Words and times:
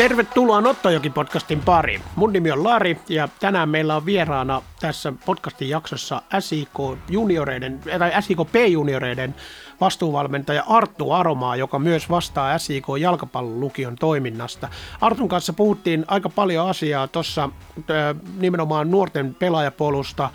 Tervetuloa 0.00 0.60
Nottojoki-podcastin 0.60 1.60
pariin. 1.64 2.02
Mun 2.16 2.32
nimi 2.32 2.50
on 2.50 2.64
Lari 2.64 3.00
ja 3.08 3.28
tänään 3.40 3.68
meillä 3.68 3.96
on 3.96 4.06
vieraana 4.06 4.62
tässä 4.80 5.12
podcastin 5.26 5.68
jaksossa 5.68 6.22
SIK 6.38 6.78
junioreiden, 7.08 7.80
tai 7.98 8.22
SIK 8.22 8.38
P-junioreiden 8.52 9.34
vastuuvalmentaja 9.80 10.64
Arttu 10.68 11.12
Aromaa, 11.12 11.56
joka 11.56 11.78
myös 11.78 12.10
vastaa 12.10 12.58
SIK 12.58 12.84
jalkapallolukion 13.00 13.96
toiminnasta. 13.96 14.68
Artun 15.00 15.28
kanssa 15.28 15.52
puhuttiin 15.52 16.04
aika 16.08 16.28
paljon 16.28 16.68
asiaa 16.68 17.08
tuossa 17.08 17.48
nimenomaan 18.38 18.90
nuorten 18.90 19.34
pelaajapolusta, 19.34 20.30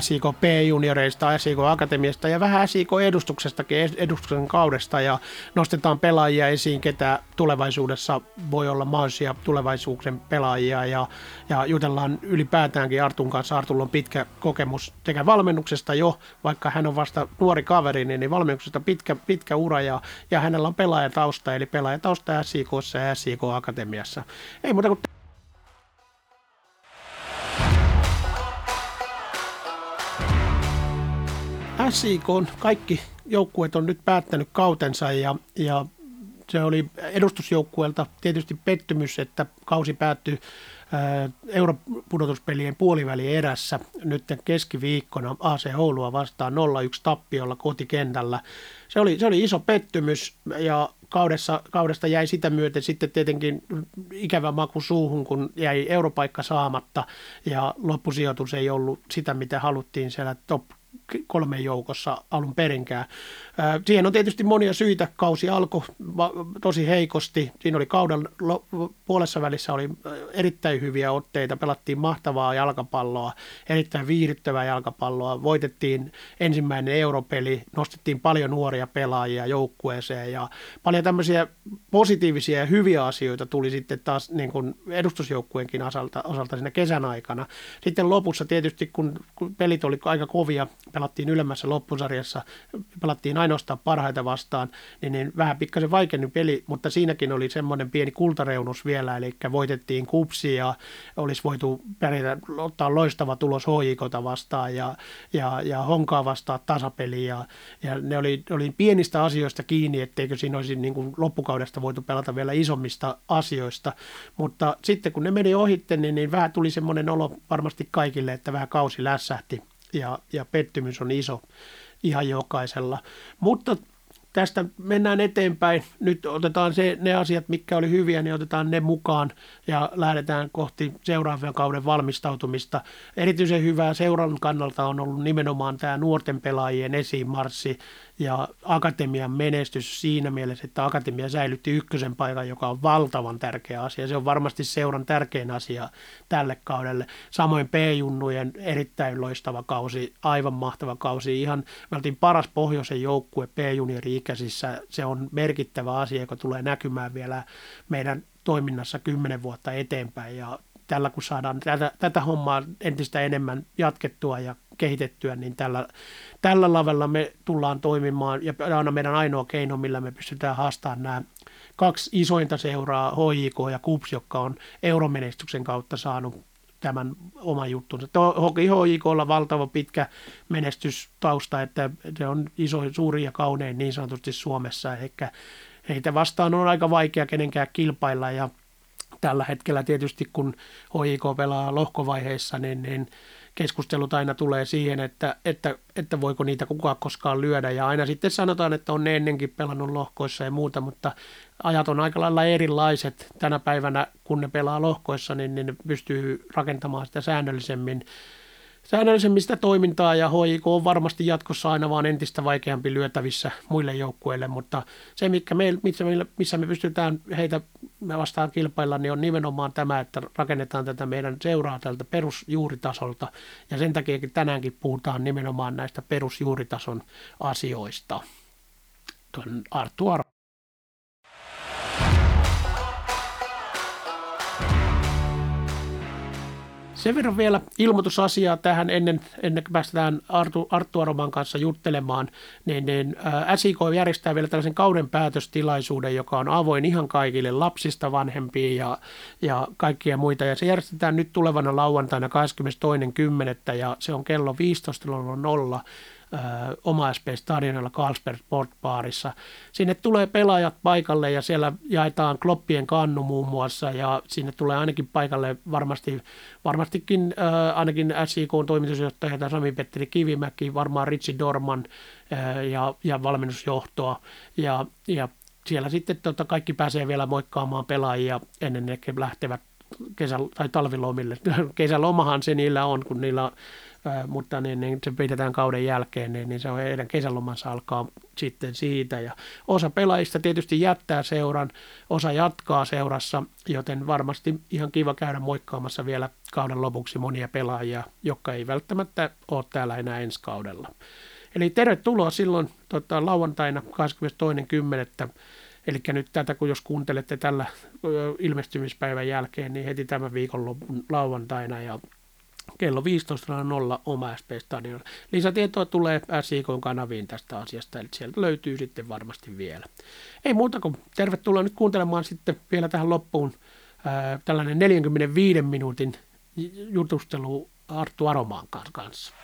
SIK 0.00 0.22
P-junioreista, 0.40 1.38
SIK 1.38 1.58
Akatemiasta 1.58 2.28
ja 2.28 2.40
vähän 2.40 2.68
SIK 2.68 2.88
edustuksestakin, 3.06 3.78
edustuksen 3.96 4.48
kaudesta 4.48 5.00
ja 5.00 5.18
nostetaan 5.54 5.98
pelaajia 5.98 6.48
esiin, 6.48 6.80
ketä 6.80 7.18
tulevaisuudessa 7.36 8.20
voi 8.50 8.68
olla 8.68 8.84
mahdollisia 8.94 9.34
tulevaisuuden 9.44 10.20
pelaajia 10.20 10.86
ja, 10.86 11.06
ja 11.48 11.66
jutellaan 11.66 12.18
ylipäätäänkin 12.22 13.02
Artun 13.02 13.30
kanssa. 13.30 13.58
Artulla 13.58 13.82
on 13.82 13.88
pitkä 13.88 14.26
kokemus 14.40 14.94
sekä 15.06 15.26
valmennuksesta 15.26 15.94
jo, 15.94 16.18
vaikka 16.44 16.70
hän 16.70 16.86
on 16.86 16.96
vasta 16.96 17.28
nuori 17.40 17.62
kaveri, 17.62 18.04
niin, 18.04 18.20
niin 18.20 18.30
valmennuksesta 18.30 18.80
pitkä, 18.80 19.16
pitkä 19.16 19.56
ura 19.56 19.80
ja, 19.80 20.00
ja 20.30 20.40
hänellä 20.40 20.68
on 20.68 20.74
pelaajatausta, 20.74 21.54
eli 21.54 21.66
pelaajatausta 21.66 22.42
SIK 22.42 22.68
ja 22.94 23.14
SIK 23.14 23.44
Akatemiassa. 23.44 24.22
Ei 24.64 24.72
muuta 24.72 24.88
kuin 24.88 25.00
SIK 31.90 32.28
on 32.28 32.48
kaikki 32.58 33.00
joukkueet 33.26 33.76
on 33.76 33.86
nyt 33.86 33.98
päättänyt 34.04 34.48
kautensa 34.52 35.12
ja, 35.12 35.34
ja 35.56 35.86
se 36.50 36.62
oli 36.62 36.90
edustusjoukkueelta 36.96 38.06
tietysti 38.20 38.54
pettymys, 38.64 39.18
että 39.18 39.46
kausi 39.64 39.92
päättyi 39.92 40.38
europudotuspelien 41.48 42.76
puoliväli 42.76 43.36
erässä 43.36 43.80
nyt 44.04 44.24
keskiviikkona 44.44 45.36
AC 45.40 45.74
Oulua 45.76 46.12
vastaan 46.12 46.52
0-1 46.52 46.56
tappiolla 47.02 47.56
kotikentällä. 47.56 48.40
Se 48.88 49.00
oli, 49.00 49.18
se 49.18 49.26
oli 49.26 49.44
iso 49.44 49.58
pettymys 49.58 50.36
ja 50.58 50.88
kaudessa, 51.08 51.62
kaudesta 51.70 52.06
jäi 52.06 52.26
sitä 52.26 52.50
myöten 52.50 52.82
sitten 52.82 53.10
tietenkin 53.10 53.62
ikävä 54.12 54.52
maku 54.52 54.80
suuhun, 54.80 55.24
kun 55.24 55.52
jäi 55.56 55.86
europaikka 55.88 56.42
saamatta 56.42 57.06
ja 57.46 57.74
loppusijoitus 57.76 58.54
ei 58.54 58.70
ollut 58.70 59.00
sitä, 59.10 59.34
mitä 59.34 59.60
haluttiin 59.60 60.10
siellä 60.10 60.36
top 60.46 60.64
kolmen 61.26 61.64
joukossa 61.64 62.24
alun 62.30 62.54
perinkään. 62.54 63.04
Siihen 63.86 64.06
on 64.06 64.12
tietysti 64.12 64.44
monia 64.44 64.72
syitä. 64.72 65.08
Kausi 65.16 65.48
alkoi 65.48 65.82
tosi 66.60 66.86
heikosti. 66.86 67.52
Siinä 67.60 67.76
oli 67.76 67.86
kauden 67.86 68.28
puolessa 69.04 69.40
välissä 69.40 69.72
oli 69.72 69.88
erittäin 70.32 70.80
hyviä 70.80 71.12
otteita. 71.12 71.56
Pelattiin 71.56 71.98
mahtavaa 71.98 72.54
jalkapalloa, 72.54 73.32
erittäin 73.68 74.06
viihdyttävää 74.06 74.64
jalkapalloa. 74.64 75.42
Voitettiin 75.42 76.12
ensimmäinen 76.40 76.94
europeli, 76.94 77.62
nostettiin 77.76 78.20
paljon 78.20 78.50
nuoria 78.50 78.86
pelaajia 78.86 79.46
joukkueeseen 79.46 80.32
ja 80.32 80.48
paljon 80.82 81.04
tämmöisiä 81.04 81.46
positiivisia 81.90 82.58
ja 82.58 82.66
hyviä 82.66 83.06
asioita 83.06 83.46
tuli 83.46 83.70
sitten 83.70 84.00
taas 84.00 84.30
niin 84.30 84.52
kuin 84.52 84.74
edustusjoukkueenkin 84.90 85.82
osalta, 85.82 86.22
osalta 86.22 86.56
siinä 86.56 86.70
kesän 86.70 87.04
aikana. 87.04 87.46
Sitten 87.82 88.10
lopussa 88.10 88.44
tietysti, 88.44 88.86
kun 88.86 89.24
pelit 89.56 89.84
oli 89.84 89.98
aika 90.04 90.26
kovia, 90.26 90.66
pelattiin 90.94 91.28
ylemmässä 91.28 91.68
loppusarjassa, 91.68 92.42
pelattiin 93.00 93.38
ainoastaan 93.38 93.78
parhaita 93.78 94.24
vastaan, 94.24 94.70
niin, 95.00 95.12
niin 95.12 95.32
vähän 95.36 95.58
pikkasen 95.58 95.90
vaikeinen 95.90 96.30
peli, 96.30 96.64
mutta 96.66 96.90
siinäkin 96.90 97.32
oli 97.32 97.50
semmoinen 97.50 97.90
pieni 97.90 98.10
kultareunus 98.10 98.84
vielä, 98.84 99.16
eli 99.16 99.34
voitettiin 99.52 100.06
kupsi 100.06 100.54
ja 100.54 100.74
olisi 101.16 101.44
voitu 101.44 101.82
pärjätä, 101.98 102.36
ottaa 102.56 102.94
loistava 102.94 103.36
tulos 103.36 103.66
HJKta 103.66 104.24
vastaan 104.24 104.74
ja, 104.74 104.96
ja, 105.32 105.62
ja 105.62 105.82
Honkaa 105.82 106.24
vastaan 106.24 106.60
tasapeli. 106.66 107.24
Ja, 107.24 107.44
ja 107.82 107.98
ne 107.98 108.18
oli, 108.18 108.42
oli 108.50 108.74
pienistä 108.76 109.24
asioista 109.24 109.62
kiinni, 109.62 110.00
etteikö 110.00 110.36
siinä 110.36 110.58
olisi 110.58 110.76
niin 110.76 110.94
kuin 110.94 111.14
loppukaudesta 111.16 111.82
voitu 111.82 112.02
pelata 112.02 112.34
vielä 112.34 112.52
isommista 112.52 113.18
asioista, 113.28 113.92
mutta 114.36 114.76
sitten 114.84 115.12
kun 115.12 115.22
ne 115.22 115.30
meni 115.30 115.54
ohitte, 115.54 115.96
niin, 115.96 116.14
niin 116.14 116.30
vähän 116.30 116.52
tuli 116.52 116.70
semmoinen 116.70 117.08
olo 117.08 117.36
varmasti 117.50 117.88
kaikille, 117.90 118.32
että 118.32 118.52
vähän 118.52 118.68
kausi 118.68 119.04
lässähti 119.04 119.62
ja, 119.94 120.18
ja 120.32 120.44
pettymys 120.44 121.00
on 121.00 121.10
iso 121.10 121.42
ihan 122.02 122.28
jokaisella. 122.28 122.98
Mutta 123.40 123.76
tästä 124.34 124.64
mennään 124.78 125.20
eteenpäin. 125.20 125.82
Nyt 126.00 126.26
otetaan 126.26 126.74
se, 126.74 126.98
ne 127.00 127.14
asiat, 127.14 127.48
mitkä 127.48 127.76
oli 127.76 127.90
hyviä, 127.90 128.22
niin 128.22 128.34
otetaan 128.34 128.70
ne 128.70 128.80
mukaan 128.80 129.30
ja 129.66 129.90
lähdetään 129.94 130.48
kohti 130.52 130.92
seuraavan 131.02 131.54
kauden 131.54 131.84
valmistautumista. 131.84 132.80
Erityisen 133.16 133.62
hyvää 133.62 133.94
seuran 133.94 134.36
kannalta 134.40 134.84
on 134.84 135.00
ollut 135.00 135.22
nimenomaan 135.22 135.76
tämä 135.76 135.96
nuorten 135.98 136.40
pelaajien 136.40 136.94
esimarssi 136.94 137.78
ja 138.18 138.48
akatemian 138.62 139.30
menestys 139.30 140.00
siinä 140.00 140.30
mielessä, 140.30 140.64
että 140.64 140.84
akatemia 140.84 141.28
säilytti 141.28 141.70
ykkösen 141.70 142.16
paikan, 142.16 142.48
joka 142.48 142.68
on 142.68 142.82
valtavan 142.82 143.38
tärkeä 143.38 143.82
asia. 143.82 144.08
Se 144.08 144.16
on 144.16 144.24
varmasti 144.24 144.64
seuran 144.64 145.06
tärkein 145.06 145.50
asia 145.50 145.88
tälle 146.28 146.58
kaudelle. 146.64 147.06
Samoin 147.30 147.68
P-junnujen 147.68 148.52
erittäin 148.56 149.20
loistava 149.20 149.62
kausi, 149.62 150.14
aivan 150.22 150.52
mahtava 150.52 150.96
kausi. 150.96 151.42
Ihan 151.42 151.64
me 151.90 151.96
oltiin 151.96 152.16
paras 152.16 152.48
pohjoisen 152.48 153.02
joukkue 153.02 153.46
P-juniori-ikäisissä. 153.46 154.80
Se 154.88 155.04
on 155.04 155.28
merkittävä 155.32 155.98
asia, 155.98 156.20
joka 156.20 156.36
tulee 156.36 156.62
näkymään 156.62 157.14
vielä 157.14 157.42
meidän 157.88 158.22
toiminnassa 158.44 158.98
kymmenen 158.98 159.42
vuotta 159.42 159.72
eteenpäin 159.72 160.36
ja 160.36 160.58
tällä 160.86 161.10
kun 161.10 161.22
saadaan 161.22 161.60
tätä, 161.60 161.92
tätä 161.98 162.20
hommaa 162.20 162.62
entistä 162.80 163.20
enemmän 163.20 163.66
jatkettua 163.78 164.38
ja 164.38 164.56
kehitettyä, 164.78 165.36
niin 165.36 165.56
tällä, 165.56 165.88
tällä 166.42 166.72
lavella 166.72 167.08
me 167.08 167.32
tullaan 167.44 167.80
toimimaan 167.80 168.44
ja 168.44 168.54
aina 168.76 168.90
meidän 168.90 169.14
ainoa 169.14 169.44
keino, 169.44 169.76
millä 169.76 170.00
me 170.00 170.12
pystytään 170.12 170.56
haastamaan 170.56 171.02
nämä 171.02 171.22
kaksi 171.76 172.10
isointa 172.12 172.56
seuraa, 172.56 173.10
HJK 173.10 173.56
ja 173.70 173.78
KUPS, 173.78 174.12
jotka 174.12 174.40
on 174.40 174.54
euromenestyksen 174.82 175.64
kautta 175.64 175.96
saanut 175.96 176.44
tämän 176.80 177.12
oman 177.34 177.70
juttunsa. 177.70 178.08
Hoki 178.40 178.66
HJKlla 178.66 179.28
valtava 179.28 179.66
pitkä 179.66 180.06
menestystausta, 180.48 181.62
että 181.62 181.90
se 182.18 182.26
on 182.26 182.46
iso, 182.58 182.82
suuri 182.92 183.22
ja 183.22 183.32
kaunein 183.32 183.78
niin 183.78 183.92
sanotusti 183.92 184.32
Suomessa, 184.32 184.96
ehkä 184.96 185.30
heitä 185.88 186.14
vastaan 186.14 186.54
on 186.54 186.68
aika 186.68 186.90
vaikea 186.90 187.26
kenenkään 187.26 187.66
kilpailla 187.72 188.30
ja 188.30 188.48
tällä 189.20 189.44
hetkellä 189.48 189.82
tietysti 189.82 190.24
kun 190.32 190.54
HJK 190.94 191.36
pelaa 191.36 191.74
lohkovaiheessa, 191.74 192.58
niin, 192.58 192.82
niin 192.82 193.06
keskustelut 193.54 194.14
aina 194.14 194.34
tulee 194.34 194.64
siihen, 194.64 195.00
että, 195.00 195.36
että, 195.44 195.78
että 195.96 196.20
voiko 196.20 196.44
niitä 196.44 196.66
kukaan 196.66 196.96
koskaan 197.00 197.40
lyödä. 197.40 197.70
Ja 197.70 197.86
aina 197.86 198.06
sitten 198.06 198.30
sanotaan, 198.30 198.72
että 198.72 198.92
on 198.92 199.04
ne 199.04 199.16
ennenkin 199.16 199.50
pelannut 199.50 199.90
lohkoissa 199.90 200.44
ja 200.44 200.50
muuta, 200.50 200.80
mutta 200.80 201.12
ajat 201.62 201.88
on 201.88 202.00
aika 202.00 202.20
lailla 202.20 202.44
erilaiset 202.44 203.26
tänä 203.38 203.58
päivänä, 203.58 204.06
kun 204.24 204.40
ne 204.40 204.48
pelaa 204.48 204.82
lohkoissa, 204.82 205.34
niin, 205.34 205.54
niin 205.54 205.66
ne 205.66 205.74
pystyy 205.88 206.46
rakentamaan 206.54 207.06
sitä 207.06 207.20
säännöllisemmin 207.20 208.04
säännöllisemmistä 208.84 209.56
toimintaa 209.56 210.14
ja 210.14 210.30
HIK 210.30 210.66
on 210.66 210.84
varmasti 210.84 211.26
jatkossa 211.26 211.70
aina 211.70 211.90
vaan 211.90 212.06
entistä 212.06 212.44
vaikeampi 212.44 212.94
lyötävissä 212.94 213.50
muille 213.68 213.94
joukkueille, 213.94 214.48
mutta 214.48 214.82
se, 215.14 215.28
mikä 215.28 215.54
me, 215.54 215.74
missä, 215.82 216.04
me, 216.04 216.26
missä 216.38 216.58
me 216.58 216.66
pystytään 216.66 217.20
heitä 217.36 217.60
vastaan 218.08 218.50
kilpailla, 218.50 218.98
niin 218.98 219.12
on 219.12 219.20
nimenomaan 219.20 219.72
tämä, 219.72 220.00
että 220.00 220.22
rakennetaan 220.38 220.84
tätä 220.84 221.06
meidän 221.06 221.36
seuraa 221.42 221.78
tältä 221.78 222.04
perusjuuritasolta 222.04 223.32
ja 223.70 223.78
sen 223.78 223.92
takia 223.92 224.18
tänäänkin 224.34 224.76
puhutaan 224.80 225.24
nimenomaan 225.24 225.76
näistä 225.76 226.02
perusjuuritason 226.02 227.02
asioista. 227.40 228.20
Tuon 229.32 229.62
Arttu 229.70 230.08
Ar- 230.08 230.33
Sen 237.04 237.14
verran 237.14 237.36
vielä 237.36 237.60
ilmoitusasiaa 237.78 238.56
tähän 238.56 238.90
ennen, 238.90 239.20
ennen 239.42 239.64
kuin 239.64 239.72
päästään 239.72 240.20
Artu, 240.28 240.68
Arttu 240.70 241.00
Aroman 241.00 241.30
kanssa 241.30 241.58
juttelemaan, 241.58 242.28
niin, 242.64 242.86
niin 242.86 243.16
ää, 243.24 243.56
SIK 243.56 243.78
järjestää 243.94 244.34
vielä 244.34 244.48
tällaisen 244.48 244.74
kauden 244.74 245.08
päätöstilaisuuden, 245.08 246.14
joka 246.14 246.38
on 246.38 246.48
avoin 246.48 246.84
ihan 246.84 247.08
kaikille 247.08 247.50
lapsista 247.50 248.12
vanhempiin 248.12 248.76
ja, 248.76 248.98
ja 249.42 249.68
kaikkia 249.76 250.16
muita. 250.16 250.44
Ja 250.44 250.56
se 250.56 250.66
järjestetään 250.66 251.16
nyt 251.16 251.32
tulevana 251.32 251.76
lauantaina 251.76 252.28
22.10. 253.68 253.74
ja 253.74 253.96
se 253.98 254.14
on 254.14 254.24
kello 254.24 254.56
15.00 255.78 255.88
oma 256.84 257.12
SP 257.16 257.26
Stadionilla 257.34 257.90
Carlsberg 257.90 258.38
Sportbaarissa. 258.38 259.32
Sinne 259.72 259.94
tulee 259.94 260.26
pelaajat 260.26 260.74
paikalle 260.82 261.30
ja 261.30 261.42
siellä 261.42 261.72
jaetaan 261.88 262.38
kloppien 262.38 262.86
kannu 262.86 263.22
muun 263.22 263.48
muassa 263.48 263.90
ja 263.90 264.22
sinne 264.28 264.52
tulee 264.52 264.76
ainakin 264.76 265.06
paikalle 265.06 265.56
varmasti, 265.70 266.22
varmastikin 266.64 267.34
äh, 267.38 267.78
ainakin 267.78 268.14
SIK 268.24 268.54
on 268.54 268.66
toimitusjohtaja 268.66 269.48
Sami-Petteri 269.48 270.06
Kivimäki, 270.06 270.74
varmaan 270.74 271.08
Ritsi 271.08 271.38
Dorman 271.38 271.84
äh, 272.32 272.64
ja, 272.66 272.94
ja 273.04 273.22
valmennusjohtoa 273.22 274.20
ja, 274.56 274.86
ja 275.08 275.28
siellä 275.66 275.88
sitten 275.88 276.16
tota, 276.16 276.44
kaikki 276.44 276.72
pääsee 276.72 277.08
vielä 277.08 277.26
moikkaamaan 277.26 277.84
pelaajia 277.84 278.40
ennen 278.60 278.86
ne 278.86 278.98
lähtevät 279.16 279.60
kesä- 280.16 280.38
tai 280.54 280.68
talvilomille. 280.68 281.38
Kesälomahan 281.74 282.42
se 282.42 282.54
niillä 282.54 282.84
on, 282.84 283.04
kun 283.04 283.20
niillä 283.20 283.52
mutta 284.26 284.60
niin, 284.60 284.80
niin 284.80 284.98
se 285.04 285.10
pidetään 285.10 285.52
kauden 285.52 285.84
jälkeen, 285.84 286.32
niin, 286.32 286.48
niin 286.48 286.60
se 286.60 286.70
on 286.70 286.78
heidän 286.78 287.08
kesälomansa 287.08 287.70
alkaa 287.70 288.06
sitten 288.38 288.74
siitä. 288.74 289.20
Ja 289.20 289.32
osa 289.68 289.90
pelaajista 289.90 290.40
tietysti 290.40 290.80
jättää 290.80 291.22
seuran, 291.22 291.70
osa 292.10 292.32
jatkaa 292.32 292.84
seurassa, 292.84 293.42
joten 293.68 294.06
varmasti 294.06 294.60
ihan 294.70 294.92
kiva 294.92 295.14
käydä 295.14 295.40
moikkaamassa 295.40 296.06
vielä 296.06 296.30
kauden 296.52 296.82
lopuksi 296.82 297.18
monia 297.18 297.48
pelaajia, 297.48 298.04
jotka 298.22 298.52
ei 298.52 298.66
välttämättä 298.66 299.30
ole 299.50 299.64
täällä 299.72 299.96
enää 299.96 300.20
ensi 300.20 300.40
kaudella. 300.42 300.94
Eli 301.54 301.70
tervetuloa 301.70 302.30
silloin 302.30 302.70
tota, 302.88 303.26
lauantaina 303.26 303.82
22.10. 305.28 305.28
Eli 305.86 306.00
nyt 306.12 306.28
tätä, 306.32 306.54
kun 306.54 306.68
jos 306.68 306.80
kuuntelette 306.80 307.36
tällä 307.36 307.66
ilmestymispäivän 308.38 309.28
jälkeen, 309.28 309.72
niin 309.72 309.84
heti 309.84 310.04
tämän 310.04 310.32
viikon 310.32 310.76
lauantaina 311.10 311.82
ja 311.82 311.98
kello 312.78 313.00
15.00 313.00 314.00
oma 314.06 314.36
SP-stadion. 314.36 315.00
Lisätietoa 315.32 315.84
tulee 315.84 316.20
SIK 316.40 316.66
kanaviin 316.80 317.26
tästä 317.26 317.58
asiasta, 317.58 318.00
eli 318.00 318.08
sieltä 318.14 318.40
löytyy 318.40 318.76
sitten 318.76 319.08
varmasti 319.08 319.58
vielä. 319.58 319.86
Ei 320.44 320.54
muuta 320.54 320.80
kuin 320.80 320.96
tervetuloa 321.16 321.62
nyt 321.62 321.74
kuuntelemaan 321.74 322.24
sitten 322.24 322.60
vielä 322.72 322.88
tähän 322.88 323.10
loppuun 323.10 323.52
ää, 324.04 324.40
tällainen 324.44 324.78
45 324.78 325.62
minuutin 325.62 326.12
jutustelu 326.90 327.70
Arttu 327.88 328.26
Aromaan 328.26 328.66
kanssa. 328.92 329.34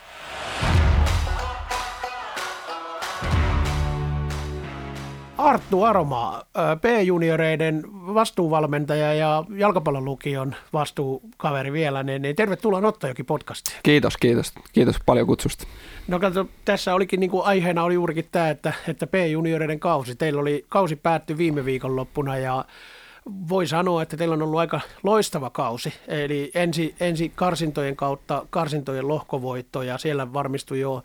Arttu 5.41 5.83
Aroma, 5.83 6.43
P-junioreiden 6.81 7.83
vastuuvalmentaja 7.93 9.15
ja 9.15 9.45
jalkapallolukion 9.57 10.55
vastuukaveri 10.73 11.73
vielä, 11.73 12.03
niin, 12.03 12.23
niin 12.23 12.37
tervetuloa 12.37 12.81
Nottajoki 12.81 13.23
podcastiin. 13.23 13.79
Kiitos, 13.83 14.17
kiitos. 14.17 14.53
Kiitos 14.73 14.97
paljon 15.07 15.27
kutsusta. 15.27 15.67
No 16.09 16.19
katso, 16.19 16.47
tässä 16.65 16.95
olikin 16.95 17.21
niin 17.21 17.31
kuin 17.31 17.45
aiheena 17.45 17.85
oli 17.85 17.95
juurikin 17.95 18.29
tämä, 18.33 18.51
että, 18.51 18.73
että 18.89 19.07
P-junioreiden 19.07 19.81
kausi. 19.81 20.15
Teillä 20.15 20.41
oli, 20.41 20.65
kausi 20.69 20.97
päättyi 20.97 21.39
viime 21.39 21.65
viikonloppuna 21.65 22.39
ja 22.39 22.65
voi 23.49 23.67
sanoa, 23.67 24.03
että 24.03 24.17
teillä 24.17 24.33
on 24.33 24.43
ollut 24.43 24.61
aika 24.61 24.81
loistava 25.03 25.51
kausi. 25.51 25.95
Eli 26.09 26.51
ensi, 26.55 26.95
ensi 27.01 27.33
karsintojen 27.35 27.97
kautta 27.97 28.47
karsintojen 28.51 29.09
lohkovoitto 29.09 29.83
ja 29.83 29.99
siellä 29.99 30.33
varmistui 30.33 30.81
jo 30.81 31.03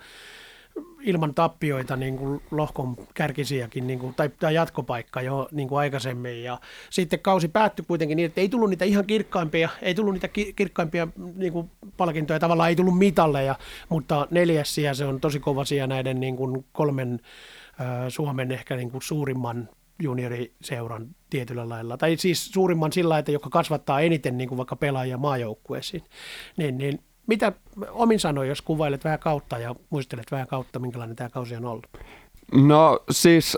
ilman 1.06 1.34
tappioita 1.34 1.96
niin 1.96 2.18
kuin 2.18 2.42
lohkon 2.52 2.96
kärkisiäkin 3.14 3.88
niin 3.88 4.00
kuin, 4.00 4.14
tai, 4.14 4.30
tai 4.30 4.54
jatkopaikka 4.54 5.22
jo 5.22 5.48
niin 5.52 5.68
kuin 5.68 5.80
aikaisemmin. 5.80 6.44
Ja 6.44 6.60
sitten 6.90 7.20
kausi 7.20 7.48
päättyi 7.48 7.86
kuitenkin 7.88 8.16
niin, 8.16 8.26
että 8.26 8.42
ei 8.42 8.50
tullut 8.50 8.70
niitä 8.70 8.86
ihan 8.86 9.06
kirkkaimpia, 9.06 9.70
ei 9.82 9.96
tullut 9.96 10.14
niitä 10.14 10.28
kirkkaimpia 10.56 11.08
niin 11.36 11.54
kuin 11.54 11.72
palkintoja, 11.98 12.40
tavallaan 12.40 12.70
ei 12.70 12.76
tullut 12.76 12.98
mitalleja, 12.98 13.56
mutta 13.90 14.28
neljäs 14.32 14.76
sija 14.76 14.94
se 14.94 15.06
on 15.06 15.22
tosi 15.22 15.40
kova 15.40 15.66
sija 15.66 15.88
näiden 15.88 16.20
niin 16.20 16.36
kuin 16.36 16.66
kolmen 16.72 17.20
äh, 17.82 17.88
Suomen 18.10 18.52
ehkä 18.52 18.76
niin 18.76 18.92
kuin 18.92 19.02
suurimman 19.02 19.70
junioriseuran 20.02 21.08
tietyllä 21.30 21.70
lailla, 21.70 21.98
tai 21.98 22.18
siis 22.18 22.52
suurimman 22.52 22.92
sillä, 22.92 23.18
että 23.18 23.32
joka 23.32 23.50
kasvattaa 23.50 24.02
eniten 24.02 24.38
niin 24.38 24.50
kuin 24.50 24.58
vaikka 24.58 24.76
pelaajia 24.76 25.18
maajoukkueisiin, 25.18 26.04
niin, 26.58 26.78
niin 26.78 27.00
mitä 27.28 27.52
omin 27.92 28.20
sanoin, 28.20 28.50
jos 28.50 28.62
kuvailet 28.62 29.04
vähän 29.04 29.20
kautta 29.20 29.58
ja 29.58 29.76
muistelet 29.90 30.32
vähän 30.32 30.48
kautta, 30.48 30.80
minkälainen 30.80 31.16
tämä 31.16 31.30
kausi 31.30 31.56
on 31.56 31.66
ollut? 31.66 31.88
No 32.52 33.00
siis 33.12 33.58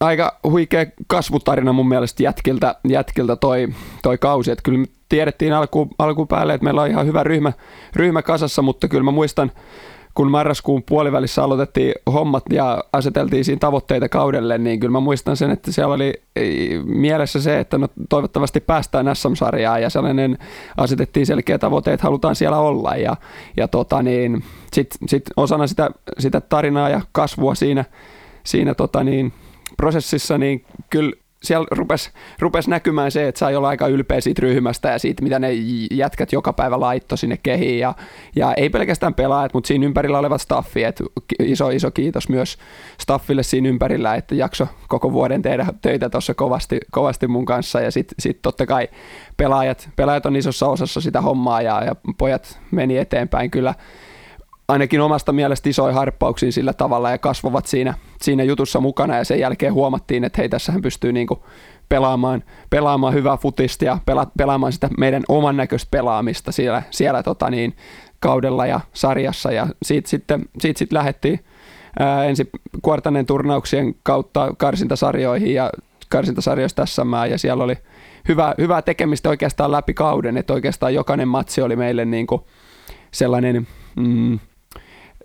aika 0.00 0.38
huikea 0.44 0.86
kasvutarina 1.06 1.72
mun 1.72 1.88
mielestä 1.88 2.22
jätkiltä, 2.22 2.74
jätkiltä 2.88 3.36
toi, 3.36 3.68
toi 4.02 4.18
kausi. 4.18 4.50
Että 4.50 4.62
kyllä 4.62 4.78
me 4.78 4.86
tiedettiin 5.08 5.52
alku, 5.52 5.88
alkupäälle, 5.98 6.54
että 6.54 6.64
meillä 6.64 6.82
on 6.82 6.90
ihan 6.90 7.06
hyvä 7.06 7.22
ryhmä, 7.22 7.52
ryhmä 7.94 8.22
kasassa, 8.22 8.62
mutta 8.62 8.88
kyllä 8.88 9.04
mä 9.04 9.10
muistan 9.10 9.52
kun 10.16 10.30
marraskuun 10.30 10.82
puolivälissä 10.82 11.44
aloitettiin 11.44 11.94
hommat 12.12 12.44
ja 12.50 12.84
aseteltiin 12.92 13.44
siinä 13.44 13.58
tavoitteita 13.58 14.08
kaudelle, 14.08 14.58
niin 14.58 14.80
kyllä 14.80 14.92
mä 14.92 15.00
muistan 15.00 15.36
sen, 15.36 15.50
että 15.50 15.72
siellä 15.72 15.94
oli 15.94 16.12
mielessä 16.84 17.40
se, 17.40 17.60
että 17.60 17.78
no 17.78 17.88
toivottavasti 18.08 18.60
päästään 18.60 19.16
SM-sarjaan 19.16 19.82
ja 19.82 19.90
sellainen 19.90 20.38
asetettiin 20.76 21.26
selkeä 21.26 21.58
tavoite, 21.58 21.92
että 21.92 22.04
halutaan 22.04 22.36
siellä 22.36 22.58
olla. 22.58 22.96
Ja, 22.96 23.16
ja 23.56 23.68
tota 23.68 24.02
niin, 24.02 24.44
sitten 24.72 25.08
sit 25.08 25.24
osana 25.36 25.66
sitä, 25.66 25.90
sitä 26.18 26.40
tarinaa 26.40 26.88
ja 26.88 27.00
kasvua 27.12 27.54
siinä, 27.54 27.84
siinä 28.44 28.74
tota 28.74 29.04
niin, 29.04 29.32
prosessissa, 29.76 30.38
niin 30.38 30.64
kyllä 30.90 31.12
siellä 31.42 31.66
rupesi 31.70 32.10
rupes 32.38 32.68
näkymään 32.68 33.10
se, 33.10 33.28
että 33.28 33.38
sai 33.38 33.56
olla 33.56 33.68
aika 33.68 33.88
ylpeä 33.88 34.20
siitä 34.20 34.42
ryhmästä 34.42 34.88
ja 34.88 34.98
siitä, 34.98 35.22
mitä 35.22 35.38
ne 35.38 35.52
jätkät 35.90 36.32
joka 36.32 36.52
päivä 36.52 36.80
laittoi 36.80 37.18
sinne 37.18 37.36
kehiin. 37.36 37.78
Ja, 37.78 37.94
ja 38.36 38.54
ei 38.54 38.70
pelkästään 38.70 39.14
pelaajat, 39.14 39.54
mutta 39.54 39.68
siinä 39.68 39.86
ympärillä 39.86 40.18
olevat 40.18 40.40
staffi. 40.40 40.84
Et 40.84 41.02
iso, 41.42 41.70
iso 41.70 41.90
kiitos 41.90 42.28
myös 42.28 42.58
staffille 43.00 43.42
siinä 43.42 43.68
ympärillä, 43.68 44.14
että 44.14 44.34
jakso 44.34 44.68
koko 44.88 45.12
vuoden 45.12 45.42
tehdä 45.42 45.66
töitä 45.82 46.10
tuossa 46.10 46.34
kovasti, 46.34 46.80
kovasti 46.90 47.26
mun 47.26 47.44
kanssa. 47.44 47.80
Ja 47.80 47.90
sitten 47.90 48.14
sit 48.18 48.42
totta 48.42 48.66
kai 48.66 48.88
pelaajat, 49.36 49.88
pelaajat 49.96 50.26
on 50.26 50.36
isossa 50.36 50.68
osassa 50.68 51.00
sitä 51.00 51.20
hommaa 51.20 51.62
ja, 51.62 51.84
ja 51.84 51.94
pojat 52.18 52.60
meni 52.70 52.98
eteenpäin 52.98 53.50
kyllä 53.50 53.74
ainakin 54.68 55.00
omasta 55.00 55.32
mielestä 55.32 55.68
isoja 55.68 55.94
harppauksia 55.94 56.52
sillä 56.52 56.72
tavalla 56.72 57.10
ja 57.10 57.18
kasvavat 57.18 57.66
siinä, 57.66 57.94
siinä 58.22 58.42
jutussa 58.42 58.80
mukana 58.80 59.16
ja 59.16 59.24
sen 59.24 59.40
jälkeen 59.40 59.72
huomattiin, 59.72 60.24
että 60.24 60.42
hei 60.42 60.48
tässähän 60.48 60.82
pystyy 60.82 61.12
niinku 61.12 61.44
pelaamaan, 61.88 62.44
pelaamaan 62.70 63.14
hyvää 63.14 63.36
futista 63.36 63.84
ja 63.84 63.98
pela, 64.06 64.26
pelaamaan 64.38 64.72
sitä 64.72 64.88
meidän 64.98 65.22
oman 65.28 65.56
näköistä 65.56 65.88
pelaamista 65.90 66.52
siellä, 66.52 66.82
siellä 66.90 67.22
tota 67.22 67.50
niin, 67.50 67.76
kaudella 68.20 68.66
ja 68.66 68.80
sarjassa. 68.92 69.52
Ja 69.52 69.66
siitä 69.82 70.08
sitten, 70.08 70.44
siitä 70.58 70.78
sitten 70.78 70.98
lähdettiin 70.98 71.40
ää, 71.98 72.24
ensin 72.24 72.50
kuortaneen 72.82 73.26
turnauksien 73.26 73.94
kautta 74.02 74.54
karsintasarjoihin 74.58 75.54
ja 75.54 75.70
karsintasarjoista 76.08 76.82
tässä 76.82 77.02
ja 77.30 77.38
siellä 77.38 77.64
oli 77.64 77.76
hyvä, 78.28 78.54
hyvää 78.58 78.82
tekemistä 78.82 79.28
oikeastaan 79.28 79.72
läpi 79.72 79.94
kauden, 79.94 80.36
että 80.36 80.52
oikeastaan 80.52 80.94
jokainen 80.94 81.28
matsi 81.28 81.62
oli 81.62 81.76
meille 81.76 82.04
niin 82.04 82.26
kuin 82.26 82.40
sellainen 83.10 83.66
mm, 83.96 84.38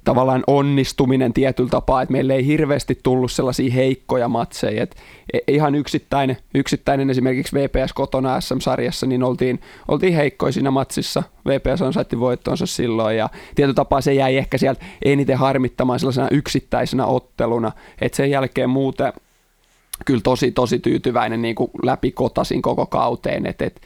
tavallaan 0.04 0.44
onnistuminen 0.48 1.34
tietyllä 1.34 1.70
tapaa, 1.70 2.02
että 2.02 2.12
meille 2.12 2.36
ei 2.36 2.46
hirveästi 2.46 3.00
tullut 3.04 3.32
sellaisia 3.32 3.72
heikkoja 3.74 4.28
matseja, 4.28 4.84
että 4.84 4.96
e, 5.34 5.40
ihan 5.48 5.76
yksittäinen, 5.76 6.38
yksittäinen 6.56 7.10
esimerkiksi 7.10 7.56
VPS 7.56 7.94
kotona 7.94 8.42
SM-sarjassa, 8.42 9.06
niin 9.06 9.24
oltiin, 9.24 9.60
oltiin 9.88 10.14
heikkoja 10.14 10.52
siinä 10.52 10.72
matsissa, 10.72 11.24
VPS 11.48 11.82
ansaitti 11.82 12.20
voittonsa 12.20 12.66
silloin 12.66 13.18
ja 13.18 13.30
tietyllä 13.56 13.76
tapaa 13.76 14.02
se 14.02 14.14
jäi 14.14 14.38
ehkä 14.38 14.58
sieltä 14.58 14.86
eniten 15.06 15.38
harmittamaan 15.38 16.00
sellaisena 16.00 16.28
yksittäisenä 16.32 17.06
otteluna, 17.06 17.72
että 18.02 18.16
sen 18.16 18.32
jälkeen 18.32 18.70
muuten 18.70 19.14
kyllä 20.06 20.22
tosi 20.24 20.52
tosi 20.52 20.80
tyytyväinen 20.80 21.42
niin 21.42 21.56
kuin 21.56 21.72
läpi 21.84 22.14
koko 22.62 22.86
kauteen, 22.86 23.46
että, 23.46 23.66
että 23.66 23.82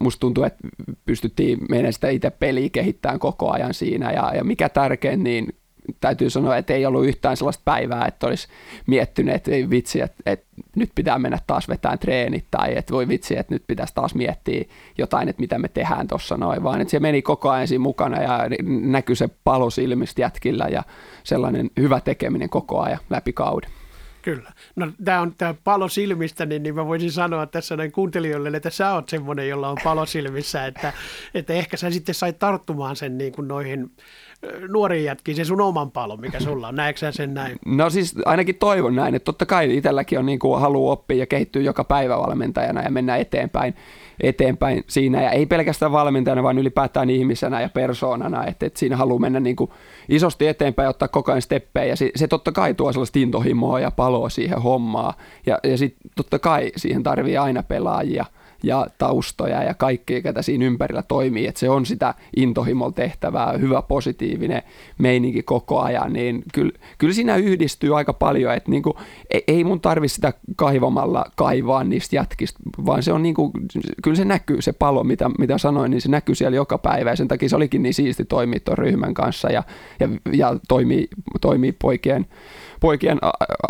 musta 0.00 0.20
tuntuu, 0.20 0.44
että 0.44 0.68
pystyttiin 1.04 1.58
meidän 1.70 1.92
sitä 1.92 2.08
itse 2.08 2.30
peliä 2.30 2.68
kehittämään 2.72 3.18
koko 3.18 3.50
ajan 3.52 3.74
siinä 3.74 4.12
ja, 4.12 4.32
ja 4.34 4.44
mikä 4.44 4.68
tärkein, 4.68 5.24
niin 5.24 5.52
täytyy 6.00 6.30
sanoa, 6.30 6.56
että 6.56 6.74
ei 6.74 6.86
ollut 6.86 7.06
yhtään 7.06 7.36
sellaista 7.36 7.62
päivää, 7.64 8.06
että 8.06 8.26
olisi 8.26 8.48
miettinyt, 8.86 9.34
että 9.34 9.50
ei 9.50 9.70
vitsi, 9.70 10.00
että, 10.00 10.22
että 10.26 10.46
nyt 10.76 10.90
pitää 10.94 11.18
mennä 11.18 11.38
taas 11.46 11.68
vetään 11.68 11.98
treenit 11.98 12.44
tai 12.50 12.76
että 12.76 12.94
voi 12.94 13.08
vitsi, 13.08 13.38
että 13.38 13.54
nyt 13.54 13.62
pitäisi 13.66 13.94
taas 13.94 14.14
miettiä 14.14 14.64
jotain, 14.98 15.28
että 15.28 15.40
mitä 15.40 15.58
me 15.58 15.68
tehdään 15.68 16.08
tuossa 16.08 16.36
noin, 16.36 16.62
vaan 16.62 16.80
että 16.80 16.90
se 16.90 17.00
meni 17.00 17.22
koko 17.22 17.50
ajan 17.50 17.68
siinä 17.68 17.82
mukana 17.82 18.22
ja 18.22 18.40
näkyi 18.62 19.16
se 19.16 19.28
palo 19.44 19.70
silmistä 19.70 20.20
jätkillä 20.20 20.68
ja 20.70 20.82
sellainen 21.24 21.70
hyvä 21.80 22.00
tekeminen 22.00 22.48
koko 22.48 22.80
ajan 22.80 23.00
läpi 23.10 23.32
kauden. 23.32 23.70
Kyllä. 24.26 24.52
No 24.76 24.92
tämä 25.04 25.20
on 25.20 25.34
tämä 25.34 25.54
palo 25.64 25.88
silmistä, 25.88 26.46
niin, 26.46 26.62
niin 26.62 26.74
mä 26.74 26.86
voisin 26.86 27.12
sanoa 27.12 27.46
tässä 27.46 27.76
näin 27.76 27.92
kuuntelijoille, 27.92 28.56
että 28.56 28.70
sä 28.70 28.92
oot 28.92 29.08
semmoinen, 29.08 29.48
jolla 29.48 29.68
on 29.68 29.76
palo 29.84 30.06
silmissä, 30.06 30.66
että, 30.66 30.92
että 31.34 31.52
ehkä 31.52 31.76
sä 31.76 31.90
sitten 31.90 32.14
sait 32.14 32.38
tarttumaan 32.38 32.96
sen 32.96 33.18
niin 33.18 33.32
kuin 33.32 33.48
noihin 33.48 33.90
nuoriin 34.68 35.04
jätkiin, 35.04 35.36
se 35.36 35.44
sun 35.44 35.60
oman 35.60 35.90
palon, 35.90 36.20
mikä 36.20 36.40
sulla 36.40 36.68
on. 36.68 36.74
Näetkö 36.76 37.12
sen 37.12 37.34
näin? 37.34 37.58
No 37.66 37.90
siis 37.90 38.14
ainakin 38.24 38.54
toivon 38.54 38.96
näin, 38.96 39.14
että 39.14 39.24
totta 39.24 39.46
kai 39.46 39.76
itselläkin 39.76 40.18
on 40.18 40.26
niin 40.26 40.38
kuin 40.38 40.60
halu 40.60 40.90
oppia 40.90 41.16
ja 41.16 41.26
kehittyä 41.26 41.62
joka 41.62 41.84
päivä 41.84 42.18
valmentajana 42.18 42.82
ja 42.82 42.90
mennä 42.90 43.16
eteenpäin 43.16 43.74
eteenpäin 44.20 44.84
siinä, 44.86 45.22
ja 45.22 45.30
ei 45.30 45.46
pelkästään 45.46 45.92
valmentajana, 45.92 46.42
vaan 46.42 46.58
ylipäätään 46.58 47.10
ihmisenä 47.10 47.60
ja 47.60 47.68
persoonana, 47.68 48.46
että, 48.46 48.66
että 48.66 48.78
siinä 48.78 48.96
haluaa 48.96 49.20
mennä 49.20 49.40
niin 49.40 49.56
kuin 49.56 49.70
isosti 50.08 50.46
eteenpäin 50.46 50.84
ja 50.84 50.90
ottaa 50.90 51.08
koko 51.08 51.32
ajan 51.32 51.42
steppejä, 51.42 51.84
ja 51.84 51.96
se, 51.96 52.10
se 52.16 52.28
totta 52.28 52.52
kai 52.52 52.74
tuo 52.74 52.92
sellaista 52.92 53.18
intohimoa 53.18 53.80
ja 53.80 53.90
paloa 53.90 54.28
siihen 54.28 54.62
hommaan, 54.62 55.14
ja, 55.46 55.58
ja 55.64 55.78
sitten 55.78 56.10
totta 56.16 56.38
kai 56.38 56.72
siihen 56.76 57.02
tarvii 57.02 57.36
aina 57.36 57.62
pelaajia, 57.62 58.24
ja 58.62 58.86
taustoja 58.98 59.62
ja 59.62 59.74
kaikki, 59.74 60.22
ketä 60.22 60.42
siinä 60.42 60.64
ympärillä 60.64 61.02
toimii, 61.02 61.46
että 61.46 61.60
se 61.60 61.70
on 61.70 61.86
sitä 61.86 62.14
intohimolla 62.36 62.92
tehtävää, 62.92 63.52
hyvä 63.52 63.82
positiivinen 63.82 64.62
meininki 64.98 65.42
koko 65.42 65.80
ajan, 65.80 66.12
niin 66.12 66.42
kyllä, 66.54 66.72
kyllä 66.98 67.14
siinä 67.14 67.36
yhdistyy 67.36 67.96
aika 67.98 68.12
paljon, 68.12 68.54
että 68.54 68.70
niin 68.70 68.82
kuin, 68.82 68.96
ei 69.48 69.64
mun 69.64 69.80
tarvi 69.80 70.08
sitä 70.08 70.32
kaivamalla 70.56 71.24
kaivaa 71.36 71.84
niistä 71.84 72.16
jätkistä, 72.16 72.58
vaan 72.86 73.02
se 73.02 73.12
on 73.12 73.22
niin 73.22 73.34
kuin, 73.34 73.52
kyllä 74.02 74.16
se 74.16 74.24
näkyy 74.24 74.62
se 74.62 74.72
palo, 74.72 75.04
mitä, 75.04 75.30
mitä 75.38 75.58
sanoin, 75.58 75.90
niin 75.90 76.00
se 76.00 76.08
näkyy 76.08 76.34
siellä 76.34 76.56
joka 76.56 76.78
päivä. 76.78 77.10
Ja 77.10 77.16
sen 77.16 77.28
takia 77.28 77.48
se 77.48 77.56
olikin 77.56 77.82
niin 77.82 77.94
siisti 77.94 78.24
toimia 78.24 78.60
tuon 78.60 78.78
ryhmän 78.78 79.14
kanssa 79.14 79.48
ja, 79.50 79.62
ja, 80.00 80.08
ja 80.32 80.56
toimii, 80.68 81.08
toimii 81.40 81.72
poikien 81.72 82.26
poikien 82.80 83.18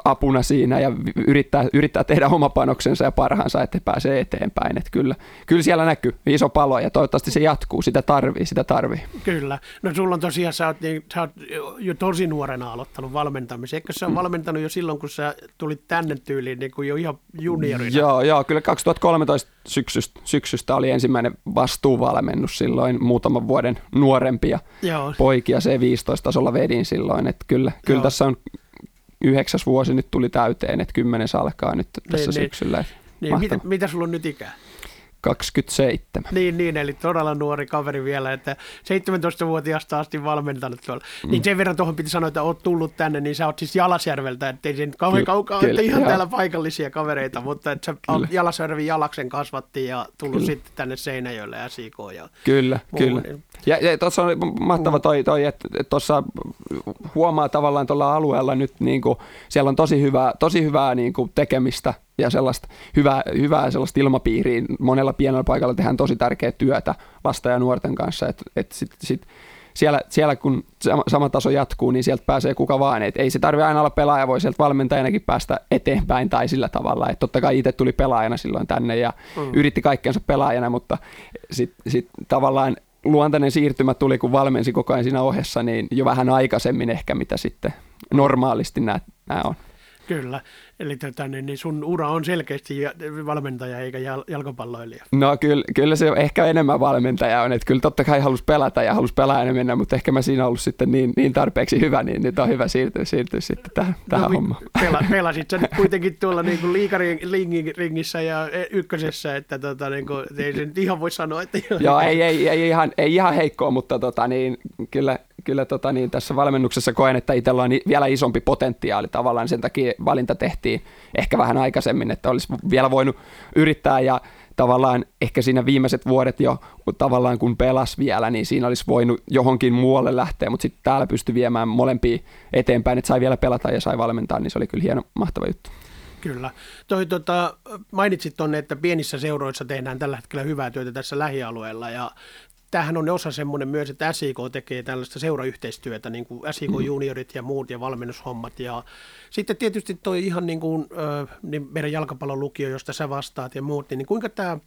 apuna 0.05 0.43
siinä 0.43 0.81
ja 0.81 0.93
yrittää, 1.27 1.65
yrittää 1.73 2.05
tehdä 2.05 2.29
oma 2.29 2.49
panoksensa 2.49 3.05
ja 3.05 3.13
parhaansa, 3.13 3.63
että 3.63 3.79
pääsee 3.85 4.21
eteenpäin. 4.21 4.79
Että 4.79 4.91
kyllä, 4.93 5.15
kyllä 5.47 5.63
siellä 5.63 5.85
näkyy 5.85 6.15
iso 6.27 6.49
palo 6.49 6.79
ja 6.79 6.91
toivottavasti 6.91 7.31
se 7.31 7.41
jatkuu. 7.41 7.83
Sitä 7.83 8.03
tarvii, 8.03 8.47
sitä 8.47 8.65
tarvii. 8.65 9.03
Kyllä. 9.25 9.59
No 9.83 9.95
sulla 9.95 10.15
on 10.15 10.21
tosiaan, 10.21 10.53
sä 10.53 10.67
oot, 10.67 10.81
niin, 10.81 11.05
sä 11.15 11.21
oot 11.21 11.31
jo 11.79 11.95
tosi 11.95 12.27
nuorena 12.27 12.73
aloittanut 12.73 13.13
valmentamisen. 13.13 13.77
Eikö 13.77 13.93
se 13.93 14.07
on 14.07 14.13
mm. 14.13 14.17
valmentanut 14.17 14.63
jo 14.63 14.69
silloin, 14.69 14.99
kun 14.99 15.09
sä 15.09 15.35
tulit 15.59 15.89
tänne 15.89 16.17
tyyliin 16.25 16.59
niin 16.59 16.71
kuin 16.71 16.89
jo 16.89 16.97
ihan 16.97 17.19
juniorina? 17.41 17.99
Joo, 17.99 18.23
joo, 18.23 18.45
kyllä 18.45 18.61
2013 18.61 19.51
syksystä, 19.67 20.21
syksystä 20.25 20.75
oli 20.75 20.91
ensimmäinen 20.91 21.35
vastuuvalmennus 21.55 22.59
silloin 22.59 23.05
muutaman 23.05 23.49
vuoden 23.49 23.79
nuorempia 23.95 24.59
joo. 24.83 25.15
poikia. 25.19 25.61
Se 25.61 25.81
15 25.81 26.25
tasolla 26.25 26.53
vedin 26.53 26.85
silloin, 26.85 27.27
että 27.27 27.45
kyllä, 27.49 27.73
kyllä 27.87 28.03
tässä 28.03 28.25
on 28.25 28.37
yhdeksäs 29.25 29.67
vuosi 29.67 29.95
nyt 29.95 30.11
tuli 30.11 30.29
täyteen, 30.29 30.81
että 30.81 30.93
kymmenes 30.93 31.35
alkaa 31.35 31.75
nyt 31.75 31.89
tässä 31.93 32.07
niin, 32.11 32.25
niin. 32.25 32.33
syksyllä. 32.33 32.85
Niin, 33.21 33.39
mitä, 33.39 33.59
mitä 33.65 33.87
sulla 33.87 34.05
on 34.05 34.11
nyt 34.11 34.27
ikää? 34.27 34.53
27. 35.21 36.35
Niin, 36.35 36.59
niin, 36.59 36.77
eli 36.77 36.93
todella 36.93 37.35
nuori 37.35 37.67
kaveri 37.67 38.05
vielä, 38.05 38.33
että 38.33 38.57
17-vuotiaasta 38.81 40.01
asti 40.01 40.25
valmentanut 40.25 40.81
tuolla. 40.87 41.05
Mm. 41.25 41.31
Niin 41.31 41.45
sen 41.45 41.59
verran 41.59 41.77
tuohon 41.77 41.97
piti 41.97 42.11
sanoa, 42.11 42.29
että 42.29 42.43
oot 42.43 42.63
tullut 42.63 42.97
tänne, 42.97 43.21
niin 43.21 43.35
sä 43.35 43.47
oot 43.47 43.59
siis 43.59 43.77
Jalasjärveltä, 43.77 44.49
ettei 44.49 44.77
sen 44.77 44.93
kauhean 44.99 45.23
Ky- 45.23 45.27
kaukaa, 45.27 45.61
että 45.63 45.83
ihan 45.83 46.01
joo. 46.01 46.09
täällä 46.09 46.27
paikallisia 46.27 46.91
kavereita, 46.91 47.41
mutta 47.41 47.73
että 47.73 47.87
sä. 47.87 47.97
Jalasjärvi 48.31 48.87
Jalaksen 48.87 49.29
kasvatti 49.29 49.85
ja 49.85 50.07
tullut 50.19 50.37
kyllä. 50.37 50.47
sitten 50.47 50.73
tänne 50.77 50.97
Seinäjölle 50.97 51.57
SIK. 51.69 51.97
Ja 52.15 52.29
kyllä, 52.45 52.81
muu, 52.91 52.99
kyllä. 52.99 53.23
Ja, 53.67 53.77
ja 53.77 53.99
tuossa 53.99 54.23
on 54.23 54.39
mahtava 54.61 54.99
toi, 54.99 55.25
toi 55.25 55.45
että 55.45 55.69
tuossa 55.91 56.23
huomaa 57.15 57.49
tavallaan 57.49 57.87
tuolla 57.87 58.15
alueella 58.15 58.55
nyt, 58.55 58.73
niin 58.81 59.01
kuin, 59.01 59.19
siellä 59.49 59.69
on 59.69 59.77
tosi 59.77 60.03
hyvää, 60.03 60.33
tosi 60.39 60.63
hyvää 60.63 60.95
niin 60.95 61.13
kuin 61.13 61.31
tekemistä 61.35 61.95
ja 62.19 62.31
sellaista 62.31 62.69
hyvää, 62.97 63.23
hyvää 63.39 63.71
sellaista 63.71 64.01
ilmapiiriä. 64.01 64.63
Monella 64.81 65.13
pienellä 65.13 65.45
paikalla 65.45 65.75
tehdään 65.75 65.97
tosi 65.97 66.17
tärkeää 66.17 66.53
työtä 66.53 66.95
lasten 67.25 67.53
ja 67.53 67.59
nuorten 67.59 67.95
kanssa, 67.95 68.29
että 68.29 68.43
et 68.57 68.73
sit, 68.73 68.91
sit 69.03 69.27
siellä, 69.77 70.01
siellä, 70.09 70.37
kun 70.37 70.65
sama 71.09 71.29
taso 71.29 71.51
jatkuu, 71.51 71.91
niin 71.91 72.05
sieltä 72.05 72.23
pääsee 72.27 72.55
kuka 72.55 72.79
vaan. 72.79 73.03
Et 73.03 73.17
ei 73.17 73.31
se 73.31 73.39
tarvitse 73.39 73.67
aina 73.67 73.81
olla 73.81 73.91
pelaaja, 73.91 74.27
voi 74.27 74.41
sieltä 74.41 74.59
valmentajanakin 74.59 75.23
päästä 75.23 75.61
eteenpäin 75.71 76.31
tai 76.31 76.49
sillä 76.49 76.69
tavalla. 76.69 77.09
Et 77.09 77.19
totta 77.19 77.41
kai 77.41 77.59
itse 77.59 77.73
tuli 77.73 77.93
pelaajana 77.93 78.37
silloin 78.37 78.67
tänne 78.67 78.97
ja 78.97 79.13
mm. 79.37 79.51
yritti 79.55 79.83
kaikkensa 79.83 80.21
pelaajana, 80.27 80.71
mutta 80.71 80.99
sitten 81.51 81.93
sit 81.93 82.09
tavallaan 82.29 82.77
luontainen 83.13 83.51
siirtymä 83.51 83.95
tuli, 83.95 84.19
kun 84.19 84.33
valmensi 84.33 84.73
koko 84.73 84.93
ajan 84.93 85.05
siinä 85.05 85.23
ohessa, 85.23 85.63
niin 85.63 85.89
jo 85.91 86.05
vähän 86.05 86.29
aikaisemmin 86.29 86.91
ehkä, 86.91 87.15
mitä 87.15 87.37
sitten 87.37 87.75
normaalisti 88.15 88.81
nämä, 88.81 89.01
nämä 89.27 89.43
on. 89.45 89.55
Kyllä. 90.07 90.41
Eli 90.81 90.97
tota, 90.97 91.29
niin, 91.29 91.47
niin 91.47 91.59
sun 91.59 91.85
ura 91.85 92.09
on 92.09 92.25
selkeästi 92.25 92.81
valmentaja 93.27 93.79
eikä 93.79 93.99
jalkapalloilija. 94.29 95.05
No 95.13 95.37
kyllä, 95.37 95.65
kyllä 95.75 95.97
se 95.97 96.13
ehkä 96.17 96.47
enemmän 96.47 96.81
valmentaja 96.81 97.43
on, 97.43 97.53
että 97.53 97.67
kyllä 97.67 97.81
totta 97.81 98.05
kai 98.05 98.21
halus 98.21 98.43
pelata 98.43 98.83
ja 98.83 98.95
halus 98.95 99.13
pelaajana 99.13 99.53
mennä, 99.53 99.77
mutta 99.77 99.97
ehkä 99.97 100.13
mä 100.13 100.23
siinä 100.23 100.47
ollut 100.47 100.61
sitten 100.61 100.93
niin, 100.93 101.13
niin 101.17 101.33
tarpeeksi 101.33 101.81
hyvä, 101.81 102.03
niin 102.03 102.23
nyt 102.23 102.39
on 102.39 102.49
hyvä 102.49 102.69
siirtyä, 102.69 103.05
siirtyä 103.05 103.41
sitten 103.41 103.71
tähän, 103.75 103.93
no, 103.93 104.05
tähän 104.09 104.33
hommaan. 104.33 104.63
Pela, 104.81 105.01
pelasit 105.11 105.51
sä 105.51 105.59
nyt 105.59 105.71
kuitenkin 105.77 106.17
tuolla 106.17 106.43
niin 106.43 106.59
kuin 106.59 106.73
liikaringissä 106.73 108.21
ja 108.21 108.49
ykkösessä, 108.71 109.37
että 109.37 109.59
tota, 109.59 109.91
niin 109.91 110.07
kuin, 110.07 110.25
ei 110.39 110.53
se 110.53 110.65
nyt 110.65 110.79
ihan 110.79 111.01
voi 111.01 111.11
sanoa, 111.11 111.43
että... 111.43 111.59
Joo, 111.81 112.01
ei, 112.01 112.23
ei, 112.23 112.49
ei, 112.49 112.69
ihan, 112.69 112.93
ei 112.99 113.15
ihan 113.15 113.35
heikkoa, 113.35 113.71
mutta 113.71 113.99
tota, 113.99 114.29
niin, 114.29 114.57
kyllä, 114.91 115.19
kyllä 115.45 115.65
tota, 115.65 115.93
niin 115.93 116.11
tässä 116.11 116.37
valmennuksessa 116.37 116.93
koen, 116.93 117.17
että 117.17 117.33
itsellä 117.33 117.63
on 117.63 117.71
vielä 117.89 118.07
isompi 118.07 118.41
potentiaali 118.41 119.09
tavallaan, 119.09 119.49
sen 119.49 119.61
takia 119.61 119.93
valinta 120.05 120.35
tehtiin 120.35 120.66
ehkä 121.19 121.39
vähän 121.39 121.57
aikaisemmin, 121.57 122.11
että 122.11 122.31
olisi 122.31 122.49
vielä 122.71 122.91
voinut 122.91 123.17
yrittää 123.57 124.01
ja 124.01 124.21
tavallaan 124.57 125.05
ehkä 125.21 125.43
siinä 125.43 125.67
viimeiset 125.67 126.07
vuodet 126.07 126.41
jo 126.41 126.61
tavallaan 126.99 127.39
kun 127.39 127.57
pelas 127.57 127.99
vielä, 127.99 128.31
niin 128.31 128.47
siinä 128.47 128.67
olisi 128.67 128.85
voinut 128.89 129.23
johonkin 129.31 129.73
muualle 129.73 130.17
lähteä, 130.17 130.51
mutta 130.51 130.63
sitten 130.63 130.81
täällä 130.83 131.07
pystyi 131.07 131.35
viemään 131.35 131.69
molempia 131.69 132.19
eteenpäin, 132.53 132.99
että 132.99 133.09
sai 133.09 133.21
vielä 133.21 133.37
pelata 133.37 133.71
ja 133.71 133.81
sai 133.81 133.99
valmentaa, 133.99 134.41
niin 134.41 134.51
se 134.51 134.59
oli 134.59 134.67
kyllä 134.67 134.83
hieno, 134.83 135.03
mahtava 135.15 135.47
juttu. 135.47 135.71
Kyllä. 136.21 136.51
Toi, 136.87 137.07
tota, 137.07 137.57
mainitsit 137.93 138.37
tuonne, 138.37 138.59
että 138.59 138.77
pienissä 138.77 139.19
seuroissa 139.19 139.65
tehdään 139.65 139.99
tällä 139.99 140.17
hetkellä 140.17 140.43
hyvää 140.43 140.71
työtä 140.71 140.93
tässä 140.93 141.19
lähialueella 141.19 141.91
ja 141.91 142.11
tämähän 142.71 142.97
on 142.97 143.09
osa 143.09 143.31
semmoinen 143.31 143.69
myös, 143.69 143.91
että 143.91 144.13
SIK 144.13 144.37
tekee 144.53 144.83
tällaista 144.83 145.19
seurayhteistyötä, 145.19 146.11
niin 146.11 146.27
kuin 146.27 146.55
SIK 146.55 146.71
mm. 146.71 146.81
juniorit 146.81 147.35
ja 147.35 147.43
muut 147.43 147.71
ja 147.71 147.81
valmennushommat. 147.81 148.61
Ja 148.61 148.85
sitten 149.31 149.57
tietysti 149.57 149.99
toi 150.03 150.27
ihan 150.27 150.47
niin 150.47 150.61
kuin 150.61 150.87
niin 151.43 151.69
meidän 151.73 151.93
jalkapallon 151.93 152.41
lukio, 152.41 152.69
josta 152.69 152.93
sä 152.93 153.09
vastaat 153.09 153.55
ja 153.55 153.63
muut, 153.63 153.91
niin, 153.91 154.07
kuinka 154.07 154.29
tämä, 154.29 154.59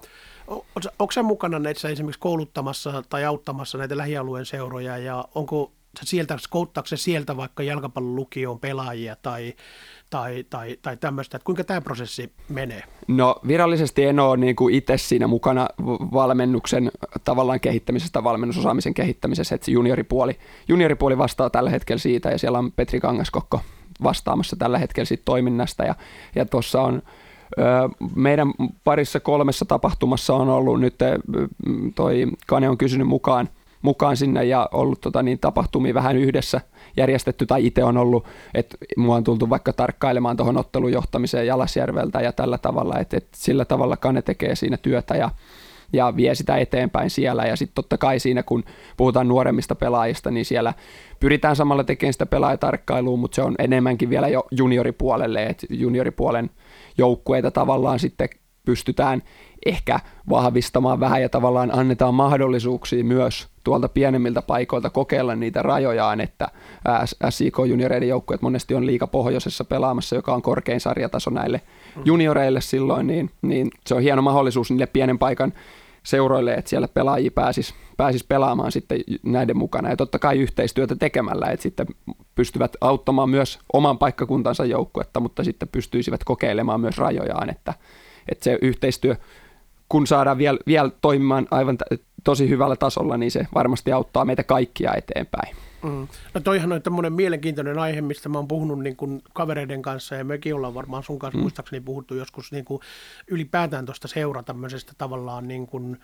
onko 1.00 1.12
sä 1.12 1.24
mukana 1.24 1.60
näissä 1.60 1.90
esimerkiksi 1.90 2.20
kouluttamassa 2.20 3.04
tai 3.10 3.26
auttamassa 3.26 3.78
näitä 3.78 3.98
lähialueen 3.98 4.46
seuroja 4.46 4.98
ja 4.98 5.26
onko 5.36 5.72
sieltä, 6.04 6.38
skouttaako 6.38 6.88
se 6.88 6.98
sieltä 6.98 7.38
vaikka 7.38 7.64
jalkapallon 7.64 8.16
lukioon 8.16 8.60
pelaajia 8.60 9.16
tai, 9.16 9.54
tai, 10.10 10.46
tai, 10.50 10.78
tai 10.82 10.98
tämmöistä, 10.98 11.38
että 11.38 11.46
kuinka 11.46 11.64
tämä 11.64 11.82
prosessi 11.82 12.34
menee? 12.50 12.84
No 13.08 13.36
virallisesti 13.48 14.06
en 14.06 14.20
ole 14.20 14.38
niin 14.38 14.56
kuin 14.56 14.76
itse 14.76 14.98
siinä 14.98 15.28
mukana 15.28 15.68
valmennuksen 16.14 16.92
tavallaan 17.24 17.60
kehittämisestä, 17.60 18.24
valmennusosaamisen 18.24 18.94
kehittämisessä, 18.94 19.56
että 19.56 19.72
junioripuoli, 19.72 20.38
junioripuoli 20.68 21.18
vastaa 21.18 21.50
tällä 21.50 21.70
hetkellä 21.70 22.00
siitä 22.00 22.30
ja 22.30 22.38
siellä 22.38 22.60
on 22.60 22.72
Petri 22.72 23.00
Kangaskokko 23.00 23.62
vastaamassa 24.04 24.56
tällä 24.56 24.78
hetkellä 24.78 25.06
siitä 25.06 25.24
toiminnasta. 25.26 25.84
Ja, 25.84 25.96
ja 26.36 26.46
tuossa 26.46 26.82
on 26.82 27.02
meidän 28.16 28.54
parissa 28.84 29.20
kolmessa 29.20 29.66
tapahtumassa 29.66 30.34
on 30.36 30.50
ollut 30.50 30.80
nyt, 30.80 30.96
toi 31.96 32.28
Kane 32.48 32.70
on 32.70 32.78
kysynyt 32.78 33.08
mukaan 33.08 33.50
mukaan 33.82 34.18
sinne 34.18 34.46
ja 34.46 34.70
ollut 34.72 35.02
tota, 35.02 35.24
niin, 35.24 35.40
tapahtumia 35.40 35.94
vähän 35.94 36.18
yhdessä 36.18 36.62
järjestetty 36.98 37.46
tai 37.46 37.66
itse 37.66 37.84
on 37.84 37.98
ollut, 37.98 38.26
että 38.54 38.78
mua 38.98 39.16
on 39.16 39.24
tultu 39.24 39.50
vaikka 39.50 39.74
tarkkailemaan 39.74 40.38
tuohon 40.38 40.58
ottelujohtamiseen 40.58 41.48
Jalasjärveltä 41.48 42.22
ja 42.22 42.32
tällä 42.32 42.58
tavalla, 42.58 43.00
että, 43.00 43.18
että 43.18 43.30
sillä 43.36 43.66
tavalla 43.66 43.98
Kane 43.98 44.22
tekee 44.22 44.56
siinä 44.56 44.78
työtä 44.78 45.16
ja, 45.16 45.30
ja 45.94 46.16
vie 46.16 46.36
sitä 46.36 46.58
eteenpäin 46.58 47.10
siellä. 47.10 47.46
Ja 47.46 47.56
sitten 47.56 47.76
totta 47.76 47.98
kai 47.98 48.20
siinä, 48.20 48.44
kun 48.44 48.64
puhutaan 48.98 49.28
nuoremmista 49.28 49.76
pelaajista, 49.76 50.32
niin 50.32 50.46
siellä 50.46 50.74
pyritään 51.20 51.56
samalla 51.56 51.84
tekemään 51.84 52.14
sitä 52.14 52.26
pelaajatarkkailua, 52.26 53.18
mutta 53.18 53.36
se 53.36 53.42
on 53.42 53.56
enemmänkin 53.60 54.10
vielä 54.10 54.28
jo 54.28 54.48
junioripuolelle, 54.52 55.44
että 55.44 55.68
junioripuolen 55.70 56.50
joukkueita 56.98 57.52
tavallaan 57.52 58.00
sitten 58.00 58.30
pystytään 58.66 59.24
ehkä 59.66 60.00
vahvistamaan 60.30 61.00
vähän 61.00 61.22
ja 61.22 61.30
tavallaan 61.30 61.80
annetaan 61.80 62.14
mahdollisuuksia 62.14 63.04
myös 63.04 63.48
tuolta 63.70 63.90
pienemmiltä 63.90 64.42
paikoilta 64.42 64.90
kokeilla 64.90 65.36
niitä 65.36 65.62
rajojaan, 65.62 66.22
että 66.22 66.48
SIK 67.30 67.58
junioreiden 67.68 68.10
joukkueet 68.10 68.42
monesti 68.42 68.76
on 68.76 68.86
liika 68.86 69.08
pohjoisessa 69.08 69.64
pelaamassa, 69.64 70.16
joka 70.16 70.34
on 70.34 70.42
korkein 70.42 70.80
sarjataso 70.80 71.30
näille 71.30 71.62
mm. 71.96 72.02
junioreille 72.06 72.62
silloin, 72.62 73.08
niin, 73.08 73.30
niin 73.42 73.72
se 73.86 73.96
on 73.96 74.02
hieno 74.02 74.22
mahdollisuus 74.22 74.72
niille 74.72 74.86
pienen 74.86 75.20
paikan 75.20 75.54
seuroille, 76.04 76.54
että 76.54 76.70
siellä 76.70 76.88
pelaajia 76.88 77.32
pääsis, 77.32 77.76
pääsis 77.98 78.24
pelaamaan 78.24 78.72
sitten 78.72 79.00
näiden 79.24 79.58
mukana 79.58 79.90
ja 79.90 79.96
totta 79.96 80.20
kai 80.20 80.40
yhteistyötä 80.40 80.96
tekemällä, 80.96 81.48
että 81.48 81.64
sitten 81.64 81.88
pystyvät 82.36 82.76
auttamaan 82.82 83.30
myös 83.30 83.60
oman 83.74 83.98
paikkakuntansa 83.98 84.66
joukkuetta, 84.66 85.20
mutta 85.20 85.44
sitten 85.44 85.70
pystyisivät 85.72 86.24
kokeilemaan 86.24 86.82
myös 86.82 86.98
rajojaan, 86.98 87.50
että, 87.50 87.74
että 88.32 88.44
se 88.44 88.58
yhteistyö 88.62 89.16
kun 89.90 90.08
saadaan 90.08 90.38
vielä, 90.38 90.60
vielä 90.68 90.92
toimimaan 91.02 91.48
aivan 91.52 91.78
tosi 92.24 92.50
hyvällä 92.50 92.76
tasolla, 92.76 93.18
niin 93.18 93.32
se 93.32 93.48
varmasti 93.56 93.92
auttaa 93.92 94.26
meitä 94.26 94.44
kaikkia 94.44 94.94
eteenpäin. 94.94 95.56
Mm. 95.84 96.08
No 96.34 96.42
toihan 96.42 96.72
on 96.72 96.82
tämmöinen 96.82 97.14
mielenkiintoinen 97.14 97.80
aihe, 97.80 98.02
mistä 98.02 98.30
mä 98.30 98.38
oon 98.38 98.48
puhunut 98.48 98.80
niin 98.80 98.96
kuin 98.96 99.22
kavereiden 99.34 99.82
kanssa 99.82 100.16
ja 100.16 100.24
mekin 100.24 100.56
ollaan 100.56 100.74
varmaan 100.74 101.04
sun 101.04 101.20
kanssa 101.20 101.38
mm. 101.38 101.42
muistaakseni 101.42 101.82
puhuttu 101.82 102.16
joskus 102.16 102.52
niin 102.52 102.66
kuin 102.66 102.82
ylipäätään 103.28 103.86
tuosta 103.86 104.08
seura 104.08 104.44
tämmöisestä 104.44 104.94
tavallaan 104.98 105.48
niin 105.48 105.68
kuin, 105.68 105.98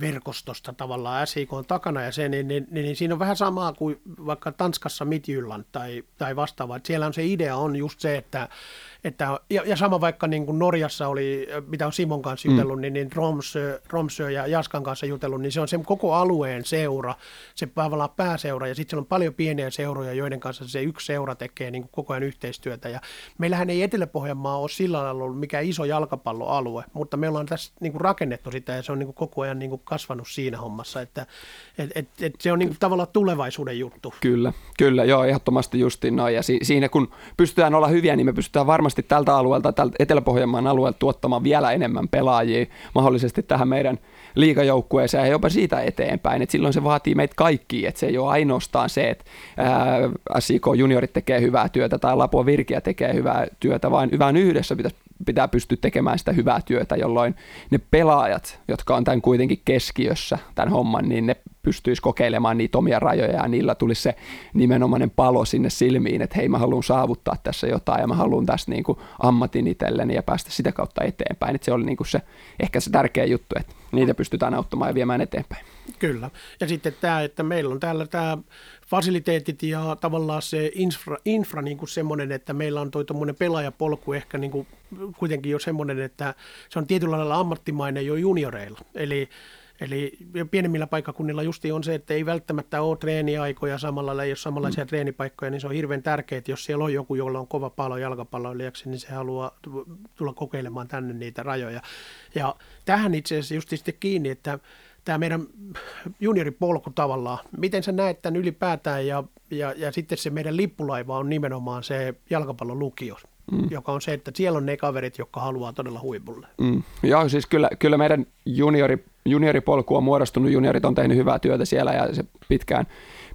verkostosta 0.00 0.72
tavallaan 0.72 1.26
SIK 1.26 1.52
on 1.52 1.64
takana 1.66 2.02
ja 2.02 2.12
se, 2.12 2.28
niin, 2.28 2.48
niin, 2.48 2.66
niin, 2.70 2.84
niin, 2.84 2.96
siinä 2.96 3.14
on 3.14 3.18
vähän 3.18 3.36
samaa 3.36 3.72
kuin 3.72 4.00
vaikka 4.26 4.52
Tanskassa 4.52 5.04
Midjylland 5.04 5.64
tai, 5.72 6.02
tai 6.18 6.36
vastaava. 6.36 6.76
Että 6.76 6.86
siellä 6.86 7.06
on 7.06 7.14
se 7.14 7.26
idea 7.26 7.56
on 7.56 7.76
just 7.76 8.00
se, 8.00 8.16
että, 8.16 8.48
että 9.04 9.38
ja, 9.50 9.62
ja 9.66 9.76
sama 9.76 10.00
vaikka 10.00 10.26
niin 10.26 10.46
kuin 10.46 10.58
Norjassa 10.58 11.08
oli, 11.08 11.48
mitä 11.66 11.86
on 11.86 11.92
Simon 11.92 12.22
kanssa 12.22 12.48
mm. 12.48 12.54
jutellut, 12.54 12.76
mm. 12.76 12.80
niin, 12.80 12.92
niin 12.92 13.12
Romsö, 13.12 13.80
Romsö 13.88 14.30
ja 14.30 14.46
Jaskan 14.46 14.82
kanssa 14.82 15.06
jutellut, 15.06 15.40
niin 15.40 15.52
se 15.52 15.60
on 15.60 15.68
se 15.68 15.80
koko 15.86 16.14
alueen 16.14 16.64
seura, 16.64 17.14
se 17.54 17.66
tavallaan 17.66 18.10
pääseura, 18.16 18.68
ja 18.68 18.74
sitten 18.74 18.90
siellä 18.90 19.02
on 19.02 19.06
paljon 19.06 19.34
pieniä 19.34 19.70
seuroja, 19.70 20.12
joiden 20.12 20.40
kanssa 20.40 20.68
se 20.68 20.82
yksi 20.82 21.06
seura 21.06 21.34
tekee 21.34 21.70
niin 21.70 21.82
kuin 21.82 21.90
koko 21.92 22.12
ajan 22.12 22.22
yhteistyötä, 22.22 22.88
ja 22.88 23.00
meillähän 23.38 23.70
ei 23.70 23.82
Etelä-Pohjanmaa 23.82 24.58
ole 24.58 24.68
sillä 24.68 25.02
lailla 25.02 25.24
ollut 25.24 25.40
mikään 25.40 25.64
iso 25.64 25.84
jalkapalloalue, 25.84 26.84
mutta 26.92 27.16
me 27.16 27.28
ollaan 27.28 27.46
tässä 27.46 27.72
niin 27.80 27.92
kuin 27.92 28.00
rakennettu 28.00 28.50
sitä, 28.50 28.72
ja 28.72 28.82
se 28.82 28.92
on 28.92 28.98
niin 28.98 29.06
kuin 29.06 29.16
koko 29.16 29.42
ajan 29.42 29.58
niin 29.58 29.70
kuin 29.70 29.82
kasvanut 29.84 30.28
siinä 30.28 30.58
hommassa, 30.58 31.00
että 31.00 31.26
et, 31.78 31.90
et, 31.94 32.08
et 32.22 32.34
se 32.40 32.52
on 32.52 32.58
niin 32.58 32.68
kuin 32.68 32.76
tavallaan 32.80 33.08
tulevaisuuden 33.12 33.78
juttu. 33.78 34.14
Kyllä, 34.20 34.52
kyllä, 34.78 35.04
joo, 35.04 35.24
ehdottomasti 35.24 35.80
justiin 35.80 36.16
noin, 36.16 36.34
ja 36.34 36.42
si- 36.42 36.58
siinä 36.62 36.88
kun 36.88 37.08
pystytään 37.36 37.74
olla 37.74 37.88
hyviä, 37.88 38.16
niin 38.16 38.26
me 38.26 38.32
pystytään 38.32 38.66
varmasti 38.66 39.02
tältä 39.02 39.36
alueelta, 39.36 39.72
tältä 39.72 39.96
Etelä-Pohjanmaan 39.98 40.66
alueelta 40.66 40.98
tuottamaan 40.98 41.44
vielä 41.44 41.72
enemmän 41.72 42.08
pelaajia 42.08 42.66
mahdollisesti 42.94 43.42
tähän 43.42 43.68
meidän 43.68 43.98
liikajoukkueeseen 44.34 45.24
ja 45.24 45.30
jopa 45.30 45.48
siitä 45.48 45.82
eteenpäin. 45.82 46.42
Et 46.42 46.50
silloin 46.50 46.74
se 46.74 46.84
vaatii 46.84 47.14
meitä 47.14 47.34
kaikki, 47.36 47.86
että 47.86 48.00
se 48.00 48.06
ei 48.06 48.18
ole 48.18 48.30
ainoastaan 48.30 48.90
se, 48.90 49.10
että 49.10 49.24
SIK 50.38 50.66
juniorit 50.76 51.12
tekee 51.12 51.40
hyvää 51.40 51.68
työtä 51.68 51.98
tai 51.98 52.16
Lapua 52.16 52.46
Virkiä 52.46 52.80
tekee 52.80 53.14
hyvää 53.14 53.46
työtä, 53.60 53.90
vaan 53.90 54.10
hyvän 54.10 54.36
yhdessä 54.36 54.76
pitäisi 54.76 54.96
pitää 55.26 55.48
pystyä 55.48 55.78
tekemään 55.80 56.18
sitä 56.18 56.32
hyvää 56.32 56.60
työtä, 56.60 56.96
jolloin 56.96 57.34
ne 57.70 57.80
pelaajat, 57.90 58.60
jotka 58.68 58.96
on 58.96 59.04
tämän 59.04 59.22
kuitenkin 59.22 59.62
keskiössä, 59.64 60.38
tämän 60.54 60.72
homman, 60.72 61.08
niin 61.08 61.26
ne 61.26 61.36
pystyisi 61.62 62.02
kokeilemaan 62.02 62.58
niitä 62.58 62.78
omia 62.78 62.98
rajoja 62.98 63.32
ja 63.32 63.48
niillä 63.48 63.74
tulisi 63.74 64.02
se 64.02 64.14
nimenomainen 64.54 65.10
palo 65.10 65.44
sinne 65.44 65.70
silmiin, 65.70 66.22
että 66.22 66.36
hei 66.36 66.48
mä 66.48 66.58
haluan 66.58 66.82
saavuttaa 66.82 67.36
tässä 67.42 67.66
jotain 67.66 68.00
ja 68.00 68.06
mä 68.06 68.14
haluan 68.14 68.46
tässä 68.46 68.70
niin 68.70 68.84
kuin 68.84 68.98
ammatin 69.22 69.66
itselleni 69.66 70.14
ja 70.14 70.22
päästä 70.22 70.50
sitä 70.50 70.72
kautta 70.72 71.04
eteenpäin. 71.04 71.54
Että 71.54 71.64
se 71.64 71.72
oli 71.72 71.84
niin 71.84 71.96
kuin 71.96 72.06
se, 72.06 72.22
ehkä 72.60 72.80
se 72.80 72.90
tärkeä 72.90 73.24
juttu, 73.24 73.54
että 73.60 73.72
niitä 73.92 74.14
pystytään 74.14 74.54
auttamaan 74.54 74.88
ja 74.88 74.94
viemään 74.94 75.20
eteenpäin. 75.20 75.64
Kyllä. 75.98 76.30
Ja 76.60 76.68
sitten 76.68 76.96
tämä, 77.00 77.22
että 77.22 77.42
meillä 77.42 77.72
on 77.72 77.80
täällä 77.80 78.06
tämä 78.06 78.38
fasiliteetit 78.86 79.62
ja 79.62 79.96
tavallaan 80.00 80.42
se 80.42 80.70
infra, 80.74 81.16
infra 81.24 81.62
niin 81.62 81.78
kuin 81.78 81.88
semmoinen, 81.88 82.32
että 82.32 82.52
meillä 82.52 82.80
on 82.80 82.90
tuo 82.90 83.04
pelaajapolku 83.38 84.12
ehkä 84.12 84.38
niin 84.38 84.50
kuin 84.50 84.66
kuitenkin 85.18 85.52
jo 85.52 85.58
semmoinen, 85.58 86.00
että 86.00 86.34
se 86.68 86.78
on 86.78 86.86
tietyllä 86.86 87.18
lailla 87.18 87.40
ammattimainen 87.40 88.06
jo 88.06 88.14
junioreilla. 88.14 88.78
Eli 88.94 89.28
Eli 89.80 90.18
pienemmillä 90.50 90.86
paikkakunnilla 90.86 91.42
justi 91.42 91.72
on 91.72 91.84
se, 91.84 91.94
että 91.94 92.14
ei 92.14 92.26
välttämättä 92.26 92.82
ole 92.82 92.96
treeniaikoja 92.96 93.78
samalla, 93.78 94.22
ei 94.22 94.30
ole 94.30 94.36
samanlaisia 94.36 94.84
mm. 94.84 94.88
treenipaikkoja, 94.88 95.50
niin 95.50 95.60
se 95.60 95.66
on 95.66 95.72
hirveän 95.72 96.02
tärkeää, 96.02 96.38
että 96.38 96.50
jos 96.50 96.64
siellä 96.64 96.84
on 96.84 96.92
joku, 96.92 97.14
jolla 97.14 97.38
on 97.38 97.48
kova 97.48 97.70
palo 97.70 97.96
jalkapalloilijaksi, 97.96 98.88
niin 98.88 99.00
se 99.00 99.08
haluaa 99.08 99.58
tulla 100.14 100.32
kokeilemaan 100.32 100.88
tänne 100.88 101.14
niitä 101.14 101.42
rajoja. 101.42 101.82
Ja 102.34 102.54
tähän 102.84 103.14
itse 103.14 103.34
asiassa 103.34 103.54
just 103.54 103.68
sitten 103.68 103.94
kiinni, 104.00 104.28
että 104.28 104.58
tämä 105.04 105.18
meidän 105.18 105.46
junioripolku 106.20 106.90
tavallaan, 106.90 107.38
miten 107.58 107.82
sä 107.82 107.92
näet 107.92 108.22
tämän 108.22 108.36
ylipäätään 108.36 109.06
ja, 109.06 109.24
ja, 109.50 109.74
ja 109.76 109.92
sitten 109.92 110.18
se 110.18 110.30
meidän 110.30 110.56
lippulaiva 110.56 111.18
on 111.18 111.28
nimenomaan 111.28 111.82
se 111.82 112.14
jalkapallon 112.30 112.78
lukio, 112.78 113.16
mm. 113.52 113.68
joka 113.70 113.92
on 113.92 114.00
se, 114.00 114.12
että 114.12 114.30
siellä 114.34 114.56
on 114.56 114.66
ne 114.66 114.76
kaverit, 114.76 115.18
jotka 115.18 115.40
haluaa 115.40 115.72
todella 115.72 116.00
huipulle. 116.00 116.46
Mm. 116.60 116.82
Joo, 117.02 117.28
siis 117.28 117.46
kyllä, 117.46 117.70
kyllä 117.78 117.98
meidän 117.98 118.26
juniori, 118.46 119.04
junioripolku 119.24 119.96
on 119.96 120.04
muodostunut, 120.04 120.52
juniorit 120.52 120.84
on 120.84 120.94
tehnyt 120.94 121.16
hyvää 121.16 121.38
työtä 121.38 121.64
siellä 121.64 121.92
ja 121.92 122.14
se 122.14 122.24
pitkään, 122.48 122.86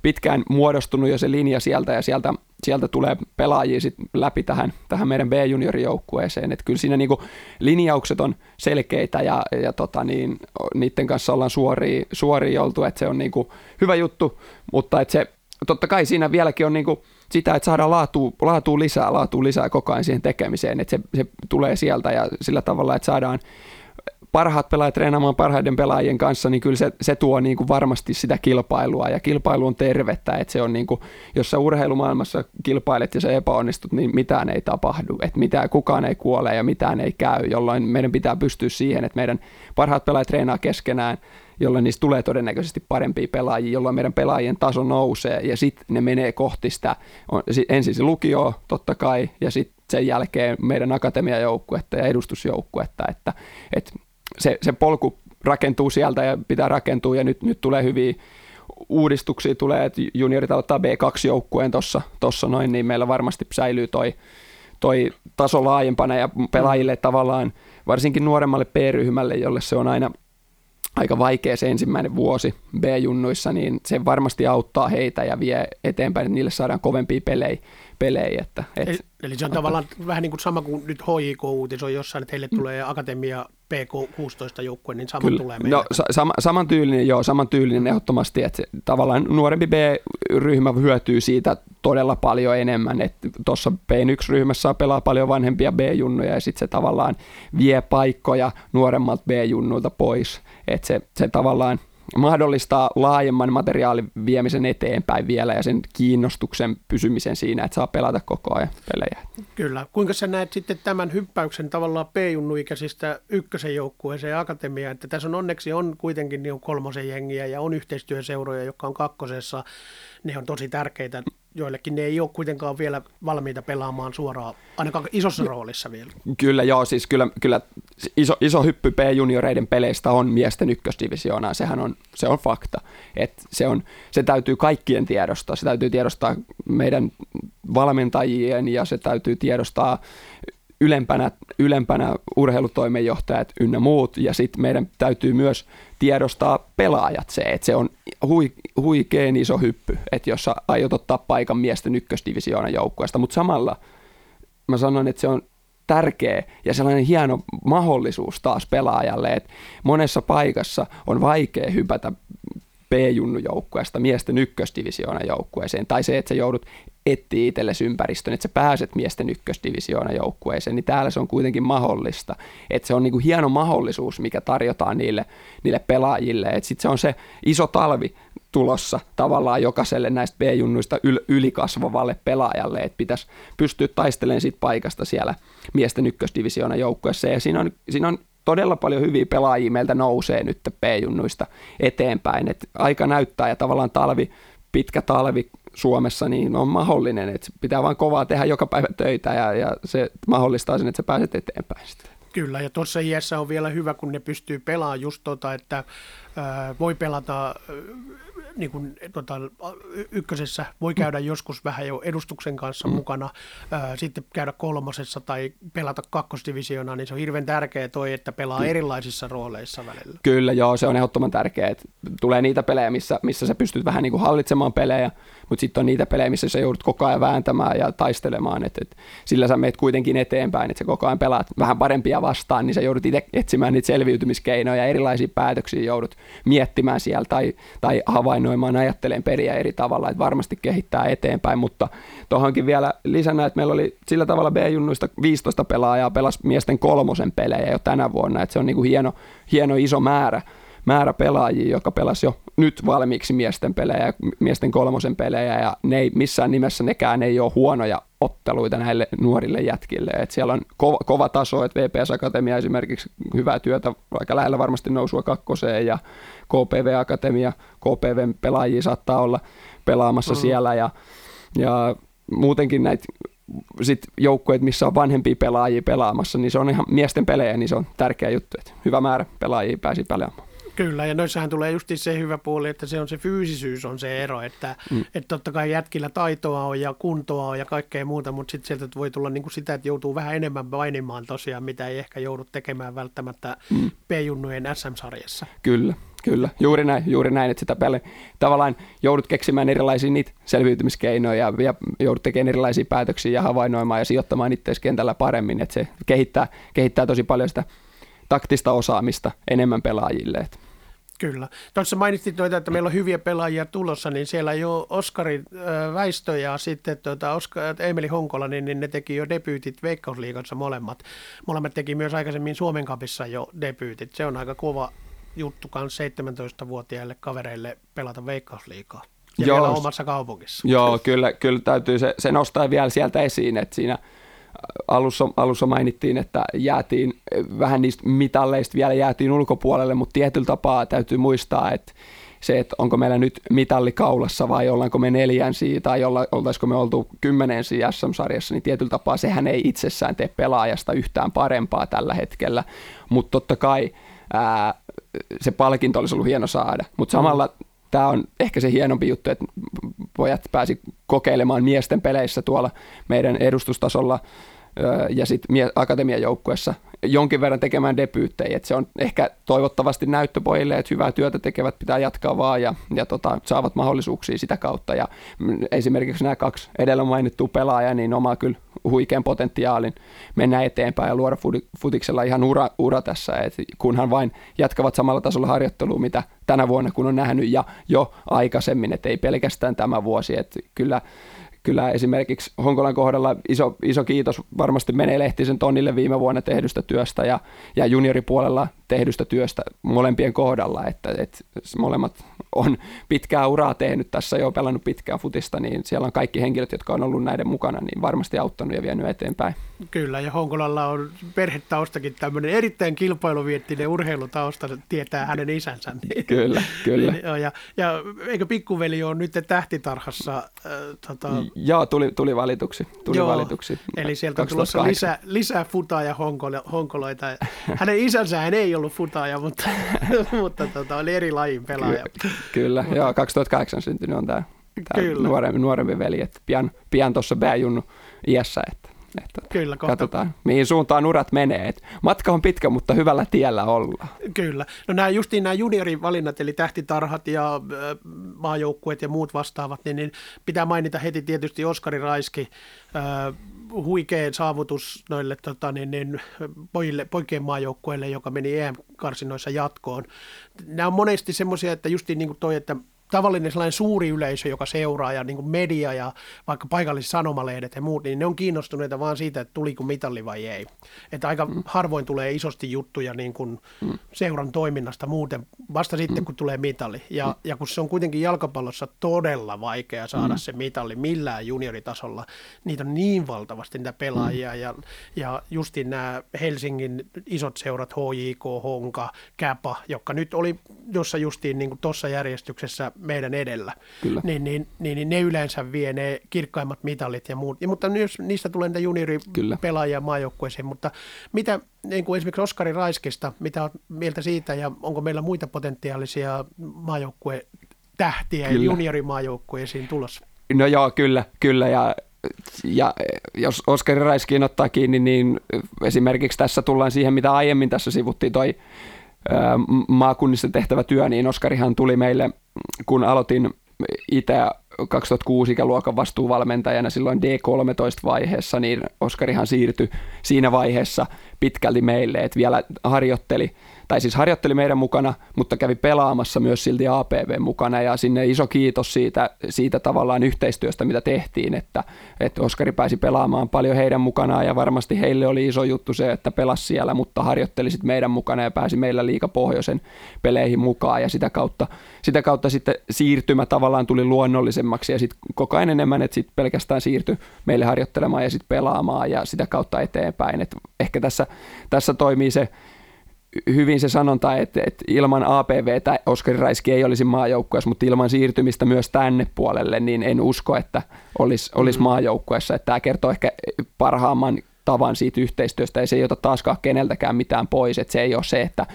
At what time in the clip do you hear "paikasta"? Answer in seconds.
184.59-185.05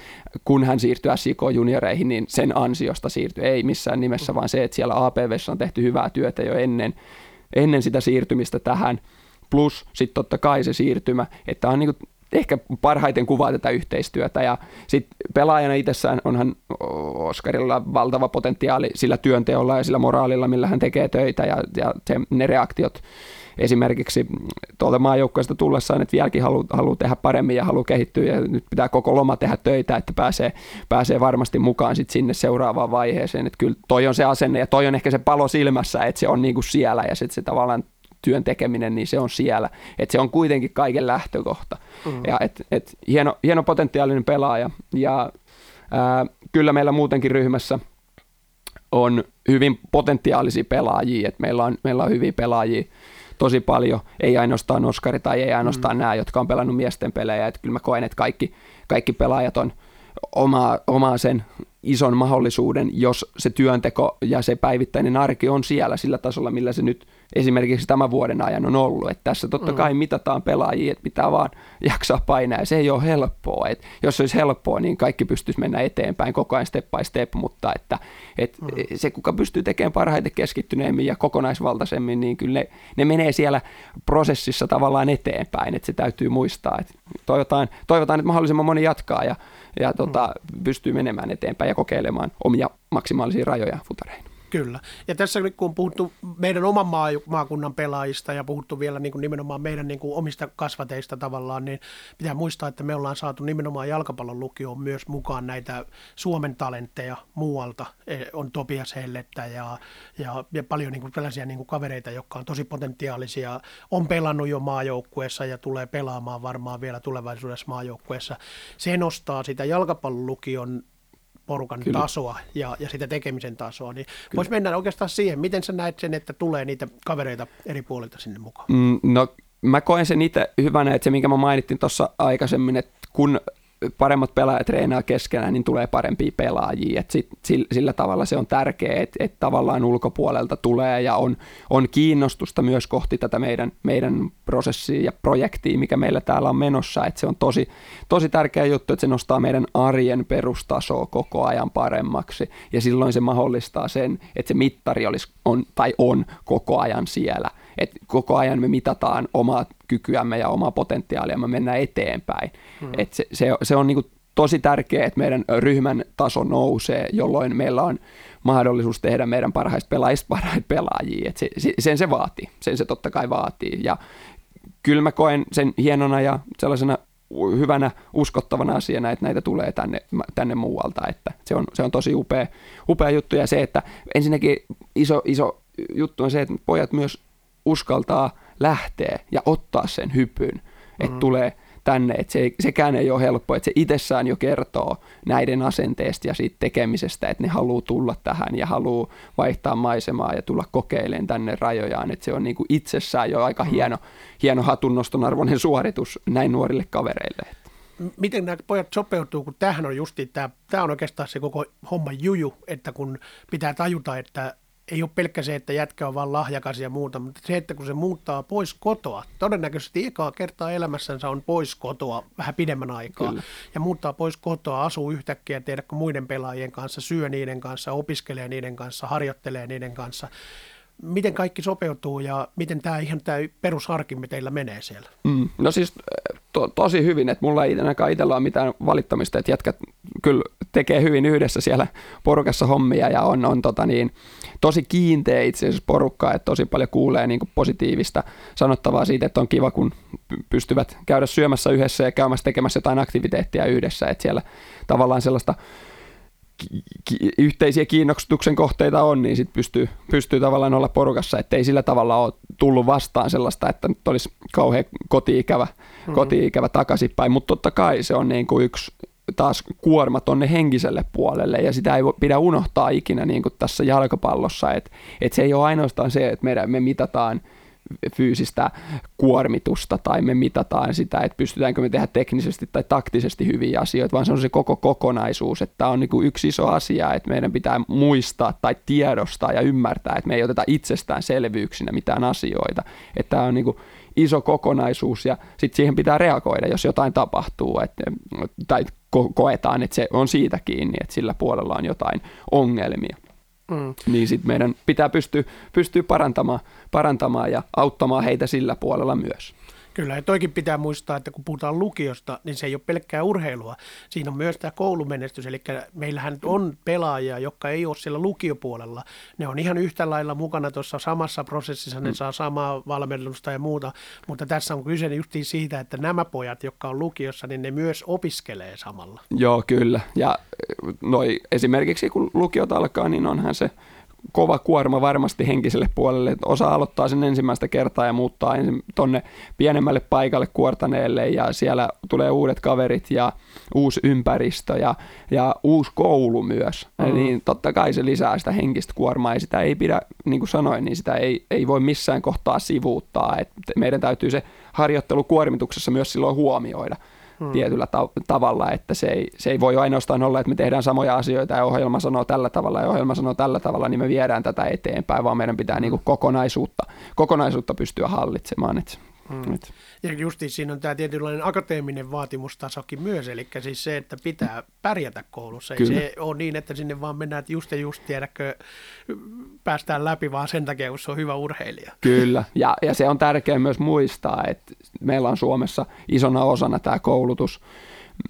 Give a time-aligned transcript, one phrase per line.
[0.44, 4.74] kun hän siirtyy SIK junioreihin, niin sen ansiosta siirtyy, ei missään nimessä, vaan se, että
[4.74, 6.94] siellä APVssä on tehty hyvää työtä jo ennen,
[7.56, 9.00] ennen sitä siirtymistä tähän,
[9.50, 11.94] plus sitten totta kai se siirtymä, että on niin
[12.32, 14.42] ehkä parhaiten kuvaa tätä yhteistyötä.
[14.42, 16.54] Ja sitten pelaajana itsessään onhan
[17.14, 22.14] Oskarilla valtava potentiaali sillä työnteolla ja sillä moraalilla, millä hän tekee töitä ja, ja se,
[22.30, 23.02] ne reaktiot
[23.58, 24.26] esimerkiksi
[24.78, 28.88] tuolta maajoukkoista tullessaan, että vieläkin haluaa halu tehdä paremmin ja haluaa kehittyä ja nyt pitää
[28.88, 30.52] koko loma tehdä töitä, että pääsee,
[30.88, 33.46] pääsee varmasti mukaan sit sinne seuraavaan vaiheeseen.
[33.46, 36.28] Että kyllä toi on se asenne ja toi on ehkä se palo silmässä, että se
[36.28, 37.84] on niinku siellä ja sitten se tavallaan
[38.22, 39.70] työn tekeminen, niin se on siellä.
[39.98, 41.76] Et se on kuitenkin kaiken lähtökohta.
[42.04, 42.22] Mm.
[42.26, 44.70] Ja et, et hieno, hieno potentiaalinen pelaaja.
[44.94, 45.32] Ja
[45.90, 47.78] ää, kyllä meillä muutenkin ryhmässä
[48.92, 51.28] on hyvin potentiaalisia pelaajia.
[51.28, 52.84] Et meillä, on, meillä on hyviä pelaajia
[53.38, 56.00] tosi paljon, ei ainoastaan Oskari tai ei ainoastaan mm.
[56.00, 57.46] nämä, jotka on pelannut miesten pelejä.
[57.46, 58.52] Et kyllä mä koen, että kaikki,
[58.88, 59.72] kaikki pelaajat on
[60.34, 61.44] omaa, omaa sen
[61.82, 66.82] ison mahdollisuuden, jos se työnteko ja se päivittäinen arki on siellä sillä tasolla, millä se
[66.82, 69.10] nyt esimerkiksi tämän vuoden ajan on ollut.
[69.10, 69.98] Että tässä totta kai mm.
[69.98, 71.50] mitataan pelaajia, että pitää vaan
[71.84, 73.68] jaksaa painaa ja se ei ole helppoa.
[73.68, 77.34] Et jos se olisi helppoa, niin kaikki pystyisi mennä eteenpäin koko ajan step by step,
[77.34, 77.98] mutta että,
[78.38, 78.68] et mm.
[78.94, 83.60] se, kuka pystyy tekemään parhaiten keskittyneemmin ja kokonaisvaltaisemmin, niin kyllä ne, ne menee siellä
[84.06, 86.76] prosessissa tavallaan eteenpäin, että se täytyy muistaa.
[86.80, 86.94] Että
[87.26, 89.36] toivotaan, toivotaan, että mahdollisimman moni jatkaa ja,
[89.80, 90.64] ja tota, mm.
[90.64, 94.27] pystyy menemään eteenpäin ja kokeilemaan omia maksimaalisia rajoja futareihin.
[94.50, 94.80] Kyllä.
[95.08, 99.20] Ja tässä kun on puhuttu meidän oman maa, maakunnan pelaajista ja puhuttu vielä niin kuin
[99.20, 101.80] nimenomaan meidän niin kuin omista kasvateista tavallaan, niin
[102.18, 105.84] pitää muistaa, että me ollaan saatu nimenomaan jalkapallon lukioon myös mukaan näitä
[106.16, 107.86] Suomen talentteja muualta.
[108.06, 109.78] E, on Topias Hellettä ja,
[110.18, 114.48] ja, ja paljon niin kuin tällaisia niin kuin kavereita, jotka on tosi potentiaalisia, on pelannut
[114.48, 118.36] jo maajoukkueessa ja tulee pelaamaan varmaan vielä tulevaisuudessa maajoukkueessa.
[118.76, 120.82] Se nostaa sitä jalkapallon lukion
[121.48, 122.00] porukan Kyllä.
[122.00, 124.06] tasoa ja, ja sitä tekemisen tasoa, niin
[124.36, 128.38] voisi mennä oikeastaan siihen, miten sä näet sen, että tulee niitä kavereita eri puolilta sinne
[128.38, 128.66] mukaan?
[128.68, 129.28] Mm, no
[129.62, 133.40] mä koen sen itse hyvänä, että se minkä mä mainittin tuossa aikaisemmin, että kun
[133.98, 137.00] paremmat pelaajat treenaa keskenään, niin tulee parempia pelaajia.
[137.00, 137.28] Et sit,
[137.72, 141.36] sillä tavalla se on tärkeää, että et tavallaan ulkopuolelta tulee ja on,
[141.70, 147.06] on kiinnostusta myös kohti tätä meidän, meidän prosessia ja projektia, mikä meillä täällä on menossa.
[147.06, 147.68] Et se on tosi,
[148.08, 153.20] tosi tärkeä juttu, että se nostaa meidän arjen perustasoa koko ajan paremmaksi ja silloin se
[153.20, 158.60] mahdollistaa sen, että se mittari olisi, on, tai on koko ajan siellä– että koko ajan
[158.60, 162.50] me mitataan omaa kykyämme ja omaa potentiaalia, me mennään eteenpäin.
[162.80, 162.90] Hmm.
[162.98, 167.82] Et se, se, se on niin tosi tärkeää, että meidän ryhmän taso nousee, jolloin meillä
[167.82, 167.98] on
[168.42, 171.28] mahdollisuus tehdä meidän parhaista pelaajista parhaita pelaajia.
[171.28, 173.80] Et se, sen se vaatii, sen se totta kai vaatii.
[173.84, 173.96] Ja
[174.82, 176.98] kyllä mä koen sen hienona ja sellaisena
[177.58, 180.02] hyvänä, uskottavana asiana, että näitä tulee tänne,
[180.34, 181.08] tänne muualta.
[181.08, 182.46] Että se, on, se on tosi upea,
[182.88, 183.82] upea juttu ja se, että
[184.14, 184.56] ensinnäkin
[184.96, 185.60] iso, iso
[185.94, 187.22] juttu on se, että pojat myös
[187.68, 191.04] uskaltaa lähteä ja ottaa sen hypyn, mm-hmm.
[191.04, 191.52] että tulee–
[191.92, 196.34] tänne, että se, sekään ei ole helppo, että se itsessään jo kertoo näiden asenteesta ja
[196.34, 201.56] siitä tekemisestä, että ne haluaa tulla tähän ja haluaa vaihtaa maisemaa ja tulla kokeilemaan tänne
[201.60, 203.70] rajojaan, että se on niin kuin itsessään jo aika mm.
[203.70, 203.98] hieno,
[204.42, 207.42] hieno hatunnoston arvoinen suoritus näin nuorille kavereille.
[208.16, 212.12] Miten nämä pojat sopeutuu, kun tämähän on justi, tämä, tämä on oikeastaan se koko homma
[212.12, 213.18] juju, että kun
[213.50, 214.54] pitää tajuta, että
[214.90, 217.86] ei ole pelkkä se, että jätkä on vaan lahjakas ja muuta, mutta se, että kun
[217.86, 223.42] se muuttaa pois kotoa, todennäköisesti ekaa kertaa elämässänsä on pois kotoa vähän pidemmän aikaa, Kyllä.
[223.74, 228.76] ja muuttaa pois kotoa, asuu yhtäkkiä, tiedätkö, muiden pelaajien kanssa, syö niiden kanssa, opiskelee niiden
[228.76, 230.28] kanssa, harjoittelee niiden kanssa,
[231.02, 235.08] miten kaikki sopeutuu ja miten tämä ihan tämä perusarkimme teillä menee siellä?
[235.24, 235.92] Mm, no siis
[236.52, 239.76] to, tosi hyvin, että mulla ei ainakaan itsellä ole mitään valittamista, että jätkät
[240.22, 241.86] kyllä tekee hyvin yhdessä siellä
[242.24, 244.14] porukassa hommia ja on, on tota niin,
[244.60, 249.40] tosi kiinteä itse asiassa porukka, että tosi paljon kuulee niin kuin positiivista sanottavaa siitä, että
[249.40, 249.92] on kiva, kun
[250.50, 254.42] pystyvät käydä syömässä yhdessä ja käymässä tekemässä jotain aktiviteettia yhdessä, että siellä
[254.86, 255.54] tavallaan sellaista
[257.04, 262.16] ki- yhteisiä kiinnostuksen kohteita on, niin sit pystyy, pystyy tavallaan olla porukassa, ettei sillä tavalla
[262.16, 266.14] ole tullut vastaan sellaista, että nyt olisi kauhean koti-ikävä, mm-hmm.
[266.14, 268.92] koti-ikävä takaisinpäin, mutta totta kai se on niin kuin yksi
[269.36, 274.72] taas kuorma tonne henkiselle puolelle ja sitä ei pidä unohtaa ikinä niin kuin tässä jalkapallossa,
[274.72, 274.90] että,
[275.20, 277.40] että se ei ole ainoastaan se, että meidän, me mitataan–
[278.14, 278.70] fyysistä
[279.16, 284.26] kuormitusta tai me mitataan sitä, että pystytäänkö me tehdä teknisesti tai taktisesti hyviä asioita, vaan
[284.26, 287.52] se on se koko kokonaisuus, että tämä on niin kuin yksi iso asia, että meidän
[287.52, 292.82] pitää muistaa tai tiedostaa ja ymmärtää, että me ei oteta itsestäänselvyyksinä mitään asioita,
[293.16, 293.76] että tämä on niin kuin
[294.16, 298.02] iso kokonaisuus ja sitten siihen pitää reagoida, jos jotain tapahtuu että,
[298.68, 298.84] tai
[299.16, 303.16] ko- koetaan, että se on siitä kiinni, että sillä puolella on jotain ongelmia.
[303.70, 303.94] Mm.
[304.06, 309.54] Niin sitten meidän pitää pystyä, pystyä parantamaan, parantamaan ja auttamaan heitä sillä puolella myös.
[309.98, 313.76] Kyllä, ja toikin pitää muistaa, että kun puhutaan lukiosta, niin se ei ole pelkkää urheilua.
[314.10, 315.62] Siinä on myös tämä koulumenestys, eli
[315.94, 319.04] meillähän on pelaajia, jotka ei ole siellä lukiopuolella.
[319.38, 322.14] Ne on ihan yhtä lailla mukana tuossa samassa prosessissa, ne mm.
[322.14, 323.92] saa samaa valmennusta ja muuta,
[324.26, 328.04] mutta tässä on kyse justiin siitä, että nämä pojat, jotka on lukiossa, niin ne myös
[328.06, 329.20] opiskelee samalla.
[329.30, 330.00] Joo, kyllä.
[330.16, 330.38] Ja
[331.02, 333.70] noi, esimerkiksi kun lukiot alkaa, niin onhan se
[334.32, 336.36] kova kuorma varmasti henkiselle puolelle.
[336.44, 338.54] Osa aloittaa sen ensimmäistä kertaa ja muuttaa
[338.94, 339.22] tuonne
[339.56, 343.32] pienemmälle paikalle kuortaneelle ja siellä tulee uudet kaverit ja
[343.74, 344.94] uusi ympäristö ja,
[345.30, 346.88] ja uusi koulu myös.
[346.98, 347.14] Mm.
[347.14, 350.84] Niin totta kai se lisää sitä henkistä kuormaa ja sitä ei pidä, niin kuin sanoin,
[350.84, 353.36] niin sitä ei, ei voi missään kohtaa sivuuttaa.
[353.38, 356.96] Et meidän täytyy se harjoittelu kuormituksessa myös silloin huomioida
[357.40, 357.52] hmm.
[357.52, 361.16] tietyllä ta- tavalla, että se ei, se ei voi ainoastaan olla, että me tehdään samoja
[361.16, 364.64] asioita ja ohjelma sanoo tällä tavalla ja ohjelma sanoo tällä tavalla, niin me viedään tätä
[364.64, 366.82] eteenpäin, vaan meidän pitää niin kuin kokonaisuutta,
[367.16, 368.78] kokonaisuutta pystyä hallitsemaan.
[368.78, 368.98] Että,
[369.54, 369.68] että.
[370.02, 375.24] Ja justiin siinä on tämä tietynlainen akateeminen vaatimustasokin myös, eli siis se, että pitää pärjätä
[375.30, 375.74] koulussa.
[375.74, 376.00] Ei Kyllä.
[376.00, 378.54] se ole niin, että sinne vaan mennään, että just ja just tiedäkö,
[379.64, 381.92] päästään läpi vaan sen takia, kun se on hyvä urheilija.
[382.00, 386.98] Kyllä, ja, ja se on tärkeää myös muistaa, että meillä on Suomessa isona osana tämä
[386.98, 387.60] koulutus,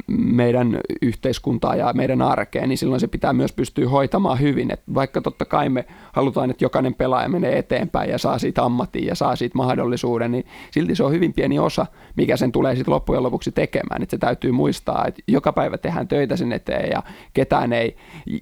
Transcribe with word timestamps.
meidän 0.07 0.81
yhteiskuntaa 1.03 1.77
ja 1.77 1.92
meidän 1.92 2.22
arkeen, 2.22 2.68
niin 2.68 2.79
silloin 2.79 3.01
se 3.01 3.07
pitää 3.07 3.33
myös 3.33 3.53
pystyä 3.53 3.88
hoitamaan 3.88 4.40
hyvin. 4.40 4.72
Et 4.72 4.83
vaikka 4.94 5.20
totta 5.20 5.44
kai 5.44 5.68
me 5.68 5.85
halutaan, 6.12 6.51
että 6.51 6.64
jokainen 6.64 6.94
pelaaja 6.94 7.29
menee 7.29 7.59
eteenpäin 7.59 8.11
ja 8.11 8.18
saa 8.18 8.38
siitä 8.38 8.62
ammatin 8.62 9.07
ja 9.07 9.14
saa 9.14 9.37
siitä 9.37 9.59
mahdollisuuden, 9.59 10.33
niin 10.33 10.46
silti 10.70 10.94
se 10.94 11.05
on 11.05 11.12
hyvin 11.12 11.33
pieni 11.33 11.59
osa, 11.59 11.87
mikä 12.16 12.37
sen 12.37 12.53
tulee 12.53 12.74
sitten 12.74 12.94
loppujen 12.94 13.22
lopuksi 13.22 13.53
tekemään. 13.53 14.03
Et 14.03 14.11
se 14.11 14.18
täytyy 14.18 14.53
muistaa, 14.53 15.05
että 15.07 15.22
joka 15.29 15.53
päivä 15.53 15.79
tehdään 15.79 16.09
töitä 16.09 16.37
sen 16.37 16.53
eteen 16.53 16.90
ja 16.90 17.03
ketään 17.35 17.72
ei 17.72 17.96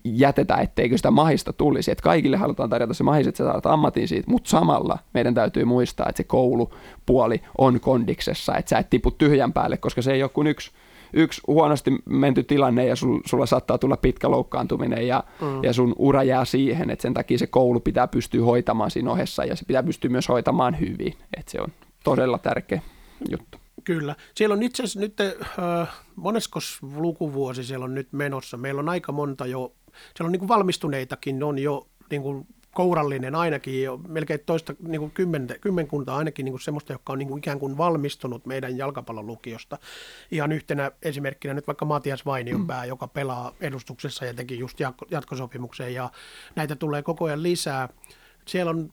jätetä, 0.04 0.54
etteikö 0.56 0.96
sitä 0.96 1.10
mahista 1.10 1.52
tulisi. 1.52 1.90
Et 1.90 2.00
kaikille 2.00 2.36
halutaan 2.36 2.70
tarjota 2.70 2.94
se 2.94 3.04
mahis, 3.04 3.26
että 3.26 3.38
sä 3.38 3.44
saat 3.44 3.66
ammatin 3.66 4.08
siitä, 4.08 4.30
mutta 4.30 4.50
samalla 4.50 4.98
meidän 5.14 5.34
täytyy 5.34 5.64
muistaa, 5.64 6.08
että 6.08 6.16
se 6.16 6.24
koulupuoli 6.24 7.40
on 7.58 7.80
kondiksessa, 7.80 8.56
että 8.56 8.68
sä 8.68 8.78
et 8.78 8.90
tipu 8.90 9.10
tyhjän 9.10 9.52
päälle, 9.52 9.76
koska 9.76 10.02
se 10.02 10.12
ei 10.12 10.22
ole 10.22 10.30
kuin 10.30 10.46
yksi 10.46 10.70
yksi 11.12 11.40
huonosti 11.46 11.90
menty 12.04 12.42
tilanne 12.42 12.86
ja 12.86 12.96
sul, 12.96 13.20
sulla 13.26 13.46
saattaa 13.46 13.78
tulla 13.78 13.96
pitkä 13.96 14.30
loukkaantuminen 14.30 15.06
ja, 15.06 15.24
mm. 15.40 15.64
ja 15.64 15.72
sun 15.72 15.94
ura 15.98 16.22
jää 16.22 16.44
siihen, 16.44 16.90
että 16.90 17.02
sen 17.02 17.14
takia 17.14 17.38
se 17.38 17.46
koulu 17.46 17.80
pitää 17.80 18.08
pystyä 18.08 18.44
hoitamaan 18.44 18.90
siinä 18.90 19.10
ohessa 19.10 19.44
ja 19.44 19.56
se 19.56 19.64
pitää 19.64 19.82
pystyä 19.82 20.10
myös 20.10 20.28
hoitamaan 20.28 20.80
hyvin, 20.80 21.14
että 21.36 21.52
se 21.52 21.60
on 21.60 21.68
todella 22.04 22.38
tärkeä 22.38 22.82
juttu. 23.30 23.58
Kyllä. 23.84 24.16
Siellä 24.34 24.54
on 24.54 24.62
itse 24.62 24.82
asiassa 24.82 25.00
nyt, 25.00 25.20
äh, 25.20 25.88
moneskos 26.16 26.78
lukuvuosi 26.82 27.64
siellä 27.64 27.84
on 27.84 27.94
nyt 27.94 28.12
menossa. 28.12 28.56
Meillä 28.56 28.78
on 28.78 28.88
aika 28.88 29.12
monta 29.12 29.46
jo, 29.46 29.72
siellä 30.16 30.28
on 30.28 30.32
niin 30.32 30.40
kuin 30.40 30.48
valmistuneitakin, 30.48 31.42
on 31.42 31.58
jo 31.58 31.86
niin 32.10 32.22
kuin 32.22 32.46
kourallinen 32.76 33.34
ainakin 33.34 33.82
jo 33.82 34.00
melkein 34.08 34.40
toista 34.46 34.74
niin 34.80 35.00
kuin 35.00 35.10
kymmentä, 35.10 35.58
kymmenkunta 35.58 36.16
ainakin 36.16 36.44
niin 36.44 36.52
kuin 36.52 36.60
semmoista, 36.60 36.92
joka 36.92 37.12
on 37.12 37.18
niin 37.18 37.28
kuin 37.28 37.38
ikään 37.38 37.58
kuin 37.58 37.78
valmistunut 37.78 38.46
meidän 38.46 38.76
jalkapallolukiosta. 38.76 39.78
Ihan 40.30 40.52
yhtenä 40.52 40.90
esimerkkinä 41.02 41.54
nyt 41.54 41.66
vaikka 41.66 41.84
Matias 41.84 42.26
Vainionpää, 42.26 42.82
mm. 42.82 42.88
joka 42.88 43.08
pelaa 43.08 43.52
edustuksessa 43.60 44.24
ja 44.24 44.34
teki 44.34 44.58
just 44.58 44.78
jatkosopimukseen 45.10 45.94
ja 45.94 46.10
näitä 46.56 46.76
tulee 46.76 47.02
koko 47.02 47.24
ajan 47.24 47.42
lisää. 47.42 47.88
Siellä 48.46 48.70
on 48.70 48.92